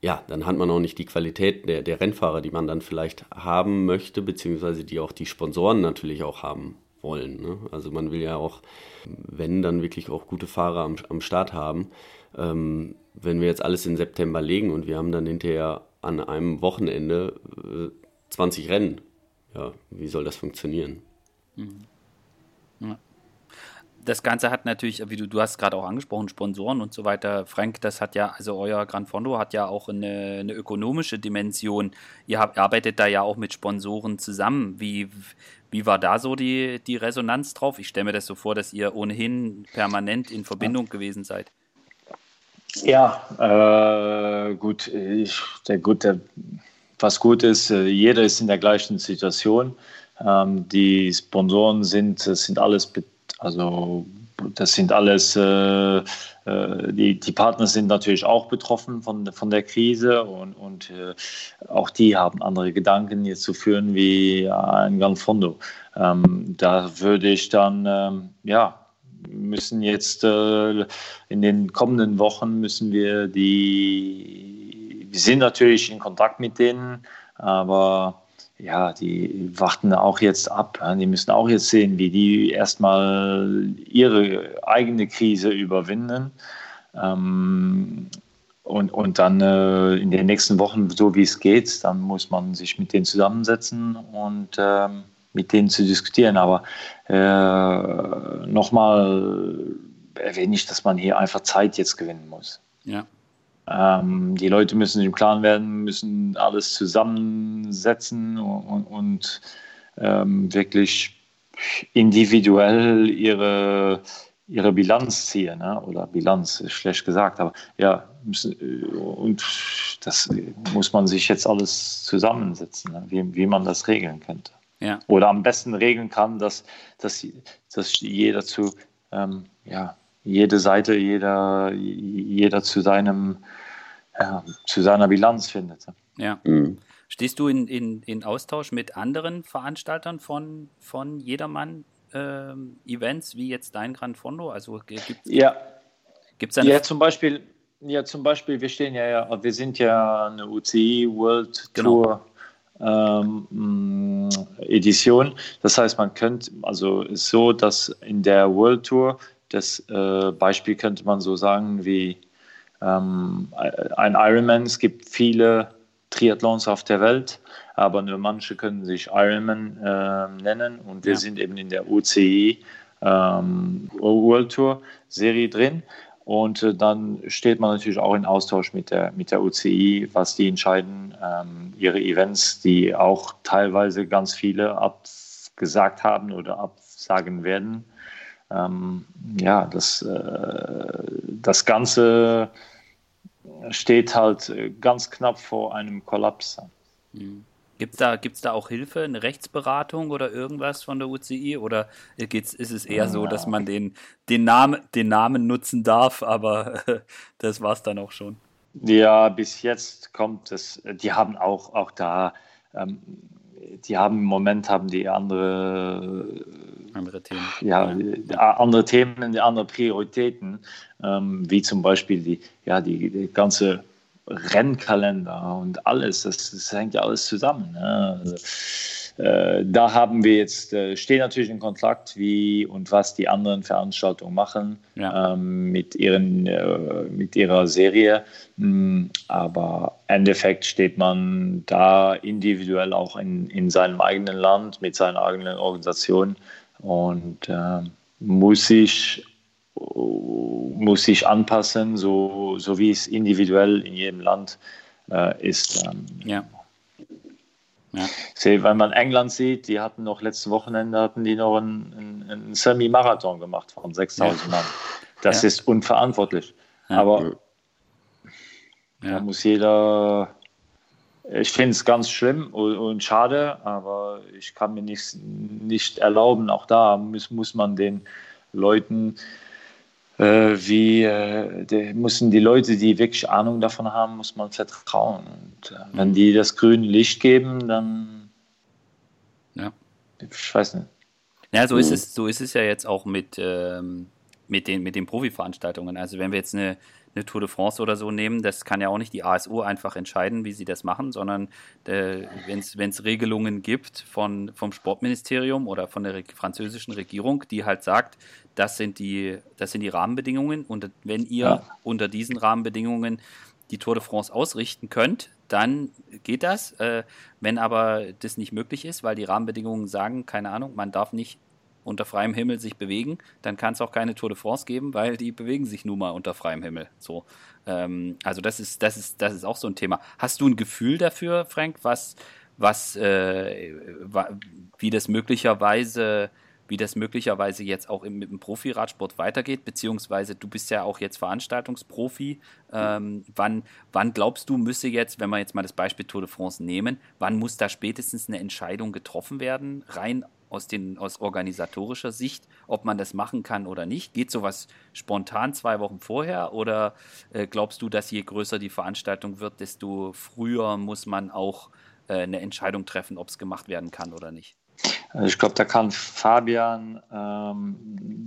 ja, 0.00 0.22
dann 0.28 0.46
hat 0.46 0.56
man 0.56 0.70
auch 0.70 0.80
nicht 0.80 0.98
die 0.98 1.04
Qualität 1.04 1.68
der, 1.68 1.82
der 1.82 2.00
Rennfahrer, 2.00 2.40
die 2.40 2.50
man 2.50 2.66
dann 2.66 2.80
vielleicht 2.80 3.24
haben 3.30 3.84
möchte, 3.86 4.22
beziehungsweise 4.22 4.84
die 4.84 5.00
auch 5.00 5.12
die 5.12 5.26
Sponsoren 5.26 5.80
natürlich 5.80 6.22
auch 6.22 6.42
haben 6.42 6.76
wollen. 7.02 7.40
Ne? 7.40 7.58
Also 7.70 7.90
man 7.90 8.10
will 8.12 8.20
ja 8.20 8.36
auch, 8.36 8.62
wenn 9.06 9.62
dann 9.62 9.82
wirklich 9.82 10.10
auch 10.10 10.26
gute 10.26 10.46
Fahrer 10.46 10.80
am, 10.80 10.96
am 11.08 11.20
Start 11.20 11.52
haben. 11.52 11.90
Ähm, 12.36 12.94
wenn 13.14 13.40
wir 13.40 13.48
jetzt 13.48 13.64
alles 13.64 13.86
in 13.86 13.96
September 13.96 14.40
legen 14.40 14.70
und 14.70 14.86
wir 14.86 14.96
haben 14.96 15.12
dann 15.12 15.26
hinterher 15.26 15.82
an 16.00 16.20
einem 16.20 16.62
Wochenende 16.62 17.40
äh, 17.56 17.90
20 18.30 18.68
Rennen, 18.68 19.00
ja, 19.54 19.72
wie 19.90 20.08
soll 20.08 20.24
das 20.24 20.36
funktionieren? 20.36 21.02
Mhm. 21.56 21.84
Ja 22.80 22.98
das 24.04 24.22
Ganze 24.22 24.50
hat 24.50 24.64
natürlich, 24.64 25.08
wie 25.08 25.16
du, 25.16 25.26
du 25.26 25.40
hast 25.40 25.58
gerade 25.58 25.76
auch 25.76 25.84
angesprochen, 25.84 26.28
Sponsoren 26.28 26.80
und 26.80 26.94
so 26.94 27.04
weiter. 27.04 27.46
Frank, 27.46 27.80
das 27.80 28.00
hat 28.00 28.14
ja, 28.14 28.34
also 28.36 28.56
euer 28.56 28.86
Gran 28.86 29.06
Fondo 29.06 29.38
hat 29.38 29.52
ja 29.52 29.66
auch 29.66 29.88
eine, 29.88 30.38
eine 30.40 30.52
ökonomische 30.52 31.18
Dimension. 31.18 31.92
Ihr 32.26 32.38
habt, 32.38 32.58
arbeitet 32.58 32.98
da 32.98 33.06
ja 33.06 33.22
auch 33.22 33.36
mit 33.36 33.52
Sponsoren 33.52 34.18
zusammen. 34.18 34.76
Wie, 34.78 35.08
wie 35.70 35.86
war 35.86 35.98
da 35.98 36.18
so 36.18 36.34
die, 36.34 36.80
die 36.86 36.96
Resonanz 36.96 37.54
drauf? 37.54 37.78
Ich 37.78 37.88
stelle 37.88 38.04
mir 38.04 38.12
das 38.12 38.26
so 38.26 38.34
vor, 38.34 38.54
dass 38.54 38.72
ihr 38.72 38.94
ohnehin 38.94 39.66
permanent 39.72 40.30
in 40.30 40.44
Verbindung 40.44 40.88
gewesen 40.88 41.24
seid. 41.24 41.50
Ja, 42.82 43.22
äh, 43.38 44.54
gut, 44.54 44.88
ich, 44.88 45.40
der, 45.66 45.78
gut 45.78 46.04
der, 46.04 46.20
was 46.98 47.18
gut 47.18 47.42
ist, 47.42 47.70
äh, 47.70 47.86
jeder 47.86 48.22
ist 48.22 48.40
in 48.40 48.46
der 48.46 48.58
gleichen 48.58 48.98
Situation. 48.98 49.74
Ähm, 50.24 50.68
die 50.68 51.12
Sponsoren 51.12 51.82
sind, 51.82 52.20
sind 52.20 52.58
alles 52.58 52.92
also 53.38 54.06
das 54.54 54.72
sind 54.72 54.92
alles, 54.92 55.36
äh, 55.36 55.98
äh, 55.98 56.02
die, 56.92 57.20
die 57.20 57.32
Partner 57.32 57.66
sind 57.66 57.86
natürlich 57.86 58.24
auch 58.24 58.48
betroffen 58.48 59.02
von, 59.02 59.30
von 59.32 59.50
der 59.50 59.62
Krise 59.62 60.24
und, 60.24 60.54
und 60.54 60.90
äh, 60.90 61.14
auch 61.68 61.90
die 61.90 62.16
haben 62.16 62.42
andere 62.42 62.72
Gedanken 62.72 63.24
jetzt 63.24 63.42
zu 63.42 63.52
führen 63.54 63.94
wie 63.94 64.50
ein 64.50 64.98
Ganfondo. 64.98 65.58
Ähm, 65.96 66.54
da 66.56 66.90
würde 66.98 67.28
ich 67.28 67.48
dann, 67.48 67.86
ähm, 67.86 68.30
ja, 68.44 68.86
müssen 69.28 69.82
jetzt 69.82 70.24
äh, 70.24 70.86
in 71.28 71.42
den 71.42 71.72
kommenden 71.72 72.18
Wochen 72.18 72.60
müssen 72.60 72.90
wir 72.92 73.28
die, 73.28 75.06
wir 75.10 75.20
sind 75.20 75.40
natürlich 75.40 75.90
in 75.92 75.98
Kontakt 75.98 76.40
mit 76.40 76.58
denen, 76.58 77.02
aber 77.34 78.19
ja, 78.62 78.92
die 78.92 79.50
warten 79.58 79.92
auch 79.92 80.20
jetzt 80.20 80.50
ab. 80.50 80.78
Die 80.98 81.06
müssen 81.06 81.30
auch 81.30 81.48
jetzt 81.48 81.68
sehen, 81.68 81.98
wie 81.98 82.10
die 82.10 82.50
erstmal 82.50 83.68
ihre 83.86 84.58
eigene 84.66 85.06
Krise 85.06 85.50
überwinden. 85.50 86.30
Ähm, 86.94 88.08
und, 88.62 88.92
und 88.92 89.18
dann 89.18 89.40
äh, 89.40 89.96
in 89.96 90.10
den 90.10 90.26
nächsten 90.26 90.58
Wochen, 90.58 90.90
so 90.90 91.14
wie 91.14 91.22
es 91.22 91.40
geht, 91.40 91.82
dann 91.82 92.00
muss 92.00 92.30
man 92.30 92.54
sich 92.54 92.78
mit 92.78 92.92
denen 92.92 93.04
zusammensetzen 93.04 93.96
und 93.96 94.56
ähm, 94.58 95.02
mit 95.32 95.52
denen 95.52 95.68
zu 95.68 95.82
diskutieren. 95.82 96.36
Aber 96.36 96.62
äh, 97.08 98.46
nochmal 98.46 99.58
erwähne 100.14 100.54
ich, 100.54 100.66
dass 100.66 100.84
man 100.84 100.98
hier 100.98 101.18
einfach 101.18 101.40
Zeit 101.40 101.78
jetzt 101.78 101.96
gewinnen 101.96 102.28
muss. 102.28 102.60
Ja. 102.84 103.06
Ähm, 103.68 104.36
die 104.36 104.48
Leute 104.48 104.76
müssen 104.76 104.98
sich 104.98 105.06
im 105.06 105.14
Klaren 105.14 105.42
werden, 105.42 105.84
müssen 105.84 106.36
alles 106.36 106.74
zusammensetzen 106.74 108.38
und, 108.38 108.84
und 108.84 109.40
ähm, 109.98 110.52
wirklich 110.52 111.16
individuell 111.92 113.08
ihre, 113.10 114.00
ihre 114.48 114.72
Bilanz 114.72 115.26
ziehen. 115.26 115.58
Ne? 115.58 115.80
Oder 115.82 116.06
Bilanz 116.06 116.60
ist 116.60 116.72
schlecht 116.72 117.04
gesagt, 117.04 117.40
aber 117.40 117.52
ja, 117.78 118.08
müssen, 118.24 118.54
und 118.94 119.44
das 120.02 120.28
muss 120.72 120.92
man 120.92 121.06
sich 121.06 121.28
jetzt 121.28 121.46
alles 121.46 122.02
zusammensetzen, 122.04 122.92
ne? 122.92 123.04
wie, 123.08 123.34
wie 123.34 123.46
man 123.46 123.64
das 123.64 123.86
regeln 123.88 124.20
könnte. 124.20 124.52
Ja. 124.80 124.98
Oder 125.08 125.28
am 125.28 125.42
besten 125.42 125.74
regeln 125.74 126.08
kann, 126.08 126.38
dass, 126.38 126.64
dass, 126.98 127.26
dass 127.74 128.00
jeder 128.00 128.42
zu, 128.42 128.74
ähm, 129.12 129.44
ja, 129.64 129.96
jede 130.24 130.58
Seite, 130.58 130.94
jeder, 130.94 131.72
jeder 131.72 132.62
zu 132.62 132.80
seinem 132.80 133.38
ja, 134.18 134.44
zu 134.66 134.82
seiner 134.82 135.08
Bilanz 135.08 135.50
findet. 135.50 135.86
Ja. 136.18 136.40
Mhm. 136.44 136.78
Stehst 137.08 137.38
du 137.38 137.48
in, 137.48 137.66
in, 137.66 138.02
in 138.02 138.22
Austausch 138.22 138.70
mit 138.70 138.96
anderen 138.96 139.42
Veranstaltern 139.42 140.20
von, 140.20 140.68
von 140.78 141.18
Jedermann 141.18 141.84
äh, 142.12 142.52
Events, 142.86 143.34
wie 143.34 143.48
jetzt 143.48 143.74
dein 143.74 143.94
Gran 143.94 144.14
Fondo? 144.14 144.50
Also 144.50 144.80
gibt 144.86 145.20
ja. 145.24 145.56
Gibt's 146.38 146.56
ja, 146.56 146.80
zum 146.80 146.98
Beispiel, 146.98 147.42
ja, 147.80 148.02
zum 148.04 148.22
Beispiel, 148.22 148.60
wir 148.60 148.68
stehen 148.68 148.94
ja, 148.94 149.06
ja 149.06 149.42
wir 149.42 149.52
sind 149.52 149.78
ja 149.78 150.28
eine 150.28 150.46
UCI 150.46 151.06
World 151.10 151.68
genau. 151.74 152.02
Tour 152.02 152.26
ähm, 152.80 153.46
mm, 153.50 154.28
Edition. 154.60 155.34
Das 155.60 155.76
heißt, 155.76 155.98
man 155.98 156.14
könnte, 156.14 156.50
also 156.62 157.02
ist 157.02 157.28
so, 157.28 157.52
dass 157.52 157.90
in 158.06 158.22
der 158.22 158.54
World 158.54 158.86
Tour, 158.86 159.18
das 159.50 159.80
äh, 159.88 160.32
Beispiel 160.32 160.74
könnte 160.74 161.04
man 161.04 161.20
so 161.20 161.36
sagen 161.36 161.84
wie 161.84 162.16
ähm, 162.80 163.48
ein 163.96 164.14
Ironman, 164.14 164.62
es 164.62 164.78
gibt 164.78 165.08
viele 165.08 165.74
Triathlons 166.10 166.66
auf 166.66 166.82
der 166.82 167.00
Welt, 167.00 167.38
aber 167.74 168.02
nur 168.02 168.18
manche 168.18 168.56
können 168.56 168.84
sich 168.84 169.08
Ironman 169.12 169.76
äh, 169.84 170.42
nennen 170.42 170.80
und 170.80 171.04
wir 171.04 171.12
ja. 171.12 171.18
sind 171.18 171.38
eben 171.38 171.56
in 171.56 171.68
der 171.68 171.88
UCI 171.90 172.58
ähm, 173.02 173.90
World 173.98 174.52
Tour 174.52 174.82
Serie 175.08 175.48
drin. 175.48 175.82
Und 176.24 176.62
äh, 176.62 176.74
dann 176.74 177.20
steht 177.26 177.58
man 177.60 177.72
natürlich 177.72 177.98
auch 177.98 178.14
in 178.14 178.24
Austausch 178.24 178.72
mit 178.72 178.90
der, 178.90 179.12
mit 179.16 179.30
der 179.30 179.42
UCI, 179.42 180.08
was 180.12 180.36
die 180.36 180.48
entscheiden. 180.48 181.14
Ähm, 181.22 181.72
ihre 181.76 182.00
Events, 182.00 182.60
die 182.60 182.94
auch 182.94 183.34
teilweise 183.42 184.06
ganz 184.06 184.34
viele 184.34 184.76
abgesagt 184.76 186.04
haben 186.04 186.30
oder 186.32 186.58
absagen 186.58 187.42
werden. 187.42 187.84
Ähm, 188.50 189.04
ja, 189.38 189.66
das, 189.66 190.02
äh, 190.02 191.02
das 191.42 191.64
Ganze 191.64 192.50
steht 193.70 194.14
halt 194.14 194.48
äh, 194.48 194.70
ganz 194.70 195.10
knapp 195.10 195.38
vor 195.38 195.74
einem 195.74 196.04
Kollaps. 196.04 196.60
Mhm. 197.12 197.44
Gibt 197.78 197.94
es 197.94 197.98
da, 197.98 198.16
gibt's 198.16 198.42
da 198.42 198.52
auch 198.52 198.68
Hilfe, 198.68 199.04
eine 199.04 199.22
Rechtsberatung 199.22 200.10
oder 200.10 200.30
irgendwas 200.30 200.82
von 200.82 200.98
der 200.98 201.08
UCI? 201.08 201.56
Oder 201.56 201.88
geht's, 202.18 202.52
ist 202.52 202.72
es 202.72 202.84
eher 202.84 203.08
so, 203.08 203.26
dass 203.26 203.46
man 203.46 203.64
den, 203.64 203.94
den, 204.28 204.44
Namen, 204.44 204.82
den 204.94 205.08
Namen 205.08 205.46
nutzen 205.46 205.82
darf, 205.82 206.22
aber 206.22 206.82
das 207.38 207.62
war 207.62 207.72
es 207.72 207.82
dann 207.82 207.98
auch 207.98 208.10
schon? 208.10 208.36
Ja, 208.74 209.30
bis 209.30 209.62
jetzt 209.62 210.12
kommt 210.12 210.52
es, 210.52 210.82
die 210.84 211.12
haben 211.14 211.38
auch, 211.38 211.72
auch 211.72 211.90
da, 211.90 212.34
ähm, 212.74 212.98
die 213.86 213.96
haben 213.96 214.18
im 214.18 214.24
Moment 214.24 214.68
haben 214.68 214.88
die 214.88 215.08
andere 215.08 216.44
andere 216.94 217.22
Themen. 217.22 217.46
Ja, 217.60 217.92
ja. 218.28 218.56
andere 218.56 218.84
Themen, 218.84 219.38
andere 219.38 219.64
Prioritäten, 219.64 220.58
ähm, 221.02 221.48
wie 221.50 221.62
zum 221.62 221.82
Beispiel 221.82 222.20
die, 222.20 222.40
ja, 222.64 222.80
die, 222.80 223.10
die, 223.10 223.32
ganze 223.32 223.82
Rennkalender 224.26 225.58
und 225.60 225.86
alles, 225.86 226.22
das, 226.22 226.50
das 226.50 226.72
hängt 226.72 226.94
ja 226.94 227.02
alles 227.02 227.26
zusammen. 227.26 227.72
Ne? 227.72 228.20
Also, 228.20 228.36
äh, 229.20 229.64
da 229.66 229.92
haben 229.92 230.24
wir 230.24 230.36
jetzt, 230.36 230.72
äh, 230.72 230.96
stehen 230.96 231.18
natürlich 231.18 231.50
in 231.50 231.58
Kontakt, 231.58 232.16
wie 232.16 232.64
und 232.64 232.90
was 232.90 233.14
die 233.14 233.28
anderen 233.28 233.62
Veranstaltungen 233.62 234.34
machen 234.34 234.78
ja. 234.94 235.34
ähm, 235.34 235.72
mit, 235.72 235.94
ihren, 235.94 236.46
äh, 236.46 237.04
mit 237.10 237.36
ihrer 237.36 237.66
Serie. 237.66 238.24
Mhm, 238.56 239.10
aber 239.28 239.96
im 240.08 240.16
Endeffekt 240.16 240.64
steht 240.64 240.96
man 240.96 241.64
da 241.66 242.14
individuell 242.14 242.94
auch 242.94 243.16
in, 243.16 243.50
in 243.50 243.68
seinem 243.68 244.00
eigenen 244.00 244.36
Land 244.36 244.80
mit 244.80 244.94
seiner 244.94 245.22
eigenen 245.22 245.58
Organisation 245.58 246.36
und 246.82 247.48
äh, 247.48 247.80
muss 248.18 248.66
sich 248.66 249.24
muss 249.74 251.04
sich 251.04 251.26
anpassen, 251.26 251.96
so, 251.96 252.58
so 252.58 252.78
wie 252.78 252.90
es 252.90 253.06
individuell 253.06 253.82
in 253.82 253.94
jedem 253.94 254.20
Land 254.20 254.58
äh, 255.10 255.46
ist. 255.46 255.84
Ähm, 255.86 256.06
ja. 256.24 256.44
Ja. 257.92 258.06
Sehe, 258.34 258.62
wenn 258.62 258.76
man 258.76 258.92
England 258.92 259.32
sieht, 259.32 259.66
die 259.66 259.80
hatten 259.80 260.04
noch 260.04 260.22
letztes 260.22 260.48
Wochenende 260.48 261.00
hatten 261.00 261.24
die 261.24 261.34
noch 261.34 261.56
einen, 261.56 262.24
einen 262.30 262.54
Semi-Marathon 262.54 263.40
gemacht 263.40 263.72
von 263.72 263.92
6000 263.92 264.42
ja. 264.42 264.48
Mann. 264.48 264.64
Das 265.22 265.42
ja. 265.42 265.48
ist 265.48 265.66
unverantwortlich. 265.66 266.54
Aber 266.88 267.36
da 269.00 269.20
muss 269.20 269.42
jeder 269.42 270.34
ich 271.32 271.50
finde 271.52 271.70
es 271.70 271.84
ganz 271.84 272.10
schlimm 272.10 272.48
und, 272.52 272.76
und, 272.76 273.04
schade, 273.04 273.64
aber 273.64 274.20
ich 274.36 274.54
kann 274.54 274.74
mir 274.74 274.82
nicht, 274.82 275.16
nicht 275.22 275.98
erlauben, 275.98 276.50
auch 276.50 276.66
da 276.66 276.96
muss, 276.96 277.30
muss 277.30 277.54
man 277.54 277.76
den 277.76 278.02
Leuten, 278.52 279.14
äh, 280.18 280.56
wie, 280.56 281.04
äh, 281.04 281.64
die, 281.64 281.94
müssen 281.94 282.32
die 282.32 282.40
Leute, 282.40 282.76
die 282.76 282.98
wirklich 282.98 283.30
Ahnung 283.30 283.60
davon 283.60 283.92
haben, 283.92 284.16
muss 284.16 284.34
man 284.34 284.50
vertrauen. 284.50 285.24
Und 285.26 285.70
äh, 285.70 285.80
wenn 285.92 286.08
mhm. 286.08 286.14
die 286.14 286.32
das 286.32 286.56
grüne 286.56 286.86
Licht 286.86 287.20
geben, 287.20 287.68
dann. 287.68 288.30
Ja. 289.54 289.72
Ich 290.18 290.54
weiß 290.54 290.74
nicht. 290.74 290.86
Ja, 291.52 291.66
so 291.66 291.76
ist 291.76 291.90
es, 291.90 292.14
so 292.14 292.26
ist 292.26 292.40
es 292.40 292.54
ja 292.54 292.62
jetzt 292.62 292.86
auch 292.86 293.04
mit, 293.04 293.36
ähm, 293.38 294.06
mit 294.48 294.68
den, 294.68 294.82
mit 294.82 294.94
den 294.94 295.06
Profi-Veranstaltungen. 295.06 295.96
Also 295.96 296.18
wenn 296.18 296.32
wir 296.32 296.38
jetzt 296.38 296.54
eine 296.54 296.76
eine 297.14 297.24
Tour 297.24 297.40
de 297.40 297.48
France 297.48 297.82
oder 297.82 297.96
so 297.96 298.10
nehmen, 298.10 298.42
das 298.42 298.64
kann 298.64 298.80
ja 298.80 298.88
auch 298.88 298.98
nicht 298.98 299.12
die 299.12 299.24
ASO 299.24 299.62
einfach 299.62 299.96
entscheiden, 299.96 300.44
wie 300.44 300.52
sie 300.52 300.64
das 300.64 300.84
machen, 300.84 301.10
sondern 301.12 301.48
äh, 301.84 302.26
wenn 302.46 302.58
es 302.60 303.04
Regelungen 303.04 303.62
gibt 303.62 304.00
von, 304.00 304.52
vom 304.54 304.72
Sportministerium 304.72 305.66
oder 305.66 305.88
von 305.88 306.04
der 306.04 306.22
französischen 306.34 306.92
Regierung, 306.92 307.44
die 307.50 307.64
halt 307.64 307.82
sagt, 307.82 308.16
das 308.54 308.76
sind 308.76 308.98
die, 308.98 309.38
das 309.56 309.72
sind 309.72 309.80
die 309.80 309.88
Rahmenbedingungen 309.88 310.64
und 310.64 310.90
wenn 311.02 311.24
ihr 311.24 311.46
ja. 311.46 311.62
unter 311.82 312.08
diesen 312.08 312.36
Rahmenbedingungen 312.36 313.20
die 313.70 313.78
Tour 313.78 313.94
de 313.94 314.02
France 314.02 314.32
ausrichten 314.32 314.88
könnt, 314.88 315.30
dann 315.48 315.90
geht 316.22 316.42
das. 316.42 316.72
Äh, 316.72 317.04
wenn 317.40 317.58
aber 317.58 318.12
das 318.20 318.36
nicht 318.36 318.52
möglich 318.52 318.84
ist, 318.84 319.02
weil 319.02 319.14
die 319.14 319.24
Rahmenbedingungen 319.24 319.86
sagen, 319.88 320.26
keine 320.26 320.50
Ahnung, 320.50 320.74
man 320.74 320.92
darf 320.92 321.12
nicht 321.12 321.38
unter 321.90 322.06
freiem 322.06 322.32
Himmel 322.32 322.58
sich 322.58 322.76
bewegen, 322.76 323.18
dann 323.42 323.56
kann 323.56 323.74
es 323.74 323.80
auch 323.80 323.92
keine 323.92 324.14
Tour 324.14 324.30
de 324.30 324.38
France 324.38 324.64
geben, 324.64 324.94
weil 324.94 325.16
die 325.16 325.32
bewegen 325.32 325.66
sich 325.66 325.84
nun 325.84 325.98
mal 325.98 326.10
unter 326.10 326.32
freiem 326.32 326.62
Himmel. 326.62 326.88
So, 326.98 327.24
ähm, 327.66 328.16
also 328.24 328.40
das 328.40 328.60
ist, 328.60 328.82
das 328.82 328.96
ist, 328.96 329.20
das 329.20 329.34
ist 329.34 329.44
auch 329.44 329.56
so 329.56 329.68
ein 329.68 329.74
Thema. 329.74 330.00
Hast 330.18 330.40
du 330.40 330.48
ein 330.48 330.56
Gefühl 330.56 330.96
dafür, 330.96 331.44
Frank, 331.44 331.76
was, 331.82 332.16
was, 332.56 332.96
äh, 332.96 333.74
wie 334.78 334.90
das 334.90 335.08
möglicherweise, 335.08 336.30
wie 336.68 336.76
das 336.76 336.94
möglicherweise 336.94 337.64
jetzt 337.64 337.90
auch 337.90 338.04
im, 338.04 338.18
mit 338.18 338.30
dem 338.30 338.38
Profiradsport 338.38 339.18
weitergeht, 339.18 339.64
beziehungsweise 339.64 340.36
du 340.36 340.46
bist 340.46 340.70
ja 340.70 340.84
auch 340.84 341.00
jetzt 341.00 341.16
Veranstaltungsprofi. 341.16 342.40
Ähm, 342.72 343.24
wann, 343.34 343.64
wann 343.92 344.12
glaubst 344.12 344.48
du, 344.48 344.56
müsse 344.56 344.88
jetzt, 344.88 345.18
wenn 345.18 345.30
wir 345.30 345.38
jetzt 345.38 345.54
mal 345.54 345.62
das 345.62 345.72
Beispiel 345.72 346.06
Tour 346.06 346.20
de 346.20 346.30
France 346.30 346.62
nehmen, 346.62 346.98
wann 347.18 347.36
muss 347.36 347.56
da 347.56 347.68
spätestens 347.68 348.28
eine 348.28 348.38
Entscheidung 348.38 348.92
getroffen 348.92 349.40
werden, 349.40 349.84
rein 349.88 350.24
aus, 350.50 350.66
den, 350.66 350.98
aus 350.98 351.20
organisatorischer 351.20 352.12
Sicht, 352.12 352.46
ob 352.66 352.84
man 352.84 352.98
das 352.98 353.14
machen 353.14 353.42
kann 353.42 353.66
oder 353.66 353.86
nicht? 353.86 354.12
Geht 354.12 354.30
sowas 354.30 354.68
spontan 354.92 355.54
zwei 355.54 355.80
Wochen 355.80 356.00
vorher 356.00 356.52
oder 356.52 356.94
äh, 357.32 357.46
glaubst 357.46 357.80
du, 357.80 357.88
dass 357.88 358.10
je 358.10 358.22
größer 358.22 358.58
die 358.58 358.68
Veranstaltung 358.68 359.40
wird, 359.40 359.60
desto 359.60 360.12
früher 360.12 360.76
muss 360.76 361.06
man 361.06 361.30
auch 361.30 361.70
äh, 362.08 362.22
eine 362.22 362.40
Entscheidung 362.40 362.84
treffen, 362.84 363.16
ob 363.16 363.28
es 363.28 363.38
gemacht 363.38 363.68
werden 363.68 363.90
kann 363.90 364.12
oder 364.12 364.30
nicht? 364.32 364.56
Also 365.12 365.26
ich 365.26 365.38
glaube, 365.38 365.54
da 365.54 365.64
kann 365.64 365.90
Fabian, 365.90 367.02
ähm, 367.12 367.76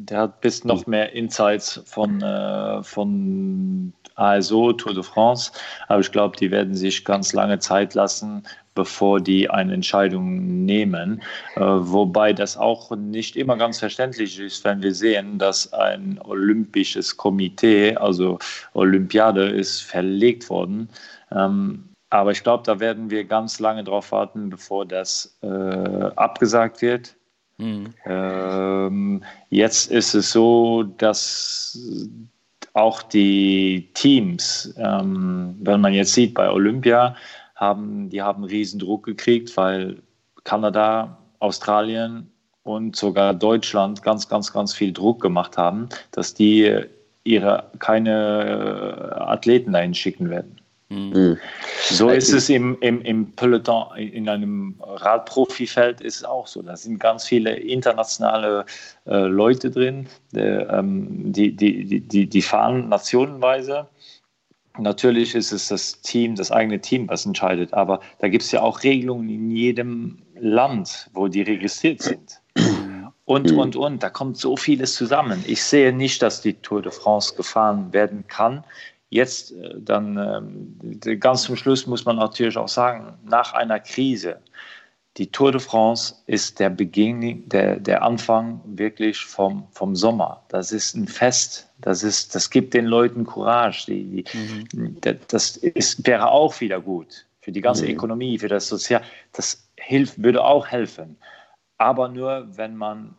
der 0.05 0.19
hat 0.19 0.41
bis 0.41 0.65
noch 0.65 0.85
mehr 0.85 1.13
Insights 1.13 1.81
von, 1.85 2.21
äh, 2.21 2.83
von 2.83 3.93
ASO, 4.15 4.73
Tour 4.73 4.93
de 4.93 5.03
France, 5.03 5.51
aber 5.87 6.01
ich 6.01 6.11
glaube, 6.11 6.35
die 6.35 6.51
werden 6.51 6.75
sich 6.75 7.05
ganz 7.05 7.33
lange 7.33 7.59
Zeit 7.59 7.93
lassen, 7.93 8.43
bevor 8.75 9.19
die 9.19 9.49
eine 9.49 9.73
Entscheidung 9.73 10.65
nehmen. 10.65 11.21
Äh, 11.55 11.61
wobei 11.61 12.33
das 12.33 12.57
auch 12.57 12.95
nicht 12.95 13.35
immer 13.35 13.57
ganz 13.57 13.79
verständlich 13.79 14.39
ist, 14.39 14.63
wenn 14.63 14.81
wir 14.81 14.93
sehen, 14.93 15.37
dass 15.37 15.71
ein 15.73 16.19
olympisches 16.23 17.17
Komitee, 17.17 17.95
also 17.95 18.39
Olympiade, 18.73 19.49
ist 19.49 19.81
verlegt 19.81 20.49
worden. 20.49 20.89
Ähm, 21.31 21.89
aber 22.09 22.31
ich 22.31 22.43
glaube, 22.43 22.63
da 22.63 22.79
werden 22.79 23.09
wir 23.09 23.23
ganz 23.23 23.59
lange 23.59 23.83
drauf 23.83 24.11
warten, 24.11 24.49
bevor 24.49 24.85
das 24.85 25.35
äh, 25.41 25.47
abgesagt 25.47 26.81
wird. 26.81 27.15
Mhm. 27.57 27.93
Ähm, 28.05 29.23
jetzt 29.49 29.91
ist 29.91 30.13
es 30.13 30.31
so, 30.31 30.83
dass 30.83 31.79
auch 32.73 33.03
die 33.03 33.89
Teams, 33.93 34.73
ähm, 34.77 35.55
wenn 35.61 35.81
man 35.81 35.93
jetzt 35.93 36.13
sieht 36.13 36.33
bei 36.33 36.49
Olympia, 36.49 37.15
haben, 37.63 38.09
die 38.09 38.21
haben 38.21 38.43
riesen 38.43 38.79
Druck 38.79 39.05
gekriegt, 39.05 39.55
weil 39.57 40.01
Kanada, 40.43 41.17
Australien 41.39 42.29
und 42.63 42.95
sogar 42.95 43.33
Deutschland 43.33 44.03
ganz, 44.03 44.27
ganz, 44.27 44.51
ganz 44.51 44.73
viel 44.73 44.91
Druck 44.93 45.21
gemacht 45.21 45.57
haben, 45.57 45.89
dass 46.11 46.33
die 46.33 46.85
ihre 47.23 47.69
keine 47.79 49.15
äh, 49.15 49.19
Athleten 49.21 49.71
dahin 49.71 49.93
schicken 49.93 50.29
werden. 50.29 50.59
Mhm. 50.89 51.37
So 51.89 52.09
ist 52.09 52.31
es 52.33 52.49
im, 52.49 52.77
im, 52.81 53.01
im 53.01 53.31
Peloton, 53.31 53.95
in 53.97 54.29
einem 54.29 54.75
Radprofifeld 54.79 56.01
ist 56.01 56.17
es 56.17 56.23
auch 56.23 56.47
so. 56.47 56.61
Da 56.61 56.75
sind 56.75 56.99
ganz 56.99 57.25
viele 57.25 57.55
internationale 57.55 58.65
äh, 59.05 59.25
Leute 59.25 59.71
drin, 59.71 60.07
der, 60.33 60.69
ähm, 60.69 61.31
die, 61.31 61.55
die, 61.55 62.01
die, 62.01 62.27
die 62.27 62.41
fahren 62.41 62.89
nationenweise. 62.89 63.87
Natürlich 64.79 65.35
ist 65.35 65.51
es 65.51 65.67
das 65.67 66.01
Team, 66.01 66.35
das 66.35 66.51
eigene 66.51 66.81
Team, 66.81 67.07
was 67.07 67.25
entscheidet, 67.25 67.73
aber 67.73 68.01
da 68.19 68.27
gibt 68.27 68.43
es 68.43 68.51
ja 68.51 68.61
auch 68.61 68.81
Regelungen 68.83 69.29
in 69.29 69.51
jedem 69.51 70.23
Land, 70.39 71.09
wo 71.13 71.27
die 71.27 71.43
registriert 71.43 72.01
sind. 72.01 72.41
Und, 73.25 73.51
mhm. 73.51 73.59
und, 73.59 73.75
und, 73.75 74.03
da 74.03 74.09
kommt 74.09 74.37
so 74.37 74.57
vieles 74.57 74.95
zusammen. 74.95 75.43
Ich 75.47 75.63
sehe 75.63 75.93
nicht, 75.93 76.21
dass 76.21 76.41
die 76.41 76.55
Tour 76.55 76.81
de 76.81 76.91
France 76.91 77.35
gefahren 77.35 77.93
werden 77.93 78.25
kann. 78.27 78.63
Jetzt 79.09 79.51
äh, 79.53 79.75
dann 79.79 80.17
ähm, 80.17 81.19
ganz 81.19 81.43
zum 81.43 81.55
Schluss 81.55 81.87
muss 81.87 82.03
man 82.03 82.17
natürlich 82.17 82.57
auch 82.57 82.67
sagen, 82.67 83.13
nach 83.23 83.53
einer 83.53 83.79
Krise, 83.79 84.39
die 85.17 85.27
Tour 85.27 85.51
de 85.51 85.61
France 85.61 86.15
ist 86.25 86.59
der 86.59 86.69
Beginn, 86.71 87.47
der, 87.47 87.79
der 87.79 88.01
Anfang 88.01 88.61
wirklich 88.65 89.19
vom, 89.19 89.67
vom 89.71 89.95
Sommer. 89.95 90.43
Das 90.49 90.71
ist 90.71 90.95
ein 90.95 91.07
Fest. 91.07 91.69
Das, 91.81 92.01
ist, 92.01 92.33
das 92.33 92.49
gibt 92.49 92.73
den 92.73 92.85
Leuten 92.85 93.23
Courage. 93.23 93.85
Die, 93.87 94.23
die, 94.23 94.37
mhm. 94.73 94.97
Das 95.27 95.57
ist, 95.57 96.05
wäre 96.07 96.31
auch 96.31 96.59
wieder 96.61 96.81
gut 96.81 97.25
für 97.41 97.51
die 97.51 97.61
ganze 97.61 97.85
mhm. 97.85 97.91
Ökonomie, 97.91 98.39
für 98.39 98.47
das 98.47 98.67
Sozial. 98.67 99.03
Das 99.33 99.67
hilft, 99.77 100.21
würde 100.23 100.43
auch 100.43 100.65
helfen. 100.65 101.15
Aber 101.77 102.09
nur, 102.09 102.47
wenn 102.57 102.75
man 102.75 103.15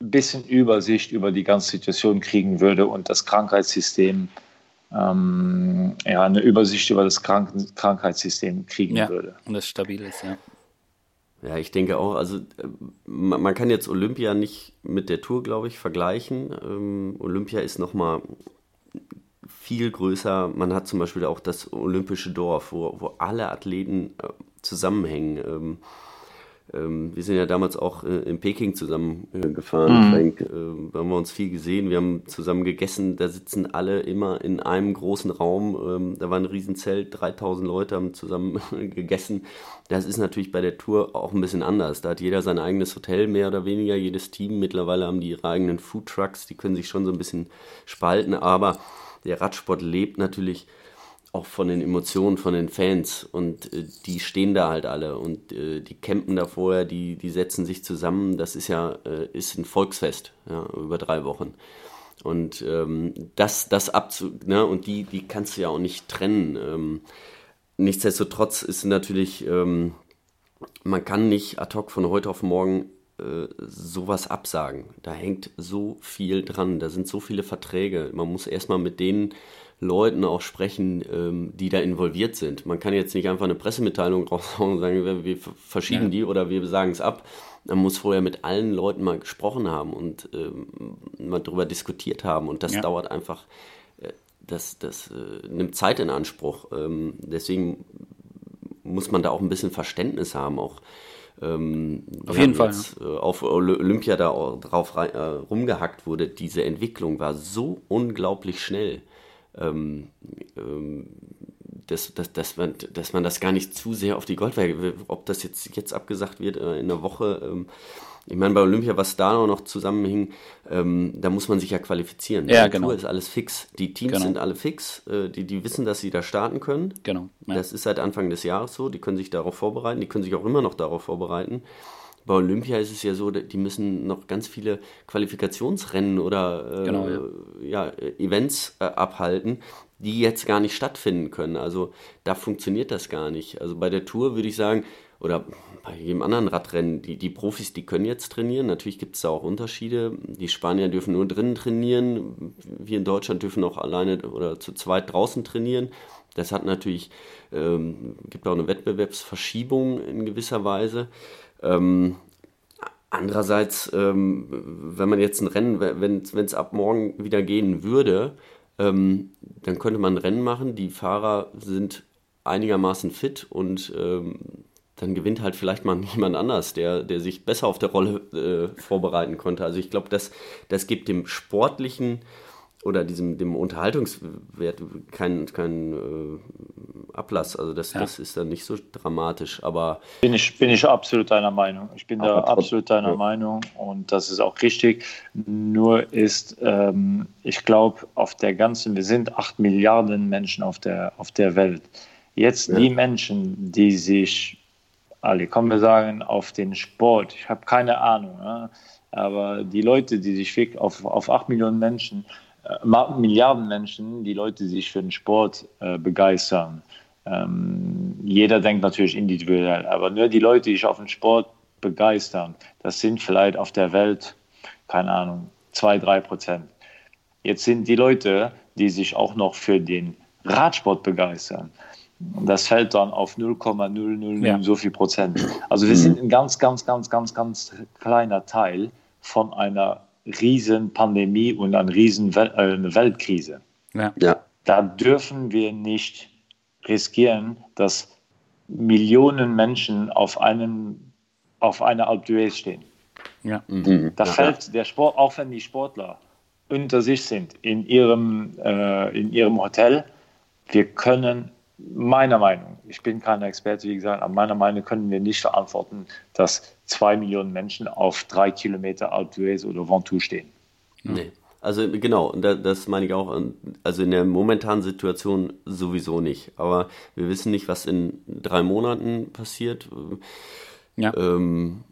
ein 0.00 0.10
bisschen 0.10 0.44
Übersicht 0.44 1.12
über 1.12 1.30
die 1.30 1.44
ganze 1.44 1.70
Situation 1.72 2.20
kriegen 2.20 2.60
würde 2.60 2.86
und 2.86 3.08
das 3.08 3.24
Krankheitssystem 3.24 4.28
ähm, 4.92 5.94
ja, 6.06 6.22
eine 6.22 6.40
Übersicht 6.40 6.90
über 6.90 7.04
das 7.04 7.22
Kranken 7.22 7.72
Krankheitssystem 7.74 8.66
kriegen 8.66 8.96
ja, 8.96 9.08
würde. 9.08 9.36
Und 9.44 9.54
das 9.54 9.68
stabil 9.68 10.02
ist, 10.02 10.24
ja. 10.24 10.36
Ja, 11.42 11.56
ich 11.56 11.70
denke 11.70 11.98
auch, 11.98 12.14
also 12.16 12.40
man 13.06 13.54
kann 13.54 13.70
jetzt 13.70 13.88
Olympia 13.88 14.34
nicht 14.34 14.72
mit 14.82 15.08
der 15.08 15.20
Tour, 15.20 15.42
glaube 15.42 15.68
ich, 15.68 15.78
vergleichen. 15.78 16.50
Ähm, 16.62 17.16
Olympia 17.20 17.60
ist 17.60 17.78
nochmal 17.78 18.22
viel 19.46 19.90
größer. 19.90 20.48
Man 20.48 20.74
hat 20.74 20.88
zum 20.88 20.98
Beispiel 20.98 21.24
auch 21.24 21.38
das 21.38 21.72
Olympische 21.72 22.30
Dorf, 22.30 22.72
wo, 22.72 22.96
wo 22.98 23.14
alle 23.18 23.50
Athleten 23.50 24.14
äh, 24.20 24.28
zusammenhängen. 24.62 25.36
Ähm, 25.38 25.78
ähm, 26.74 27.16
wir 27.16 27.22
sind 27.22 27.36
ja 27.36 27.46
damals 27.46 27.76
auch 27.76 28.04
äh, 28.04 28.18
in 28.28 28.40
Peking 28.40 28.74
zusammen 28.74 29.28
äh, 29.32 29.48
gefahren, 29.48 30.08
mhm. 30.08 30.10
Frank. 30.10 30.40
Äh, 30.42 30.90
da 30.92 30.98
haben 30.98 31.08
wir 31.08 31.16
uns 31.16 31.30
viel 31.30 31.50
gesehen. 31.50 31.88
Wir 31.88 31.96
haben 31.96 32.24
zusammen 32.26 32.64
gegessen. 32.64 33.16
Da 33.16 33.28
sitzen 33.28 33.72
alle 33.72 34.00
immer 34.00 34.44
in 34.44 34.60
einem 34.60 34.92
großen 34.92 35.30
Raum. 35.30 35.76
Ähm, 35.76 36.18
da 36.18 36.28
war 36.28 36.38
ein 36.38 36.44
Riesenzelt, 36.44 37.18
3000 37.18 37.66
Leute 37.66 37.96
haben 37.96 38.12
zusammen 38.12 38.60
gegessen. 38.70 39.46
Das 39.88 40.04
ist 40.04 40.18
natürlich 40.18 40.52
bei 40.52 40.60
der 40.60 40.76
Tour 40.76 41.16
auch 41.16 41.32
ein 41.32 41.40
bisschen 41.40 41.62
anders. 41.62 42.02
Da 42.02 42.10
hat 42.10 42.20
jeder 42.20 42.42
sein 42.42 42.58
eigenes 42.58 42.94
Hotel, 42.94 43.28
mehr 43.28 43.48
oder 43.48 43.64
weniger, 43.64 43.96
jedes 43.96 44.30
Team. 44.30 44.58
Mittlerweile 44.58 45.06
haben 45.06 45.20
die 45.20 45.30
ihre 45.30 45.48
eigenen 45.48 45.78
Foodtrucks, 45.78 46.46
die 46.46 46.56
können 46.56 46.76
sich 46.76 46.88
schon 46.88 47.06
so 47.06 47.12
ein 47.12 47.18
bisschen 47.18 47.46
spalten. 47.86 48.34
Aber 48.34 48.78
der 49.24 49.40
Radsport 49.40 49.80
lebt 49.80 50.18
natürlich 50.18 50.66
auch 51.32 51.46
von 51.46 51.68
den 51.68 51.80
Emotionen 51.82 52.38
von 52.38 52.54
den 52.54 52.68
Fans 52.68 53.24
und 53.24 53.72
äh, 53.72 53.86
die 54.06 54.20
stehen 54.20 54.54
da 54.54 54.70
halt 54.70 54.86
alle 54.86 55.18
und 55.18 55.52
äh, 55.52 55.80
die 55.80 55.94
campen 55.94 56.36
da 56.36 56.46
vorher, 56.46 56.84
die, 56.84 57.16
die 57.16 57.30
setzen 57.30 57.66
sich 57.66 57.84
zusammen. 57.84 58.38
Das 58.38 58.56
ist 58.56 58.68
ja 58.68 58.98
äh, 59.04 59.28
ist 59.32 59.58
ein 59.58 59.64
Volksfest 59.64 60.32
ja, 60.48 60.64
über 60.74 60.98
drei 60.98 61.24
Wochen. 61.24 61.54
Und 62.24 62.62
ähm, 62.62 63.14
das, 63.36 63.68
das 63.68 63.90
abzu, 63.90 64.32
ne, 64.44 64.64
und 64.66 64.86
die, 64.86 65.04
die 65.04 65.28
kannst 65.28 65.56
du 65.56 65.60
ja 65.60 65.68
auch 65.68 65.78
nicht 65.78 66.08
trennen. 66.08 66.56
Ähm, 66.56 67.00
nichtsdestotrotz 67.76 68.62
ist 68.62 68.84
natürlich, 68.84 69.46
ähm, 69.46 69.94
man 70.82 71.04
kann 71.04 71.28
nicht 71.28 71.60
ad 71.60 71.76
hoc 71.76 71.90
von 71.90 72.08
heute 72.08 72.28
auf 72.28 72.42
morgen 72.42 72.90
äh, 73.18 73.48
sowas 73.58 74.28
absagen. 74.28 74.86
Da 75.02 75.12
hängt 75.12 75.50
so 75.56 75.96
viel 76.00 76.42
dran, 76.44 76.78
da 76.78 76.88
sind 76.88 77.08
so 77.08 77.20
viele 77.20 77.42
Verträge. 77.42 78.10
Man 78.12 78.30
muss 78.30 78.46
erstmal 78.46 78.78
mit 78.78 79.00
denen 79.00 79.34
Leuten 79.80 80.24
auch 80.24 80.40
sprechen, 80.40 81.04
ähm, 81.12 81.52
die 81.56 81.68
da 81.68 81.78
involviert 81.78 82.36
sind. 82.36 82.66
Man 82.66 82.80
kann 82.80 82.94
jetzt 82.94 83.14
nicht 83.14 83.28
einfach 83.28 83.44
eine 83.44 83.54
Pressemitteilung 83.54 84.26
raushauen 84.28 84.72
und 84.72 84.80
sagen, 84.80 85.24
wir 85.24 85.36
verschieben 85.36 86.04
ja. 86.04 86.10
die 86.10 86.24
oder 86.24 86.50
wir 86.50 86.66
sagen 86.66 86.90
es 86.90 87.00
ab. 87.00 87.26
Man 87.64 87.78
muss 87.78 87.98
vorher 87.98 88.22
mit 88.22 88.44
allen 88.44 88.72
Leuten 88.72 89.04
mal 89.04 89.18
gesprochen 89.18 89.68
haben 89.68 89.92
und 89.92 90.28
ähm, 90.32 90.68
mal 91.18 91.40
darüber 91.40 91.66
diskutiert 91.66 92.24
haben. 92.24 92.48
Und 92.48 92.62
das 92.62 92.74
ja. 92.74 92.80
dauert 92.80 93.10
einfach, 93.10 93.44
äh, 94.00 94.12
das, 94.40 94.78
das 94.78 95.10
äh, 95.10 95.46
nimmt 95.48 95.76
Zeit 95.76 96.00
in 96.00 96.10
Anspruch. 96.10 96.66
Ähm, 96.72 97.14
deswegen 97.18 97.84
muss 98.82 99.10
man 99.10 99.22
da 99.22 99.30
auch 99.30 99.40
ein 99.40 99.48
bisschen 99.48 99.70
Verständnis 99.70 100.34
haben, 100.34 100.58
auch 100.58 100.80
ähm, 101.42 102.04
auf 102.26 102.38
jeden 102.38 102.54
Fall. 102.54 102.68
Jetzt, 102.68 103.00
äh, 103.00 103.04
auf 103.04 103.42
Olympia 103.42 104.16
da 104.16 104.30
drauf 104.60 104.94
äh, 104.96 105.18
rumgehackt 105.18 106.06
wurde, 106.06 106.28
diese 106.28 106.64
Entwicklung 106.64 107.18
war 107.18 107.34
so 107.34 107.82
unglaublich 107.88 108.62
schnell 108.62 109.02
ähm, 109.56 110.08
ähm, 110.56 111.06
dass, 111.86 112.12
dass, 112.14 112.32
dass, 112.32 112.56
man, 112.56 112.74
dass 112.92 113.12
man 113.12 113.22
das 113.22 113.40
gar 113.40 113.52
nicht 113.52 113.74
zu 113.74 113.94
sehr 113.94 114.16
auf 114.16 114.24
die 114.24 114.36
Goldwaage, 114.36 114.94
ob 115.08 115.26
das 115.26 115.42
jetzt, 115.42 115.74
jetzt 115.76 115.92
abgesagt 115.92 116.40
wird 116.40 116.56
äh, 116.56 116.78
in 116.78 116.90
einer 116.90 117.02
Woche. 117.02 117.66
Ich 118.30 118.36
meine, 118.36 118.54
bei 118.54 118.60
Olympia, 118.60 118.96
was 118.96 119.16
da 119.16 119.46
noch 119.46 119.62
zusammenhing, 119.62 120.32
ähm, 120.70 121.14
da 121.16 121.30
muss 121.30 121.48
man 121.48 121.60
sich 121.60 121.70
ja 121.70 121.78
qualifizieren. 121.78 122.48
Ja, 122.48 122.64
die 122.64 122.70
genau. 122.70 122.88
Tour 122.88 122.96
ist 122.96 123.04
alles 123.04 123.28
fix. 123.28 123.68
Die 123.78 123.94
Teams 123.94 124.12
genau. 124.12 124.24
sind 124.24 124.38
alle 124.38 124.54
fix. 124.54 125.06
Äh, 125.06 125.30
die, 125.30 125.44
die 125.44 125.64
wissen, 125.64 125.84
dass 125.84 126.00
sie 126.00 126.10
da 126.10 126.22
starten 126.22 126.60
können. 126.60 126.94
Genau. 127.02 127.30
Ja. 127.46 127.54
Das 127.54 127.72
ist 127.72 127.82
seit 127.82 127.98
Anfang 127.98 128.28
des 128.28 128.42
Jahres 128.42 128.74
so. 128.74 128.88
Die 128.88 129.00
können 129.00 129.16
sich 129.16 129.30
darauf 129.30 129.54
vorbereiten. 129.54 130.00
Die 130.00 130.08
können 130.08 130.24
sich 130.24 130.34
auch 130.34 130.44
immer 130.44 130.60
noch 130.60 130.74
darauf 130.74 131.02
vorbereiten. 131.02 131.62
Bei 132.26 132.34
Olympia 132.34 132.78
ist 132.78 132.92
es 132.92 133.02
ja 133.02 133.14
so, 133.14 133.30
die 133.30 133.56
müssen 133.56 134.06
noch 134.06 134.26
ganz 134.26 134.46
viele 134.46 134.80
Qualifikationsrennen 135.06 136.18
oder 136.18 136.82
äh, 136.82 136.84
genau, 136.84 137.08
ja. 137.62 137.86
ja. 137.86 137.92
Events 138.18 138.76
äh, 138.80 138.84
abhalten, 138.84 139.60
die 139.98 140.20
jetzt 140.20 140.46
gar 140.46 140.60
nicht 140.60 140.76
stattfinden 140.76 141.30
können. 141.30 141.56
Also 141.56 141.94
da 142.24 142.34
funktioniert 142.34 142.90
das 142.90 143.08
gar 143.08 143.30
nicht. 143.30 143.62
Also 143.62 143.76
bei 143.76 143.88
der 143.88 144.04
Tour 144.04 144.34
würde 144.34 144.48
ich 144.48 144.56
sagen, 144.56 144.84
oder 145.20 145.44
bei 145.82 145.96
jedem 145.96 146.22
anderen 146.22 146.48
Radrennen, 146.48 147.02
die, 147.02 147.16
die 147.16 147.30
Profis, 147.30 147.72
die 147.72 147.84
können 147.84 148.04
jetzt 148.04 148.30
trainieren. 148.30 148.66
Natürlich 148.66 148.98
gibt 148.98 149.16
es 149.16 149.22
da 149.22 149.30
auch 149.30 149.42
Unterschiede. 149.42 150.12
Die 150.22 150.48
Spanier 150.48 150.88
dürfen 150.88 151.14
nur 151.14 151.26
drinnen 151.26 151.54
trainieren. 151.54 152.54
Wir 152.64 152.98
in 152.98 153.04
Deutschland 153.04 153.42
dürfen 153.42 153.64
auch 153.64 153.78
alleine 153.78 154.22
oder 154.22 154.60
zu 154.60 154.72
zweit 154.72 155.12
draußen 155.12 155.44
trainieren. 155.44 155.88
Das 156.34 156.52
hat 156.52 156.64
natürlich, 156.64 157.10
ähm, 157.52 158.16
gibt 158.30 158.46
auch 158.46 158.52
eine 158.52 158.68
Wettbewerbsverschiebung 158.68 160.00
in 160.04 160.24
gewisser 160.24 160.64
Weise. 160.64 161.08
Ähm, 161.62 162.16
andererseits, 163.10 163.90
ähm, 163.92 164.46
wenn 164.50 165.08
man 165.08 165.18
jetzt 165.18 165.40
ein 165.40 165.48
Rennen, 165.48 165.80
wenn 165.80 166.44
es 166.44 166.54
ab 166.54 166.72
morgen 166.72 167.24
wieder 167.24 167.42
gehen 167.42 167.82
würde, 167.82 168.36
ähm, 168.78 169.30
dann 169.40 169.80
könnte 169.80 169.98
man 169.98 170.14
ein 170.14 170.18
Rennen 170.18 170.42
machen. 170.42 170.76
Die 170.76 170.90
Fahrer 170.90 171.50
sind 171.58 172.04
einigermaßen 172.44 173.10
fit 173.10 173.46
und 173.50 173.92
ähm, 173.98 174.38
dann 175.00 175.14
gewinnt 175.14 175.40
halt 175.40 175.56
vielleicht 175.56 175.84
mal 175.84 175.98
jemand 176.14 176.36
anders, 176.36 176.74
der, 176.74 177.02
der 177.02 177.20
sich 177.20 177.44
besser 177.44 177.66
auf 177.66 177.78
der 177.78 177.90
Rolle 177.90 178.72
äh, 178.76 178.80
vorbereiten 178.80 179.38
konnte. 179.38 179.64
Also 179.64 179.78
ich 179.78 179.90
glaube, 179.90 180.08
das, 180.08 180.30
das 180.68 180.86
gibt 180.86 181.08
dem 181.08 181.26
sportlichen 181.26 182.20
oder 182.84 183.04
diesem 183.04 183.38
dem 183.38 183.56
Unterhaltungswert 183.56 184.80
keinen 185.10 185.46
kein, 185.46 185.92
äh, 185.92 186.38
Ablass. 187.12 187.56
Also 187.56 187.74
das, 187.74 187.92
ja. 187.92 188.00
das 188.00 188.18
ist 188.18 188.36
dann 188.36 188.48
nicht 188.48 188.64
so 188.64 188.76
dramatisch. 188.92 189.62
Aber 189.64 190.00
bin 190.20 190.34
ich, 190.34 190.58
bin 190.58 190.70
ich 190.70 190.86
absolut 190.86 191.30
deiner 191.30 191.50
Meinung. 191.50 191.88
Ich 191.96 192.06
bin 192.06 192.20
da 192.20 192.40
absolut 192.44 192.88
deiner 192.88 193.10
ja. 193.10 193.16
Meinung 193.16 193.60
und 193.76 194.12
das 194.12 194.30
ist 194.30 194.40
auch 194.40 194.60
richtig. 194.62 195.04
Nur 195.34 196.12
ist, 196.12 196.56
ähm, 196.62 197.26
ich 197.42 197.64
glaube, 197.64 198.06
auf 198.14 198.36
der 198.36 198.54
ganzen, 198.54 198.94
wir 198.94 199.04
sind 199.04 199.36
acht 199.36 199.58
Milliarden 199.58 200.28
Menschen 200.28 200.62
auf 200.62 200.78
der, 200.78 201.12
auf 201.18 201.32
der 201.32 201.56
Welt. 201.56 201.82
Jetzt 202.34 202.68
ja. 202.68 202.76
die 202.76 202.90
Menschen, 202.90 203.72
die 203.72 203.96
sich, 203.96 204.57
alle 205.20 205.46
kommen 205.46 205.70
wir 205.70 205.78
sagen, 205.78 206.22
auf 206.22 206.52
den 206.52 206.74
Sport, 206.74 207.34
ich 207.34 207.48
habe 207.48 207.64
keine 207.66 208.00
Ahnung, 208.00 208.38
ja, 208.42 208.70
aber 209.10 209.64
die 209.64 209.82
Leute, 209.82 210.20
die 210.20 210.36
sich 210.36 210.78
auf, 210.78 211.04
auf 211.04 211.30
acht 211.30 211.48
Millionen 211.48 211.78
Menschen 211.78 212.24
Milliarden 212.84 213.68
Menschen, 213.68 214.24
die 214.24 214.34
Leute, 214.34 214.64
die 214.64 214.70
sich 214.70 214.92
für 214.92 215.00
den 215.00 215.10
Sport 215.10 215.66
äh, 215.80 215.96
begeistern. 215.96 216.82
Ähm, 217.24 218.18
jeder 218.24 218.60
denkt 218.60 218.82
natürlich 218.82 219.16
individuell, 219.16 219.86
aber 219.86 220.10
nur 220.10 220.28
die 220.28 220.38
Leute, 220.38 220.70
die 220.70 220.76
sich 220.76 220.84
auf 220.84 220.98
den 220.98 221.08
Sport 221.08 221.48
begeistern, 221.80 222.54
das 222.82 223.00
sind 223.00 223.22
vielleicht 223.22 223.56
auf 223.56 223.72
der 223.72 223.92
Welt, 223.92 224.34
keine 224.88 225.10
Ahnung, 225.10 225.50
zwei, 225.72 225.98
drei 225.98 226.20
Prozent. 226.20 226.64
Jetzt 227.42 227.64
sind 227.64 227.88
die 227.88 227.96
Leute, 227.96 228.52
die 228.74 228.90
sich 228.90 229.16
auch 229.16 229.34
noch 229.34 229.54
für 229.54 229.80
den 229.80 230.16
Radsport 230.44 231.02
begeistern. 231.02 231.70
Das 232.20 232.66
fällt 232.66 232.94
dann 232.94 233.10
auf 233.10 233.36
0,000 233.36 234.44
ja. 234.44 234.60
so 234.60 234.74
viel 234.74 234.90
Prozent. 234.90 235.46
Also 235.70 235.86
wir 235.86 235.96
sind 235.96 236.18
ein 236.18 236.28
ganz, 236.28 236.58
ganz, 236.58 236.84
ganz, 236.84 237.08
ganz, 237.08 237.32
ganz 237.32 237.72
kleiner 238.00 238.44
Teil 238.44 238.90
von 239.20 239.52
einer 239.54 240.00
riesen 240.40 240.92
Pandemie 240.92 241.52
und 241.52 241.74
einer 241.74 241.94
riesen 241.94 242.34
Wel 242.34 242.48
äh, 242.56 242.94
Weltkrise. 242.94 243.60
Ja. 243.94 244.12
ja. 244.20 244.36
Da 244.64 244.82
dürfen 244.82 245.52
wir 245.52 245.72
nicht 245.72 246.28
riskieren, 246.86 247.56
dass 247.76 248.16
Millionen 248.66 249.54
Menschen 249.54 250.10
auf 250.10 250.40
einem 250.40 251.00
auf 251.60 251.82
einer 251.82 252.06
Alpe 252.06 252.32
d'Huez 252.32 252.54
stehen. 252.54 252.84
Ja. 253.42 253.62
Mhm. 253.68 254.12
Da 254.16 254.24
fällt 254.24 254.72
der 254.74 254.84
Sport, 254.84 255.16
auch 255.16 255.36
wenn 255.38 255.50
die 255.50 255.60
Sportler 255.60 256.18
unter 256.68 257.02
sich 257.02 257.24
sind 257.24 257.54
in 257.62 257.86
ihrem, 257.86 258.52
äh, 258.62 259.18
in 259.18 259.32
ihrem 259.32 259.58
Hotel, 259.60 260.04
wir 260.70 260.84
können 260.84 261.50
meiner 261.78 262.38
Meinung, 262.38 262.78
ich 262.88 263.02
bin 263.02 263.20
kein 263.20 263.42
Experte, 263.42 263.88
wie 263.88 263.94
gesagt, 263.94 264.22
aber 264.22 264.34
meiner 264.34 264.54
Meinung 264.54 264.84
können 264.84 265.10
wir 265.10 265.20
nicht 265.20 265.40
verantworten, 265.40 266.06
dass 266.34 266.76
zwei 266.84 267.16
Millionen 267.16 267.52
Menschen 267.52 267.88
auf 267.88 268.24
drei 268.24 268.50
Kilometer 268.50 269.12
Alpe 269.12 269.40
d'Huez 269.40 269.64
oder 269.64 269.88
Ventoux 269.88 270.20
stehen. 270.20 270.48
Nee. 271.04 271.32
Also 271.60 271.90
genau, 271.90 272.32
das 272.32 272.86
meine 272.86 273.06
ich 273.06 273.12
auch. 273.12 273.36
Also 273.82 274.04
in 274.04 274.12
der 274.12 274.24
momentanen 274.24 274.82
Situation 274.82 275.54
sowieso 275.64 276.20
nicht. 276.20 276.52
Aber 276.56 276.88
wir 277.16 277.28
wissen 277.28 277.50
nicht, 277.50 277.66
was 277.66 277.84
in 277.84 278.22
drei 278.28 278.62
Monaten 278.62 279.32
passiert. 279.32 279.88
Ja. 280.94 281.12
Ähm, 281.16 281.82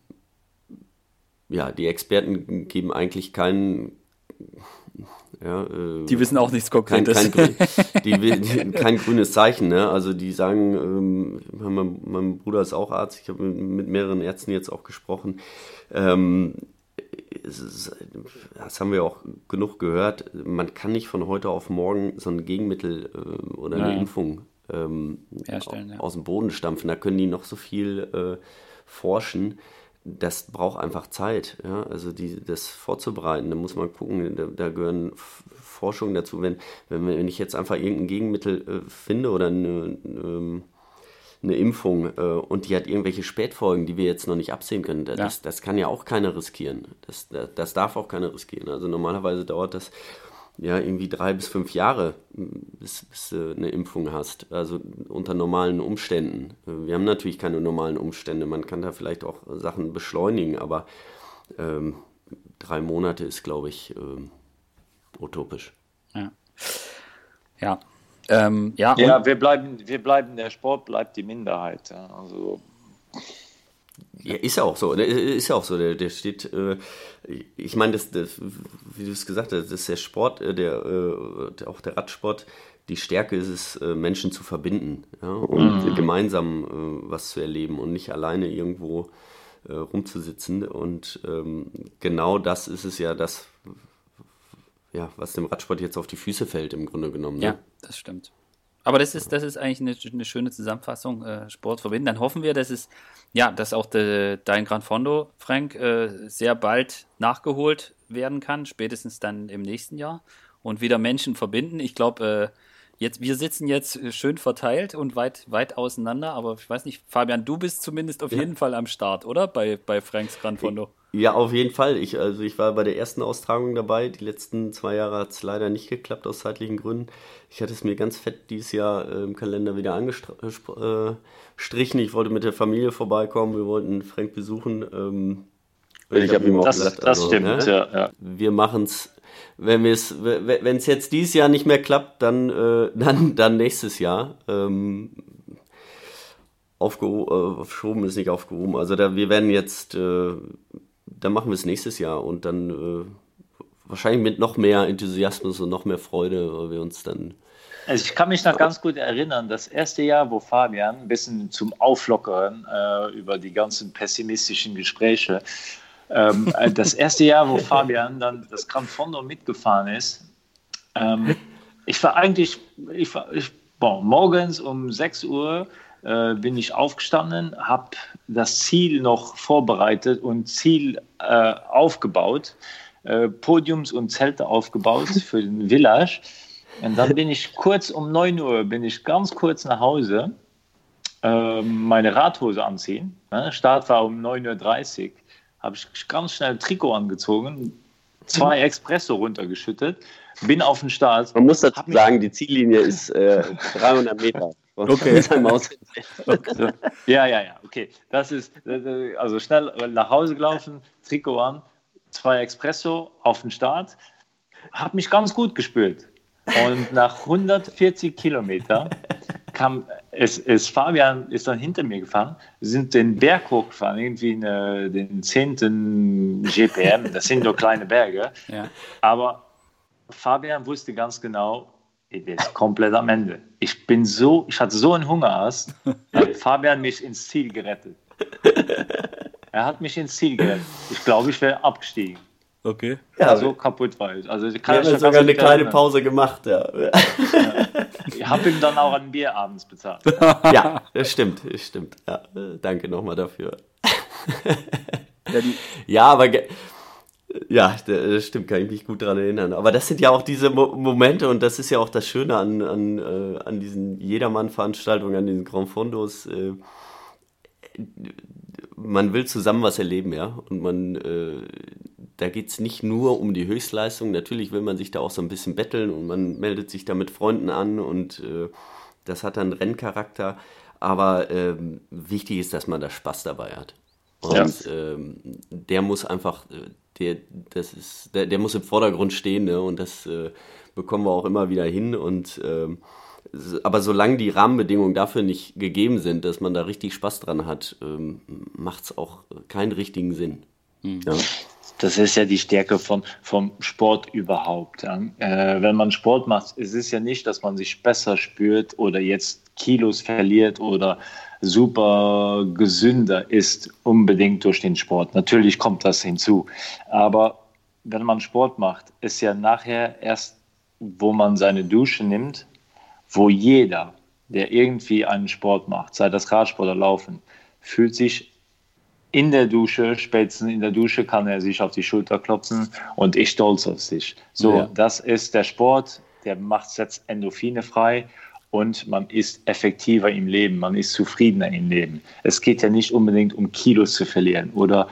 ja, 1.49 1.72
die 1.72 1.89
Experten 1.89 2.68
geben 2.68 2.93
eigentlich 2.93 3.32
keinen. 3.32 3.93
Ja, 5.44 5.64
äh, 5.64 6.07
die 6.07 6.18
wissen 6.18 6.38
auch 6.38 6.51
nichts 6.51 6.70
Konkretes. 6.70 7.30
Kein, 7.30 7.57
kein, 7.57 8.03
die, 8.05 8.70
kein 8.72 8.97
grünes 8.97 9.32
Zeichen. 9.32 9.68
Ne? 9.68 9.88
Also 9.88 10.12
die 10.12 10.32
sagen, 10.32 10.74
ähm, 10.74 11.40
mein, 11.53 12.01
mein, 12.05 12.38
Bruder 12.38 12.61
ist 12.61 12.72
auch 12.72 12.90
Arzt, 12.90 13.20
ich 13.22 13.28
habe 13.28 13.42
mit 13.42 13.88
mehreren 13.88 14.20
Ärzten 14.20 14.51
jetzt 14.53 14.70
auch 14.70 14.84
gesprochen. 14.84 15.40
Ähm, 15.92 16.55
ist, 17.42 17.97
das 18.55 18.80
haben 18.80 18.92
wir 18.92 19.05
auch 19.05 19.18
genug 19.49 19.78
gehört. 19.78 20.32
Man 20.34 20.74
kann 20.74 20.92
nicht 20.92 21.09
von 21.09 21.26
heute 21.26 21.51
auf 21.51 21.70
morgen 21.70 22.14
so 22.16 22.30
ein 22.30 22.44
Gegenmittel 22.44 23.11
äh, 23.14 23.57
oder 23.57 23.76
eine 23.76 23.94
ja. 23.94 24.01
Impfung 24.01 24.42
ähm, 24.72 25.18
ja. 25.47 25.59
aus 25.99 26.14
dem 26.14 26.24
Boden 26.24 26.51
stampfen. 26.51 26.88
Da 26.88 26.97
können 26.97 27.18
die 27.18 27.26
noch 27.26 27.44
so 27.44 27.57
viel 27.57 28.09
äh, 28.40 28.44
forschen, 28.84 29.59
das 30.07 30.47
braucht 30.47 30.79
einfach 30.79 31.09
Zeit. 31.09 31.59
Ja? 31.65 31.83
Also 31.85 32.13
die, 32.13 32.43
das 32.43 32.69
vorzubereiten, 32.69 33.51
da 33.51 33.57
muss 33.57 33.75
man 33.75 33.93
gucken, 33.93 34.37
da, 34.37 34.47
da 34.47 34.69
gehören 34.69 35.13
Forschungen 35.15 36.15
dazu. 36.15 36.41
Wenn, 36.41 36.59
wenn, 36.89 37.07
wenn 37.07 37.29
ich 37.29 37.39
jetzt 37.39 37.57
einfach 37.57 37.77
irgendein 37.77 38.07
Gegenmittel 38.07 38.85
äh, 38.87 38.91
finde 38.91 39.31
oder 39.31 39.49
eine, 39.49 39.99
ähm, 40.05 40.63
eine 41.43 41.57
Impfung 41.57 42.17
äh, 42.17 42.21
und 42.21 42.69
die 42.69 42.77
hat 42.77 42.87
irgendwelche 42.87 43.23
Spätfolgen, 43.23 43.87
die 43.87 43.97
wir 43.97 44.05
jetzt 44.05 44.27
noch 44.27 44.37
nicht 44.37 44.53
absehen 44.53 44.83
können, 44.83 45.05
das, 45.05 45.19
ja. 45.19 45.31
das 45.43 45.61
kann 45.61 45.77
ja 45.77 45.89
auch 45.89 46.05
keiner 46.05 46.37
riskieren. 46.37 46.87
Das, 47.07 47.29
das, 47.29 47.51
das 47.55 47.75
darf 47.75 47.97
auch 47.97 48.09
keiner 48.09 48.33
riskieren. 48.33 48.69
Also 48.69 48.87
normalerweise 48.89 49.45
dauert 49.45 49.75
das 49.75 49.91
ja, 50.59 50.79
irgendwie 50.79 51.09
drei 51.09 51.35
bis 51.35 51.49
fünf 51.49 51.73
Jahre, 51.73 52.15
bis, 52.31 53.05
bis 53.05 53.29
du 53.31 53.55
eine 53.55 53.69
Impfung 53.69 54.13
hast. 54.13 54.53
Also 54.53 54.81
unter 55.09 55.35
normalen 55.35 55.81
Umständen. 55.81 56.55
Wir 56.65 56.95
haben 56.95 57.05
natürlich 57.05 57.39
keine 57.39 57.61
normalen 57.61 57.99
Umstände. 57.99 58.47
Man 58.47 58.67
kann 58.67 58.83
da 58.83 58.93
vielleicht 58.93 59.25
auch 59.25 59.43
Sachen 59.47 59.93
beschleunigen, 59.93 60.59
aber 60.59 60.87
ähm, 61.59 61.97
drei 62.59 62.81
Monate 62.81 63.25
ist, 63.25 63.43
glaube 63.43 63.69
ich, 63.69 63.95
ähm, 63.97 64.31
utopisch. 65.19 65.73
Ja. 66.15 66.33
Ja. 67.61 67.81
Ähm, 68.29 68.73
ja, 68.77 68.95
ja 68.99 69.25
wir 69.25 69.39
bleiben, 69.39 69.79
wir 69.87 70.03
bleiben, 70.03 70.37
der 70.37 70.51
Sport 70.51 70.87
bleibt 70.87 71.17
die 71.17 71.23
Minderheit. 71.23 71.93
Also 71.93 72.61
ja, 74.23 74.35
ist 74.35 74.57
ja 74.57 74.65
auch 74.65 74.77
so. 74.77 74.95
Ne? 74.95 75.05
Ist 75.05 75.49
ja 75.49 75.57
auch 75.57 75.65
so. 75.65 75.79
Der, 75.79 75.95
der 75.95 76.11
steht, 76.11 76.53
äh, 76.53 76.77
ich 77.57 77.77
meine, 77.77 77.93
das, 77.93 78.11
das, 78.11 78.41
wie 78.99 79.05
du 79.05 79.12
es 79.12 79.26
gesagt 79.26 79.53
hast, 79.53 79.64
das 79.64 79.72
ist 79.72 79.88
der 79.88 79.97
Sport, 79.97 80.40
äh, 80.40 80.55
der, 80.55 80.84
äh, 80.84 81.64
auch 81.64 81.80
der 81.80 81.97
Radsport. 81.97 82.47
Die 82.88 82.97
Stärke 82.97 83.36
ist 83.36 83.49
es, 83.49 83.76
äh, 83.76 83.94
Menschen 83.94 84.30
zu 84.32 84.44
verbinden 84.44 85.05
ja? 85.20 85.28
und 85.28 85.84
mhm. 85.84 85.94
gemeinsam 85.94 86.64
äh, 86.64 87.11
was 87.11 87.30
zu 87.30 87.40
erleben 87.40 87.78
und 87.78 87.92
nicht 87.92 88.12
alleine 88.12 88.49
irgendwo 88.49 89.11
rumzusitzen. 89.68 90.62
Und 90.62 91.18
ähm, 91.26 91.72
genau 91.99 92.38
das 92.38 92.68
ist 92.68 92.84
es 92.84 92.99
ja, 92.99 93.14
das, 93.14 93.49
ja, 94.92 95.11
was 95.16 95.32
dem 95.32 95.47
Radsport 95.47 95.80
jetzt 95.80 95.97
auf 95.97 96.07
die 96.07 96.14
Füße 96.14 96.47
fällt, 96.47 96.72
im 96.72 96.86
Grunde 96.86 97.11
genommen. 97.11 97.38
Ne? 97.38 97.47
Ja, 97.47 97.59
das 97.82 97.99
stimmt. 97.99 98.30
Aber 98.86 99.01
das 99.01 99.16
ist, 99.16 99.32
das 99.32 99.42
ist 99.42 99.59
eigentlich 99.59 99.80
eine, 99.80 99.97
eine 100.12 100.24
schöne 100.24 100.53
Zusammenfassung, 100.53 101.24
äh, 101.24 101.51
Sport 101.51 101.80
verbinden. 101.80 102.07
Dann 102.07 102.20
hoffen 102.20 102.44
wir, 102.44 102.55
dass 102.55 102.70
es, 102.70 102.88
ja, 103.32 103.51
dass 103.51 103.72
auch 103.72 103.86
de, 103.86 104.38
dein 104.44 104.64
Gran 104.64 104.80
Fondo, 104.80 105.30
Frank, 105.38 105.74
äh, 105.74 106.28
sehr 106.28 106.55
bald 106.55 107.09
nachgeholt 107.18 107.95
werden 108.09 108.41
kann, 108.41 108.67
spätestens 108.67 109.21
dann 109.21 109.49
im 109.49 109.63
nächsten 109.63 109.99
Jahr 109.99 110.23
und 110.63 110.81
wieder 110.81 110.99
Menschen 110.99 111.35
verbinden. 111.35 111.81
Ich 111.81 111.95
glaube, 111.95 112.53
äh, 112.53 112.59
jetzt, 112.99 113.21
wir 113.21 113.37
sitzen 113.37 113.69
jetzt 113.69 114.01
schön 114.13 114.39
verteilt 114.39 114.95
und 114.95 115.17
weit, 115.17 115.45
weit 115.49 115.77
auseinander, 115.77 116.33
aber 116.33 116.57
ich 116.59 116.69
weiß 116.69 116.85
nicht, 116.85 117.03
Fabian, 117.09 117.45
du 117.45 117.57
bist 117.57 117.83
zumindest 117.83 118.23
auf 118.23 118.33
ja. 118.33 118.39
jeden 118.39 118.57
Fall 118.57 118.75
am 118.75 118.87
Start, 118.87 119.25
oder? 119.25 119.47
Bei, 119.47 119.77
bei 119.77 120.01
Franks 120.01 120.39
Gran 120.41 120.59
Fondo. 120.59 120.89
Ja, 121.13 121.33
auf 121.33 121.53
jeden 121.53 121.73
Fall. 121.73 121.97
Ich, 121.97 122.19
also 122.19 122.43
ich 122.43 122.59
war 122.59 122.75
bei 122.75 122.85
der 122.85 122.99
ersten 122.99 123.23
Austragung 123.23 123.75
dabei. 123.75 124.11
Die 124.11 124.23
letzten 124.23 124.75
zwei 124.75 124.97
Jahre 124.97 125.17
hat 125.17 125.31
es 125.31 125.43
leider 125.43 125.71
nicht 125.71 125.89
geklappt 125.89 126.27
aus 126.27 126.41
zeitlichen 126.41 126.77
Gründen. 126.77 127.07
Ich 127.49 127.63
hatte 127.63 127.73
es 127.73 127.85
mir 127.85 127.97
ganz 127.97 128.19
fett 128.19 128.51
dieses 128.51 128.73
Jahr 128.73 129.11
äh, 129.11 129.23
im 129.23 129.35
Kalender 129.35 129.77
wieder 129.77 129.95
angestrichen. 129.95 132.01
Ich 132.01 132.13
wollte 132.13 132.31
mit 132.31 132.45
der 132.45 132.53
Familie 132.53 132.93
vorbeikommen. 132.93 133.57
Wir 133.57 133.65
wollten 133.65 134.03
Frank 134.03 134.35
besuchen. 134.35 134.85
Ähm, 134.93 135.45
ich, 136.11 136.25
ich 136.25 136.35
habe 136.35 136.47
ihm 136.47 136.61
auch 136.61 136.65
das, 136.65 136.79
gesagt, 136.79 136.99
das 136.99 137.07
also, 137.07 137.29
stimmt, 137.29 137.47
ne? 137.47 137.59
ja, 137.67 137.89
ja. 137.93 138.11
Wir 138.19 138.51
machen 138.51 138.85
es 138.85 139.13
wenn 139.59 139.87
es 139.87 140.23
wenn 140.23 140.77
es 140.77 140.87
jetzt 140.87 141.13
dieses 141.13 141.35
Jahr 141.35 141.49
nicht 141.49 141.67
mehr 141.67 141.81
klappt, 141.81 142.23
dann 142.23 142.51
äh, 142.51 142.91
dann 142.95 143.35
dann 143.35 143.57
nächstes 143.57 143.99
Jahr. 143.99 144.39
Ähm, 144.49 145.17
aufgeschoben 146.79 148.05
äh, 148.05 148.07
ist 148.07 148.17
nicht 148.17 148.29
aufgehoben. 148.29 148.77
Also 148.77 148.97
da, 148.97 149.17
wir 149.17 149.31
werden 149.31 149.49
jetzt 149.49 149.95
äh, 149.95 150.33
dann 151.07 151.33
machen 151.33 151.49
wir 151.49 151.55
es 151.55 151.65
nächstes 151.65 151.99
Jahr 151.99 152.23
und 152.25 152.45
dann 152.45 152.71
äh, 152.71 153.05
wahrscheinlich 153.87 154.23
mit 154.23 154.39
noch 154.39 154.57
mehr 154.57 154.87
Enthusiasmus 154.87 155.61
und 155.61 155.69
noch 155.69 155.85
mehr 155.85 155.99
Freude, 155.99 156.53
weil 156.53 156.71
wir 156.71 156.81
uns 156.81 157.03
dann. 157.03 157.35
Also 157.87 158.05
ich 158.05 158.15
kann 158.17 158.29
mich 158.29 158.45
noch 158.45 158.57
ganz 158.57 158.81
gut 158.81 158.97
erinnern, 158.97 159.49
das 159.49 159.69
erste 159.69 160.03
Jahr, 160.03 160.29
wo 160.31 160.41
Fabian 160.41 160.97
ein 161.03 161.09
bisschen 161.09 161.53
zum 161.53 161.73
Auflockern 161.79 162.67
äh, 162.71 163.11
über 163.13 163.39
die 163.39 163.53
ganzen 163.53 163.93
pessimistischen 163.93 164.75
Gespräche, 164.75 165.41
ähm, 166.11 166.53
äh, 166.59 166.71
das 166.71 166.95
erste 166.95 167.25
Jahr, 167.25 167.49
wo 167.49 167.59
Fabian 167.59 168.21
dann 168.21 168.47
das 168.51 168.67
Gran 168.67 168.87
Fondo 168.87 169.23
mitgefahren 169.23 169.89
ist, 169.89 170.25
ähm, 170.95 171.37
ich 171.87 172.03
war 172.03 172.17
eigentlich, 172.17 172.59
ich 172.93 173.15
war, 173.15 173.33
ich, 173.33 173.51
bon, 173.79 174.05
morgens 174.05 174.61
um 174.61 174.91
6 174.91 175.25
Uhr 175.25 175.67
äh, 176.03 176.35
bin 176.35 176.57
ich 176.57 176.75
aufgestanden, 176.75 177.57
habe 177.59 177.91
das 178.29 178.61
Ziel 178.61 179.01
noch 179.01 179.37
vorbereitet 179.37 180.23
und 180.23 180.49
Ziel 180.49 181.01
äh, 181.19 181.55
aufgebaut, 181.71 182.57
äh, 183.05 183.29
Podiums 183.29 183.93
und 183.93 184.11
Zelte 184.11 184.47
aufgebaut 184.47 185.09
für 185.09 185.43
den 185.43 185.69
Village. 185.69 186.21
Und 186.83 186.99
dann 186.99 187.15
bin 187.15 187.31
ich 187.31 187.55
kurz 187.55 187.91
um 187.91 188.13
9 188.13 188.39
Uhr, 188.41 188.65
bin 188.65 188.85
ich 188.85 189.03
ganz 189.05 189.35
kurz 189.35 189.65
nach 189.65 189.81
Hause, 189.81 190.33
äh, 191.23 191.63
meine 191.63 192.15
Radhose 192.15 192.65
anziehen. 192.65 193.17
Ne? 193.31 193.51
Start 193.53 193.89
war 193.89 194.05
um 194.05 194.21
9.30 194.21 195.05
Uhr, 195.05 195.11
habe 195.61 195.77
ich 195.77 196.09
ganz 196.09 196.35
schnell 196.35 196.59
Trikot 196.59 196.93
angezogen, 196.93 197.73
zwei 198.27 198.61
Expresso 198.61 199.17
runtergeschüttet, 199.17 199.99
bin 200.43 200.61
auf 200.63 200.81
den 200.81 200.91
Start. 200.91 201.35
Man 201.35 201.47
muss 201.47 201.61
dazu 201.61 201.83
sagen, 201.87 202.21
die 202.21 202.31
Ziellinie 202.31 202.81
ist 202.81 203.09
300 203.09 203.15
äh, 203.15 204.23
Meter. 204.23 204.51
Okay. 204.77 205.23
ja, 207.07 207.27
ja, 207.27 207.43
ja, 207.43 207.57
okay. 207.65 207.89
Das 208.11 208.31
ist 208.31 208.53
also 209.19 209.41
schnell 209.41 209.73
nach 209.89 210.11
Hause 210.11 210.35
gelaufen, 210.35 210.83
Trikot 211.09 211.39
an, 211.39 211.63
zwei 212.11 212.43
Espresso 212.43 213.11
auf 213.23 213.41
den 213.41 213.51
Start. 213.51 213.97
Habe 214.73 214.97
mich 214.97 215.09
ganz 215.09 215.33
gut 215.33 215.55
gespürt. 215.55 216.07
Und 216.67 216.93
nach 216.93 217.21
140 217.21 218.17
Kilometern 218.17 218.91
kam 219.57 219.87
es, 220.11 220.39
es, 220.39 220.69
Fabian 220.69 221.31
ist 221.33 221.49
dann 221.49 221.59
hinter 221.59 221.83
mir 221.83 222.01
gefahren, 222.01 222.37
sind 222.61 222.93
den 222.93 223.17
Berg 223.17 223.51
hochgefahren, 223.51 223.99
irgendwie 223.99 224.33
eine, 224.33 224.91
den 224.91 225.23
10. 225.23 226.43
GPM, 226.43 227.11
das 227.13 227.25
sind 227.25 227.43
nur 227.43 227.57
kleine 227.57 227.87
Berge. 227.87 228.31
Ja. 228.49 228.69
Aber 229.01 229.45
Fabian 230.11 230.65
wusste 230.67 230.93
ganz 230.93 231.21
genau, 231.21 231.73
ich 232.11 232.25
bin 232.25 232.37
komplett 232.53 232.95
am 232.95 233.09
Ende. 233.09 233.41
Ich 233.59 233.87
bin 233.87 234.05
so, 234.05 234.47
ich 234.49 234.61
hatte 234.61 234.77
so 234.77 234.93
einen 234.93 235.09
Hungerast, 235.09 235.75
hat 236.13 236.37
Fabian 236.37 236.81
mich 236.83 237.03
ins 237.03 237.27
Ziel 237.27 237.51
gerettet. 237.51 237.97
Er 239.53 239.65
hat 239.65 239.81
mich 239.81 239.97
ins 239.97 240.17
Ziel 240.17 240.37
gerettet. 240.37 240.67
Ich 240.91 241.03
glaube, 241.05 241.31
ich 241.31 241.41
wäre 241.41 241.65
abgestiegen. 241.65 242.19
Okay. 242.63 242.99
Ja, 243.19 243.37
so 243.37 243.53
kaputt 243.53 243.99
war 244.01 244.17
ich. 244.17 244.29
Also 244.29 244.51
kann 244.59 244.83
ich 244.83 244.89
sogar 244.89 245.21
eine 245.21 245.35
kleine. 245.35 245.67
Pause 245.67 246.03
gemacht, 246.03 246.47
ja. 246.47 246.69
ja. 246.77 246.91
Ich 248.27 248.31
habe 248.31 248.51
ihm 248.51 248.61
dann 248.61 248.77
auch 248.77 248.93
ein 248.93 249.12
Bier 249.12 249.37
abends 249.37 249.64
bezahlt. 249.64 250.03
Ja, 250.53 250.83
das 250.95 251.12
stimmt, 251.12 251.43
das 251.49 251.62
stimmt. 251.62 251.97
Ja, 252.09 252.22
danke 252.61 252.89
nochmal 252.89 253.16
dafür. 253.16 253.57
Ja, 255.29 255.41
ja 255.89 256.05
aber 256.05 256.29
ja, 257.49 257.77
das 257.85 258.27
stimmt, 258.27 258.47
kann 258.47 258.62
ich 258.62 258.70
mich 258.70 258.85
gut 258.85 259.03
daran 259.03 259.18
erinnern. 259.18 259.53
Aber 259.53 259.72
das 259.72 259.89
sind 259.89 260.01
ja 260.01 260.11
auch 260.11 260.22
diese 260.22 260.51
Mo 260.51 260.77
Momente 260.77 261.29
und 261.29 261.43
das 261.43 261.59
ist 261.59 261.68
ja 261.70 261.81
auch 261.81 261.89
das 261.89 262.07
Schöne 262.07 262.37
an, 262.37 262.62
an, 262.62 262.99
äh, 262.99 263.39
an 263.45 263.59
diesen 263.59 264.01
Jedermann-Veranstaltungen, 264.01 265.16
an 265.16 265.27
diesen 265.27 265.45
Grand 265.45 265.68
Fondos. 265.68 266.27
Äh, 266.27 266.53
man 268.77 269.12
will 269.12 269.24
zusammen 269.24 269.62
was 269.62 269.81
erleben, 269.81 270.12
ja. 270.12 270.39
Und 270.49 270.61
man, 270.62 270.95
äh, 270.95 271.41
da 272.17 272.29
geht 272.29 272.49
es 272.49 272.61
nicht 272.61 272.83
nur 272.83 273.21
um 273.21 273.35
die 273.35 273.47
Höchstleistung. 273.47 274.11
Natürlich 274.11 274.53
will 274.53 274.62
man 274.62 274.77
sich 274.77 274.91
da 274.91 275.01
auch 275.01 275.11
so 275.11 275.21
ein 275.21 275.29
bisschen 275.29 275.55
betteln 275.55 275.91
und 275.91 276.07
man 276.07 276.39
meldet 276.39 276.71
sich 276.71 276.85
da 276.85 276.95
mit 276.95 277.11
Freunden 277.11 277.51
an 277.51 277.79
und 277.79 278.21
äh, 278.21 278.49
das 279.05 279.23
hat 279.23 279.37
dann 279.37 279.53
Renncharakter. 279.53 280.39
Aber 280.81 281.31
ähm, 281.31 281.81
wichtig 281.91 282.39
ist, 282.39 282.53
dass 282.53 282.67
man 282.67 282.81
da 282.81 282.91
Spaß 282.91 283.23
dabei 283.23 283.51
hat. 283.51 283.75
Und 284.21 284.64
ja. 284.64 284.73
ähm, 284.73 285.17
der 285.51 285.83
muss 285.83 286.05
einfach, 286.05 286.45
äh, 286.51 286.71
der, 286.99 287.17
das 287.51 287.73
ist, 287.73 288.14
der, 288.14 288.27
der 288.27 288.39
muss 288.39 288.55
im 288.55 288.62
Vordergrund 288.62 289.12
stehen, 289.12 289.45
ne? 289.45 289.61
Und 289.61 289.79
das 289.79 290.07
äh, 290.07 290.31
bekommen 290.75 291.05
wir 291.05 291.11
auch 291.11 291.25
immer 291.25 291.49
wieder 291.49 291.64
hin. 291.64 291.95
Und 291.95 292.41
ähm, 292.45 292.79
aber 293.62 293.83
solange 293.83 294.17
die 294.17 294.31
Rahmenbedingungen 294.31 294.95
dafür 294.95 295.23
nicht 295.23 295.59
gegeben 295.59 295.99
sind, 295.99 296.25
dass 296.25 296.41
man 296.41 296.55
da 296.55 296.62
richtig 296.62 296.95
Spaß 296.95 297.21
dran 297.21 297.47
hat, 297.47 297.77
ähm, 297.83 298.21
macht 298.55 298.85
es 298.85 298.99
auch 298.99 299.21
keinen 299.49 299.73
richtigen 299.73 300.14
Sinn. 300.14 300.45
Mhm. 300.83 301.01
Ja. 301.07 301.14
Das 301.79 301.99
ist 301.99 302.16
ja 302.16 302.24
die 302.24 302.39
Stärke 302.39 302.79
von, 302.79 303.03
vom 303.22 303.53
Sport 303.61 304.09
überhaupt. 304.14 304.83
Ja. 304.83 305.01
Äh, 305.18 305.61
wenn 305.61 305.77
man 305.77 305.91
Sport 305.93 306.27
macht, 306.27 306.57
ist 306.57 306.74
es 306.74 306.91
ja 306.91 307.01
nicht, 307.01 307.27
dass 307.27 307.43
man 307.43 307.57
sich 307.57 307.83
besser 307.83 308.16
spürt 308.16 308.79
oder 308.79 309.01
jetzt 309.01 309.55
Kilos 309.57 310.01
verliert 310.01 310.61
oder 310.61 310.99
super 311.41 312.47
gesünder 312.55 313.31
ist, 313.31 313.70
unbedingt 313.83 314.45
durch 314.45 314.61
den 314.61 314.77
Sport. 314.77 315.14
Natürlich 315.14 315.59
kommt 315.59 315.85
das 315.85 316.03
hinzu. 316.03 316.47
Aber 316.91 317.39
wenn 317.85 318.03
man 318.03 318.20
Sport 318.20 318.59
macht, 318.59 318.87
ist 319.01 319.20
ja 319.20 319.35
nachher 319.35 320.01
erst, 320.03 320.39
wo 320.81 321.12
man 321.12 321.37
seine 321.37 321.64
Dusche 321.64 322.05
nimmt, 322.05 322.47
wo 323.09 323.29
jeder, 323.29 323.95
der 324.29 324.51
irgendwie 324.51 325.05
einen 325.05 325.29
Sport 325.29 325.68
macht, 325.68 325.95
sei 325.95 326.09
das 326.09 326.33
Radsport 326.33 326.68
oder 326.68 326.74
Laufen, 326.74 327.22
fühlt 327.61 327.95
sich 327.95 328.33
in 329.17 329.31
der 329.31 329.47
Dusche, 329.47 329.97
spätestens 329.97 330.53
in 330.53 330.61
der 330.61 330.71
Dusche 330.71 331.03
kann 331.03 331.27
er 331.27 331.41
sich 331.41 331.62
auf 331.62 331.71
die 331.71 331.83
Schulter 331.83 332.19
klopfen 332.19 332.69
und 332.97 333.17
ich 333.17 333.31
stolz 333.31 333.67
auf 333.67 333.81
sich. 333.81 334.14
So, 334.35 334.59
ja. 334.59 334.71
das 334.75 335.01
ist 335.01 335.33
der 335.33 335.43
Sport, 335.43 336.03
der 336.27 336.37
macht 336.37 336.77
jetzt 336.77 337.03
Endorphine 337.07 337.62
frei 337.62 338.07
und 338.51 338.87
man 338.87 339.09
ist 339.09 339.41
effektiver 339.49 340.11
im 340.11 340.27
Leben, 340.27 340.59
man 340.59 340.77
ist 340.77 340.93
zufriedener 340.93 341.49
im 341.49 341.71
Leben. 341.71 342.03
Es 342.25 342.43
geht 342.43 342.61
ja 342.61 342.69
nicht 342.69 342.93
unbedingt 342.93 343.33
um 343.33 343.51
Kilos 343.53 343.95
zu 343.95 344.05
verlieren 344.05 344.51
oder 344.53 344.87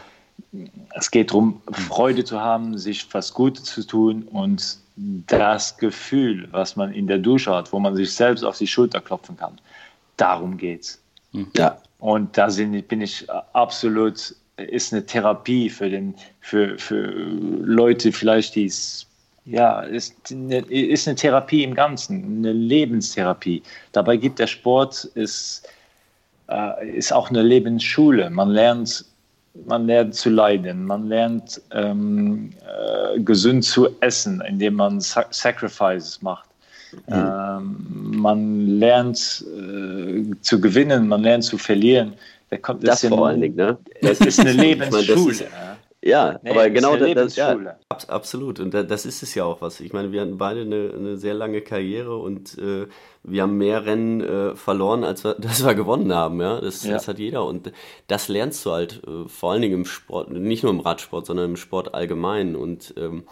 es 0.95 1.11
geht 1.11 1.29
darum, 1.31 1.61
Freude 1.73 2.25
zu 2.25 2.41
haben, 2.41 2.79
sich 2.79 3.07
was 3.13 3.35
Gutes 3.35 3.65
zu 3.65 3.87
tun 3.87 4.23
und 4.33 4.79
das 5.27 5.77
Gefühl, 5.77 6.49
was 6.51 6.77
man 6.77 6.95
in 6.95 7.07
der 7.09 7.19
Dusche 7.19 7.55
hat, 7.55 7.71
wo 7.75 7.79
man 7.79 7.95
sich 7.95 8.11
selbst 8.11 8.43
auf 8.43 8.57
die 8.57 8.67
Schulter 8.67 9.03
klopfen 9.03 9.37
kann, 9.37 9.61
darum 10.17 10.57
geht's. 10.57 10.99
Ja. 11.55 11.77
Und 12.05 12.37
da 12.37 12.49
bin 12.49 13.01
ich 13.01 13.27
absolut, 13.55 14.35
ist 14.59 14.93
eine 14.93 15.07
Therapie 15.07 15.71
für, 15.71 15.89
den, 15.89 16.15
für, 16.43 16.79
für 16.79 17.07
Leute 17.63 18.13
vielleicht, 18.13 18.57
die 18.57 18.67
es 18.67 19.07
ja, 19.47 19.81
ist 19.81 20.15
eine, 20.31 20.59
ist 20.69 21.09
eine 21.09 21.17
Therapie 21.17 21.65
im 21.65 21.75
Ganzen, 21.75 22.23
eine 22.41 22.53
Lebenstherapie. 22.53 23.63
Dabei 23.93 24.19
gibt 24.19 24.39
der 24.39 24.47
Sport, 24.47 25.05
ist, 25.15 25.67
äh, 26.51 26.91
ist 26.91 27.11
auch 27.11 27.31
eine 27.31 27.41
Lebensschule. 27.41 28.29
Man 28.29 28.51
lernt 28.51 29.07
man 29.67 29.87
lernt 29.87 30.15
zu 30.15 30.29
leiden, 30.29 30.85
man 30.85 31.09
lernt 31.09 31.63
ähm, 31.71 32.51
äh, 32.67 33.19
gesund 33.21 33.65
zu 33.65 33.89
essen, 34.01 34.43
indem 34.43 34.75
man 34.75 35.01
Sa 35.01 35.25
Sacrifices 35.31 36.21
macht. 36.21 36.51
Mhm. 37.07 37.15
Ähm, 37.15 38.04
man 38.25 38.79
lernt 38.79 39.45
äh, 39.47 40.41
zu 40.41 40.61
gewinnen, 40.61 41.07
man 41.07 41.23
lernt 41.23 41.45
zu 41.45 41.59
verlieren. 41.59 42.15
Da 42.51 42.57
kommt, 42.57 42.87
das, 42.87 43.03
das 43.03 43.11
vor 43.11 43.27
allen 43.29 43.41
Dingen, 43.41 43.57
ne? 43.57 43.79
Es 44.01 44.21
ist 44.21 44.41
eine 44.41 44.53
Lebensschule. 44.67 45.47
Ja, 46.07 46.39
nee, 46.43 46.51
aber 46.51 46.69
genau 46.69 46.97
das, 46.97 47.15
das 47.15 47.37
ja, 47.37 47.57
absolut. 47.89 48.61
Und 48.61 48.75
das 48.75 49.07
ist 49.07 49.23
es 49.23 49.35
ja 49.35 49.45
auch 49.45 49.63
was. 49.63 49.81
Ich 49.81 49.95
meine, 49.95 50.13
wir 50.13 50.21
hatten 50.21 50.37
beide 50.37 50.61
eine, 50.61 50.93
eine 50.95 51.17
sehr 51.17 51.33
lange 51.33 51.63
Karriere 51.63 52.17
und 52.19 52.59
äh, 52.59 52.87
wir 53.23 53.43
haben 53.43 53.57
mehr 53.57 53.87
Rennen 53.87 54.21
äh, 54.21 54.55
verloren, 54.55 55.03
als 55.03 55.25
wir, 55.25 55.35
dass 55.39 55.65
wir 55.65 55.75
gewonnen 55.75 56.13
haben. 56.13 56.41
Ja? 56.43 56.61
Das, 56.61 56.85
ja. 56.85 56.93
das 56.93 57.09
hat 57.09 57.19
jeder. 57.19 57.47
Und 57.47 57.73
das 58.07 58.29
lernst 58.29 58.67
du 58.67 58.73
halt 58.73 59.03
äh, 59.07 59.29
vor 59.29 59.53
allen 59.53 59.63
Dingen 59.63 59.81
im 59.81 59.85
Sport, 59.87 60.31
nicht 60.31 60.63
nur 60.63 60.73
im 60.73 60.81
Radsport, 60.81 61.25
sondern 61.25 61.51
im 61.51 61.57
Sport 61.57 61.95
allgemein. 61.95 62.55
Und 62.55 62.93
ähm, 62.99 63.25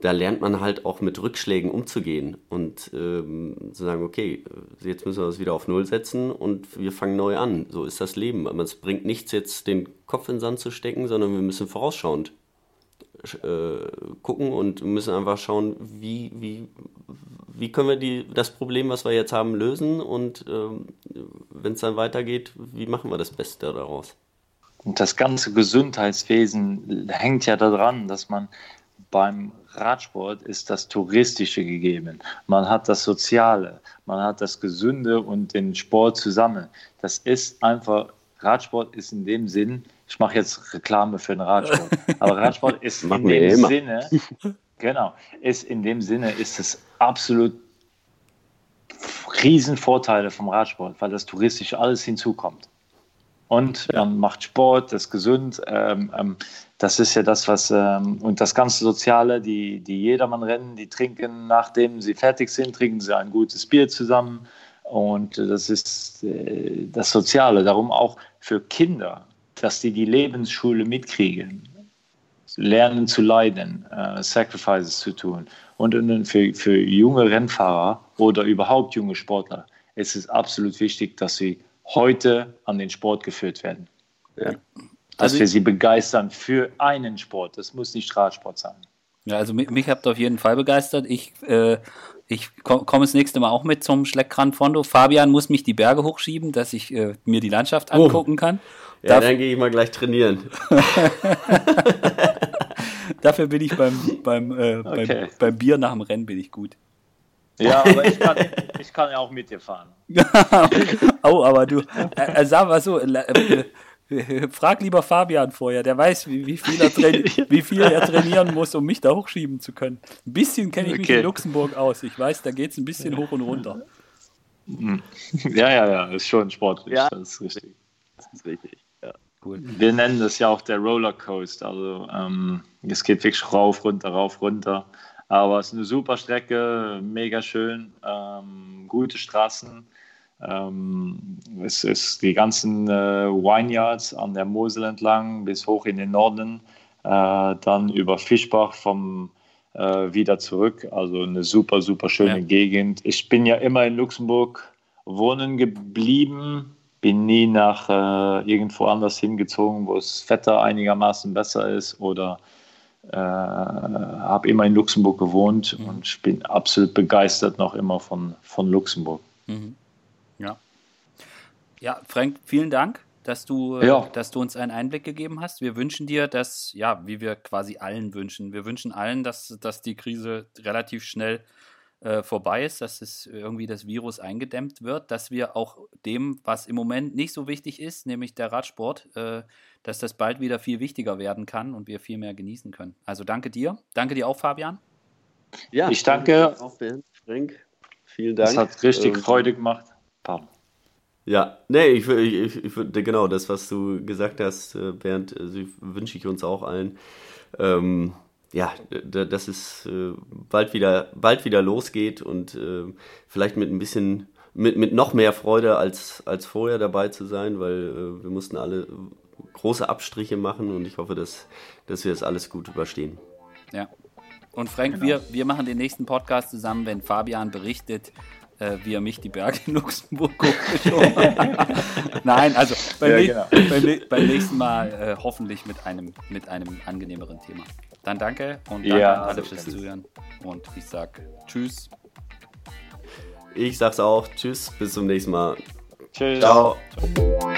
da 0.00 0.10
lernt 0.10 0.40
man 0.40 0.60
halt 0.60 0.84
auch 0.84 1.00
mit 1.00 1.22
Rückschlägen 1.22 1.70
umzugehen 1.70 2.36
und 2.50 2.90
ähm, 2.92 3.56
zu 3.72 3.84
sagen, 3.84 4.02
okay, 4.02 4.44
jetzt 4.82 5.06
müssen 5.06 5.22
wir 5.22 5.26
das 5.26 5.38
wieder 5.38 5.54
auf 5.54 5.66
Null 5.66 5.86
setzen 5.86 6.30
und 6.30 6.78
wir 6.78 6.92
fangen 6.92 7.16
neu 7.16 7.38
an. 7.38 7.66
So 7.70 7.84
ist 7.84 8.00
das 8.00 8.14
Leben. 8.14 8.46
Es 8.60 8.74
bringt 8.74 9.04
nichts, 9.06 9.32
jetzt 9.32 9.66
den 9.66 9.88
Kopf 10.06 10.28
in 10.28 10.36
den 10.36 10.40
Sand 10.40 10.60
zu 10.60 10.70
stecken, 10.70 11.08
sondern 11.08 11.32
wir 11.32 11.40
müssen 11.40 11.66
vorausschauend 11.66 12.32
äh, 13.42 13.86
gucken 14.20 14.52
und 14.52 14.84
müssen 14.84 15.14
einfach 15.14 15.38
schauen, 15.38 15.76
wie, 15.80 16.30
wie, 16.34 16.68
wie 17.54 17.72
können 17.72 17.88
wir 17.88 17.96
die, 17.96 18.26
das 18.28 18.50
Problem, 18.50 18.90
was 18.90 19.06
wir 19.06 19.12
jetzt 19.12 19.32
haben, 19.32 19.54
lösen 19.54 20.00
und 20.00 20.44
ähm, 20.48 20.88
wenn 21.48 21.72
es 21.72 21.80
dann 21.80 21.96
weitergeht, 21.96 22.52
wie 22.56 22.86
machen 22.86 23.10
wir 23.10 23.16
das 23.16 23.30
Beste 23.30 23.72
daraus? 23.72 24.16
Und 24.84 25.00
das 25.00 25.16
ganze 25.16 25.54
Gesundheitswesen 25.54 27.08
hängt 27.08 27.46
ja 27.46 27.56
daran, 27.56 28.06
dass 28.06 28.28
man 28.28 28.48
beim 29.10 29.52
Radsport 29.74 30.42
ist 30.42 30.70
das 30.70 30.88
Touristische 30.88 31.64
gegeben. 31.64 32.18
Man 32.46 32.68
hat 32.68 32.88
das 32.88 33.04
Soziale, 33.04 33.80
man 34.06 34.20
hat 34.20 34.40
das 34.40 34.60
Gesunde 34.60 35.20
und 35.20 35.54
den 35.54 35.74
Sport 35.74 36.16
zusammen. 36.16 36.68
Das 37.00 37.18
ist 37.18 37.62
einfach, 37.62 38.08
Radsport 38.40 38.94
ist 38.96 39.12
in 39.12 39.24
dem 39.24 39.48
Sinn, 39.48 39.84
ich 40.08 40.18
mache 40.18 40.34
jetzt 40.34 40.74
Reklame 40.74 41.18
für 41.18 41.34
den 41.34 41.42
Radsport, 41.42 41.90
aber 42.18 42.36
Radsport 42.36 42.82
ist 42.82 43.04
in 43.04 43.24
dem 43.24 43.64
Sinne, 43.66 44.08
genau, 44.78 45.14
ist 45.40 45.64
in 45.64 45.82
dem 45.82 46.02
Sinne, 46.02 46.32
ist 46.32 46.58
es 46.58 46.82
absolut 46.98 47.54
Riesenvorteile 49.42 50.30
vom 50.30 50.48
Radsport, 50.48 51.00
weil 51.00 51.10
das 51.10 51.26
Touristische 51.26 51.78
alles 51.78 52.02
hinzukommt. 52.04 52.68
Und 53.54 53.92
man 53.92 54.18
macht 54.18 54.42
Sport, 54.42 54.92
das 54.92 55.04
ist 55.04 55.10
gesund. 55.10 55.60
Ähm, 55.68 56.12
ähm, 56.18 56.36
das 56.78 56.98
ist 56.98 57.14
ja 57.14 57.22
das, 57.22 57.46
was, 57.46 57.70
ähm, 57.70 58.18
und 58.20 58.40
das 58.40 58.52
ganze 58.52 58.82
Soziale, 58.82 59.40
die, 59.40 59.78
die 59.78 60.02
jedermann 60.02 60.42
rennen, 60.42 60.74
die 60.74 60.88
trinken, 60.88 61.46
nachdem 61.46 62.00
sie 62.00 62.14
fertig 62.14 62.48
sind, 62.50 62.74
trinken 62.74 63.00
sie 63.00 63.16
ein 63.16 63.30
gutes 63.30 63.64
Bier 63.64 63.86
zusammen. 63.86 64.46
Und 64.82 65.38
das 65.38 65.70
ist 65.70 66.24
äh, 66.24 66.86
das 66.90 67.12
Soziale. 67.12 67.62
Darum 67.62 67.92
auch 67.92 68.16
für 68.40 68.60
Kinder, 68.60 69.24
dass 69.60 69.80
die 69.80 69.92
die 69.92 70.04
Lebensschule 70.04 70.84
mitkriegen, 70.84 71.62
lernen 72.56 73.06
zu 73.06 73.22
leiden, 73.22 73.86
äh, 73.92 74.20
Sacrifices 74.20 74.98
zu 74.98 75.12
tun. 75.12 75.46
Und 75.76 75.94
für, 76.26 76.52
für 76.54 76.76
junge 76.76 77.30
Rennfahrer 77.30 78.04
oder 78.18 78.42
überhaupt 78.42 78.96
junge 78.96 79.14
Sportler 79.14 79.64
ist 79.94 80.16
es 80.16 80.28
absolut 80.28 80.80
wichtig, 80.80 81.16
dass 81.16 81.36
sie 81.36 81.60
heute 81.86 82.54
an 82.64 82.78
den 82.78 82.90
Sport 82.90 83.24
geführt 83.24 83.62
werden. 83.62 83.88
Ja 84.36 84.54
dass 85.16 85.32
also 85.32 85.40
wir 85.40 85.48
sie 85.48 85.60
begeistern 85.60 86.30
für 86.30 86.70
einen 86.78 87.18
Sport. 87.18 87.58
Das 87.58 87.74
muss 87.74 87.94
nicht 87.94 88.16
Radsport 88.16 88.58
sein. 88.58 88.74
Ja, 89.24 89.36
also 89.38 89.54
mich, 89.54 89.70
mich 89.70 89.88
habt 89.88 90.06
ihr 90.06 90.10
auf 90.12 90.18
jeden 90.18 90.38
Fall 90.38 90.56
begeistert. 90.56 91.06
Ich, 91.08 91.32
äh, 91.46 91.78
ich 92.26 92.50
komme 92.62 92.84
komm 92.84 93.00
das 93.00 93.14
nächste 93.14 93.40
Mal 93.40 93.50
auch 93.50 93.64
mit 93.64 93.82
zum 93.84 94.04
Schleckrand 94.04 94.54
Fondo. 94.56 94.82
Fabian 94.82 95.30
muss 95.30 95.48
mich 95.48 95.62
die 95.62 95.72
Berge 95.72 96.02
hochschieben, 96.02 96.52
dass 96.52 96.72
ich 96.72 96.92
äh, 96.92 97.14
mir 97.24 97.40
die 97.40 97.48
Landschaft 97.48 97.90
oh. 97.92 98.04
angucken 98.04 98.36
kann. 98.36 98.60
Ja, 99.02 99.10
Darf 99.10 99.24
dann 99.24 99.38
gehe 99.38 99.52
ich 99.52 99.58
mal 99.58 99.70
gleich 99.70 99.90
trainieren. 99.90 100.50
Dafür 103.20 103.46
bin 103.46 103.62
ich 103.62 103.76
beim, 103.76 103.98
beim, 104.22 104.50
äh, 104.52 104.78
okay. 104.78 105.06
beim, 105.06 105.28
beim 105.38 105.58
Bier 105.58 105.78
nach 105.78 105.92
dem 105.92 106.00
Rennen 106.00 106.26
bin 106.26 106.38
ich 106.38 106.50
gut. 106.50 106.76
Ja, 107.58 107.80
aber 107.84 108.04
ich 108.04 108.18
kann, 108.18 108.36
ich 108.78 108.92
kann 108.92 109.10
ja 109.10 109.18
auch 109.18 109.30
mit 109.30 109.50
dir 109.50 109.60
fahren. 109.60 109.88
oh, 111.22 111.44
aber 111.44 111.66
du, 111.66 111.80
äh, 112.16 112.42
äh 112.42 112.46
sag 112.46 112.68
mal 112.68 112.80
so, 112.80 112.98
äh, 112.98 113.64
Frag 114.50 114.82
lieber 114.82 115.02
Fabian 115.02 115.50
vorher, 115.50 115.82
der 115.82 115.96
weiß, 115.96 116.28
wie, 116.28 116.46
wie, 116.46 116.58
viel, 116.58 116.80
er 116.80 117.50
wie 117.50 117.62
viel 117.62 117.80
er 117.80 118.02
trainieren 118.02 118.52
muss, 118.52 118.74
um 118.74 118.84
mich 118.84 119.00
da 119.00 119.14
hochschieben 119.14 119.60
zu 119.60 119.72
können. 119.72 119.98
Ein 120.26 120.32
bisschen 120.32 120.70
kenne 120.70 120.88
ich 120.88 120.92
okay. 120.94 121.00
mich 121.00 121.10
in 121.10 121.22
Luxemburg 121.22 121.76
aus. 121.76 122.02
Ich 122.02 122.18
weiß, 122.18 122.42
da 122.42 122.50
geht 122.50 122.72
es 122.72 122.76
ein 122.76 122.84
bisschen 122.84 123.16
hoch 123.16 123.32
und 123.32 123.40
runter. 123.40 123.82
Hm. 124.66 125.02
Ja, 125.32 125.70
ja, 125.70 125.90
ja, 125.90 126.04
ist 126.06 126.26
schon 126.26 126.50
sportlich. 126.50 126.94
Ja. 126.94 127.08
Das 127.08 127.20
ist 127.20 127.40
richtig. 127.40 127.74
Das 128.16 128.26
ist 128.32 128.44
richtig. 128.44 128.84
Ja. 129.02 129.12
cool. 129.44 129.60
Wir 129.62 129.92
nennen 129.92 130.20
das 130.20 130.38
ja 130.38 130.48
auch 130.48 130.60
der 130.60 130.78
Rollercoaster. 130.78 131.66
Also 131.66 132.08
ähm, 132.12 132.62
es 132.82 133.02
geht 133.04 133.24
wirklich 133.24 133.52
rauf, 133.52 133.84
runter, 133.84 134.10
rauf, 134.10 134.40
runter. 134.42 134.86
Aber 135.28 135.58
es 135.58 135.68
ist 135.68 135.74
eine 135.74 135.84
super 135.84 136.16
Strecke, 136.16 137.00
mega 137.02 137.40
schön, 137.42 137.92
ähm, 138.06 138.84
gute 138.88 139.18
Straßen. 139.18 139.86
Ähm, 140.42 141.38
es 141.64 141.84
ist 141.84 142.22
die 142.22 142.34
ganzen 142.34 142.88
äh, 142.88 143.28
Vineyards 143.28 144.14
an 144.14 144.34
der 144.34 144.44
Mosel 144.44 144.84
entlang 144.84 145.44
bis 145.44 145.66
hoch 145.66 145.86
in 145.86 145.96
den 145.96 146.10
Norden, 146.10 146.60
äh, 147.04 147.54
dann 147.60 147.88
über 147.90 148.18
Fischbach 148.18 148.74
vom 148.74 149.30
äh, 149.74 150.12
wieder 150.12 150.38
zurück. 150.38 150.86
Also 150.90 151.22
eine 151.22 151.44
super, 151.44 151.80
super 151.80 152.08
schöne 152.08 152.40
ja. 152.40 152.44
Gegend. 152.44 153.00
Ich 153.04 153.28
bin 153.28 153.46
ja 153.46 153.56
immer 153.56 153.84
in 153.86 153.96
Luxemburg 153.96 154.72
wohnen 155.04 155.56
geblieben, 155.56 156.76
bin 157.00 157.26
nie 157.26 157.46
nach 157.46 157.88
äh, 157.88 158.50
irgendwo 158.50 158.86
anders 158.86 159.18
hingezogen, 159.18 159.86
wo 159.86 159.96
das 159.96 160.24
Wetter 160.28 160.62
einigermaßen 160.62 161.34
besser 161.34 161.68
ist 161.68 162.00
oder 162.00 162.38
äh, 163.10 163.16
habe 163.16 164.48
immer 164.48 164.64
in 164.64 164.74
Luxemburg 164.74 165.18
gewohnt 165.18 165.78
mhm. 165.78 165.88
und 165.88 166.22
bin 166.22 166.44
absolut 166.44 166.94
begeistert 166.94 167.58
noch 167.58 167.74
immer 167.74 168.00
von, 168.00 168.34
von 168.42 168.70
Luxemburg. 168.70 169.20
Mhm. 169.46 169.74
Ja. 170.38 170.56
Ja, 171.80 172.00
Frank, 172.08 172.38
vielen 172.44 172.70
Dank, 172.70 173.00
dass 173.22 173.44
du, 173.44 173.78
äh, 173.78 173.86
ja. 173.86 174.08
dass 174.12 174.30
du 174.30 174.40
uns 174.40 174.56
einen 174.56 174.70
Einblick 174.70 175.04
gegeben 175.04 175.40
hast. 175.40 175.60
Wir 175.60 175.76
wünschen 175.76 176.06
dir, 176.06 176.28
dass, 176.28 176.72
ja, 176.74 177.02
wie 177.06 177.20
wir 177.20 177.36
quasi 177.36 177.78
allen 177.78 178.14
wünschen, 178.14 178.52
wir 178.52 178.64
wünschen 178.64 178.92
allen, 178.92 179.22
dass, 179.22 179.56
dass 179.60 179.82
die 179.82 179.94
Krise 179.94 180.46
relativ 180.58 181.04
schnell 181.04 181.40
äh, 182.04 182.22
vorbei 182.22 182.66
ist, 182.66 182.82
dass 182.82 183.00
es 183.00 183.26
irgendwie 183.26 183.66
das 183.66 183.86
Virus 183.86 184.20
eingedämmt 184.20 184.82
wird, 184.82 185.10
dass 185.10 185.30
wir 185.30 185.56
auch 185.56 185.78
dem, 186.04 186.38
was 186.44 186.66
im 186.66 186.76
Moment 186.76 187.14
nicht 187.14 187.32
so 187.32 187.48
wichtig 187.48 187.80
ist, 187.80 188.06
nämlich 188.06 188.34
der 188.34 188.52
Radsport, 188.52 189.08
äh, 189.16 189.42
dass 189.82 190.00
das 190.00 190.12
bald 190.12 190.38
wieder 190.38 190.58
viel 190.58 190.80
wichtiger 190.80 191.18
werden 191.18 191.46
kann 191.46 191.74
und 191.74 191.88
wir 191.88 192.00
viel 192.00 192.18
mehr 192.18 192.34
genießen 192.34 192.72
können. 192.72 192.94
Also 193.06 193.24
danke 193.24 193.48
dir. 193.48 193.78
Danke 193.94 194.14
dir 194.14 194.28
auch, 194.28 194.38
Fabian. 194.38 194.78
Ja, 195.70 195.88
ich 195.88 196.02
danke. 196.02 196.54
Auch 196.60 196.76
Frank. 197.24 197.66
Vielen 198.04 198.36
Dank. 198.36 198.48
Das 198.50 198.56
hat 198.58 198.82
richtig 198.82 199.14
ähm, 199.14 199.22
Freude 199.22 199.54
gemacht. 199.54 199.86
Pardon. 200.22 200.48
Ja, 201.24 201.58
nee, 201.68 201.86
ich, 201.86 202.06
ich, 202.06 202.64
ich, 202.64 202.74
genau 202.92 203.28
das, 203.28 203.48
was 203.48 203.66
du 203.70 204.04
gesagt 204.04 204.40
hast, 204.40 204.74
äh, 204.74 204.92
Bernd, 204.92 205.34
also 205.40 205.58
wünsche 205.80 206.18
ich 206.18 206.26
uns 206.26 206.44
auch 206.44 206.62
allen. 206.62 206.98
Ähm, 207.58 208.12
ja, 208.54 208.72
dass 209.02 209.48
es 209.48 209.84
äh, 209.86 210.12
bald 210.48 210.74
wieder, 210.74 211.08
bald 211.16 211.44
wieder 211.44 211.60
losgeht 211.60 212.22
und 212.22 212.54
äh, 212.54 212.84
vielleicht 213.26 213.56
mit 213.56 213.68
ein 213.68 213.80
bisschen, 213.80 214.28
mit, 214.54 214.76
mit 214.76 214.92
noch 214.92 215.12
mehr 215.12 215.32
Freude 215.32 215.76
als, 215.76 216.22
als 216.24 216.46
vorher 216.46 216.78
dabei 216.78 217.08
zu 217.08 217.26
sein, 217.26 217.58
weil 217.58 217.88
äh, 217.88 218.22
wir 218.22 218.30
mussten 218.30 218.56
alle 218.56 218.86
große 219.54 219.88
Abstriche 219.88 220.36
machen 220.36 220.70
und 220.70 220.86
ich 220.86 220.98
hoffe, 220.98 221.16
dass, 221.16 221.48
dass 221.86 222.04
wir 222.04 222.12
das 222.12 222.22
alles 222.22 222.48
gut 222.48 222.68
überstehen. 222.68 223.18
Ja. 223.72 223.88
Und 224.52 224.68
Frank, 224.68 224.94
genau. 224.94 225.06
wir, 225.06 225.22
wir 225.30 225.44
machen 225.46 225.66
den 225.66 225.78
nächsten 225.78 226.06
Podcast 226.06 226.50
zusammen, 226.50 226.86
wenn 226.86 227.02
Fabian 227.02 227.50
berichtet, 227.50 228.12
äh, 228.64 228.84
wie 228.84 228.94
er 228.94 229.00
mich 229.00 229.20
die 229.20 229.28
Berge 229.28 229.60
in 229.66 229.74
Luxemburg 229.74 230.32
Nein, 232.24 232.56
also 232.56 232.74
beim, 232.98 233.24
ja, 233.24 233.46
genau. 233.48 233.68
beim, 233.70 234.00
beim, 234.08 234.26
nächsten 234.26 234.56
Mal 234.56 234.92
äh, 234.92 235.22
hoffentlich 235.22 235.66
mit 235.66 235.86
einem, 235.86 236.12
mit 236.30 236.48
einem 236.48 236.80
angenehmeren 236.86 237.40
Thema. 237.40 237.64
Dann 238.02 238.18
danke 238.18 238.60
und 238.70 238.86
danke 238.86 239.00
ja, 239.00 239.14
an 239.14 239.28
alle 239.30 239.44
fürs 239.44 239.64
Zuhören. 239.64 240.04
Und 240.42 240.62
ich 240.76 240.84
sag 240.84 241.20
Tschüss. 241.46 241.88
Ich 243.54 243.78
sag's 243.78 244.00
auch. 244.00 244.28
Tschüss, 244.34 244.72
bis 244.78 244.94
zum 244.94 245.06
nächsten 245.06 245.30
Mal. 245.30 245.56
Tschüss. 246.12 246.40
Ciao. 246.40 246.76
Ciao. 247.14 247.53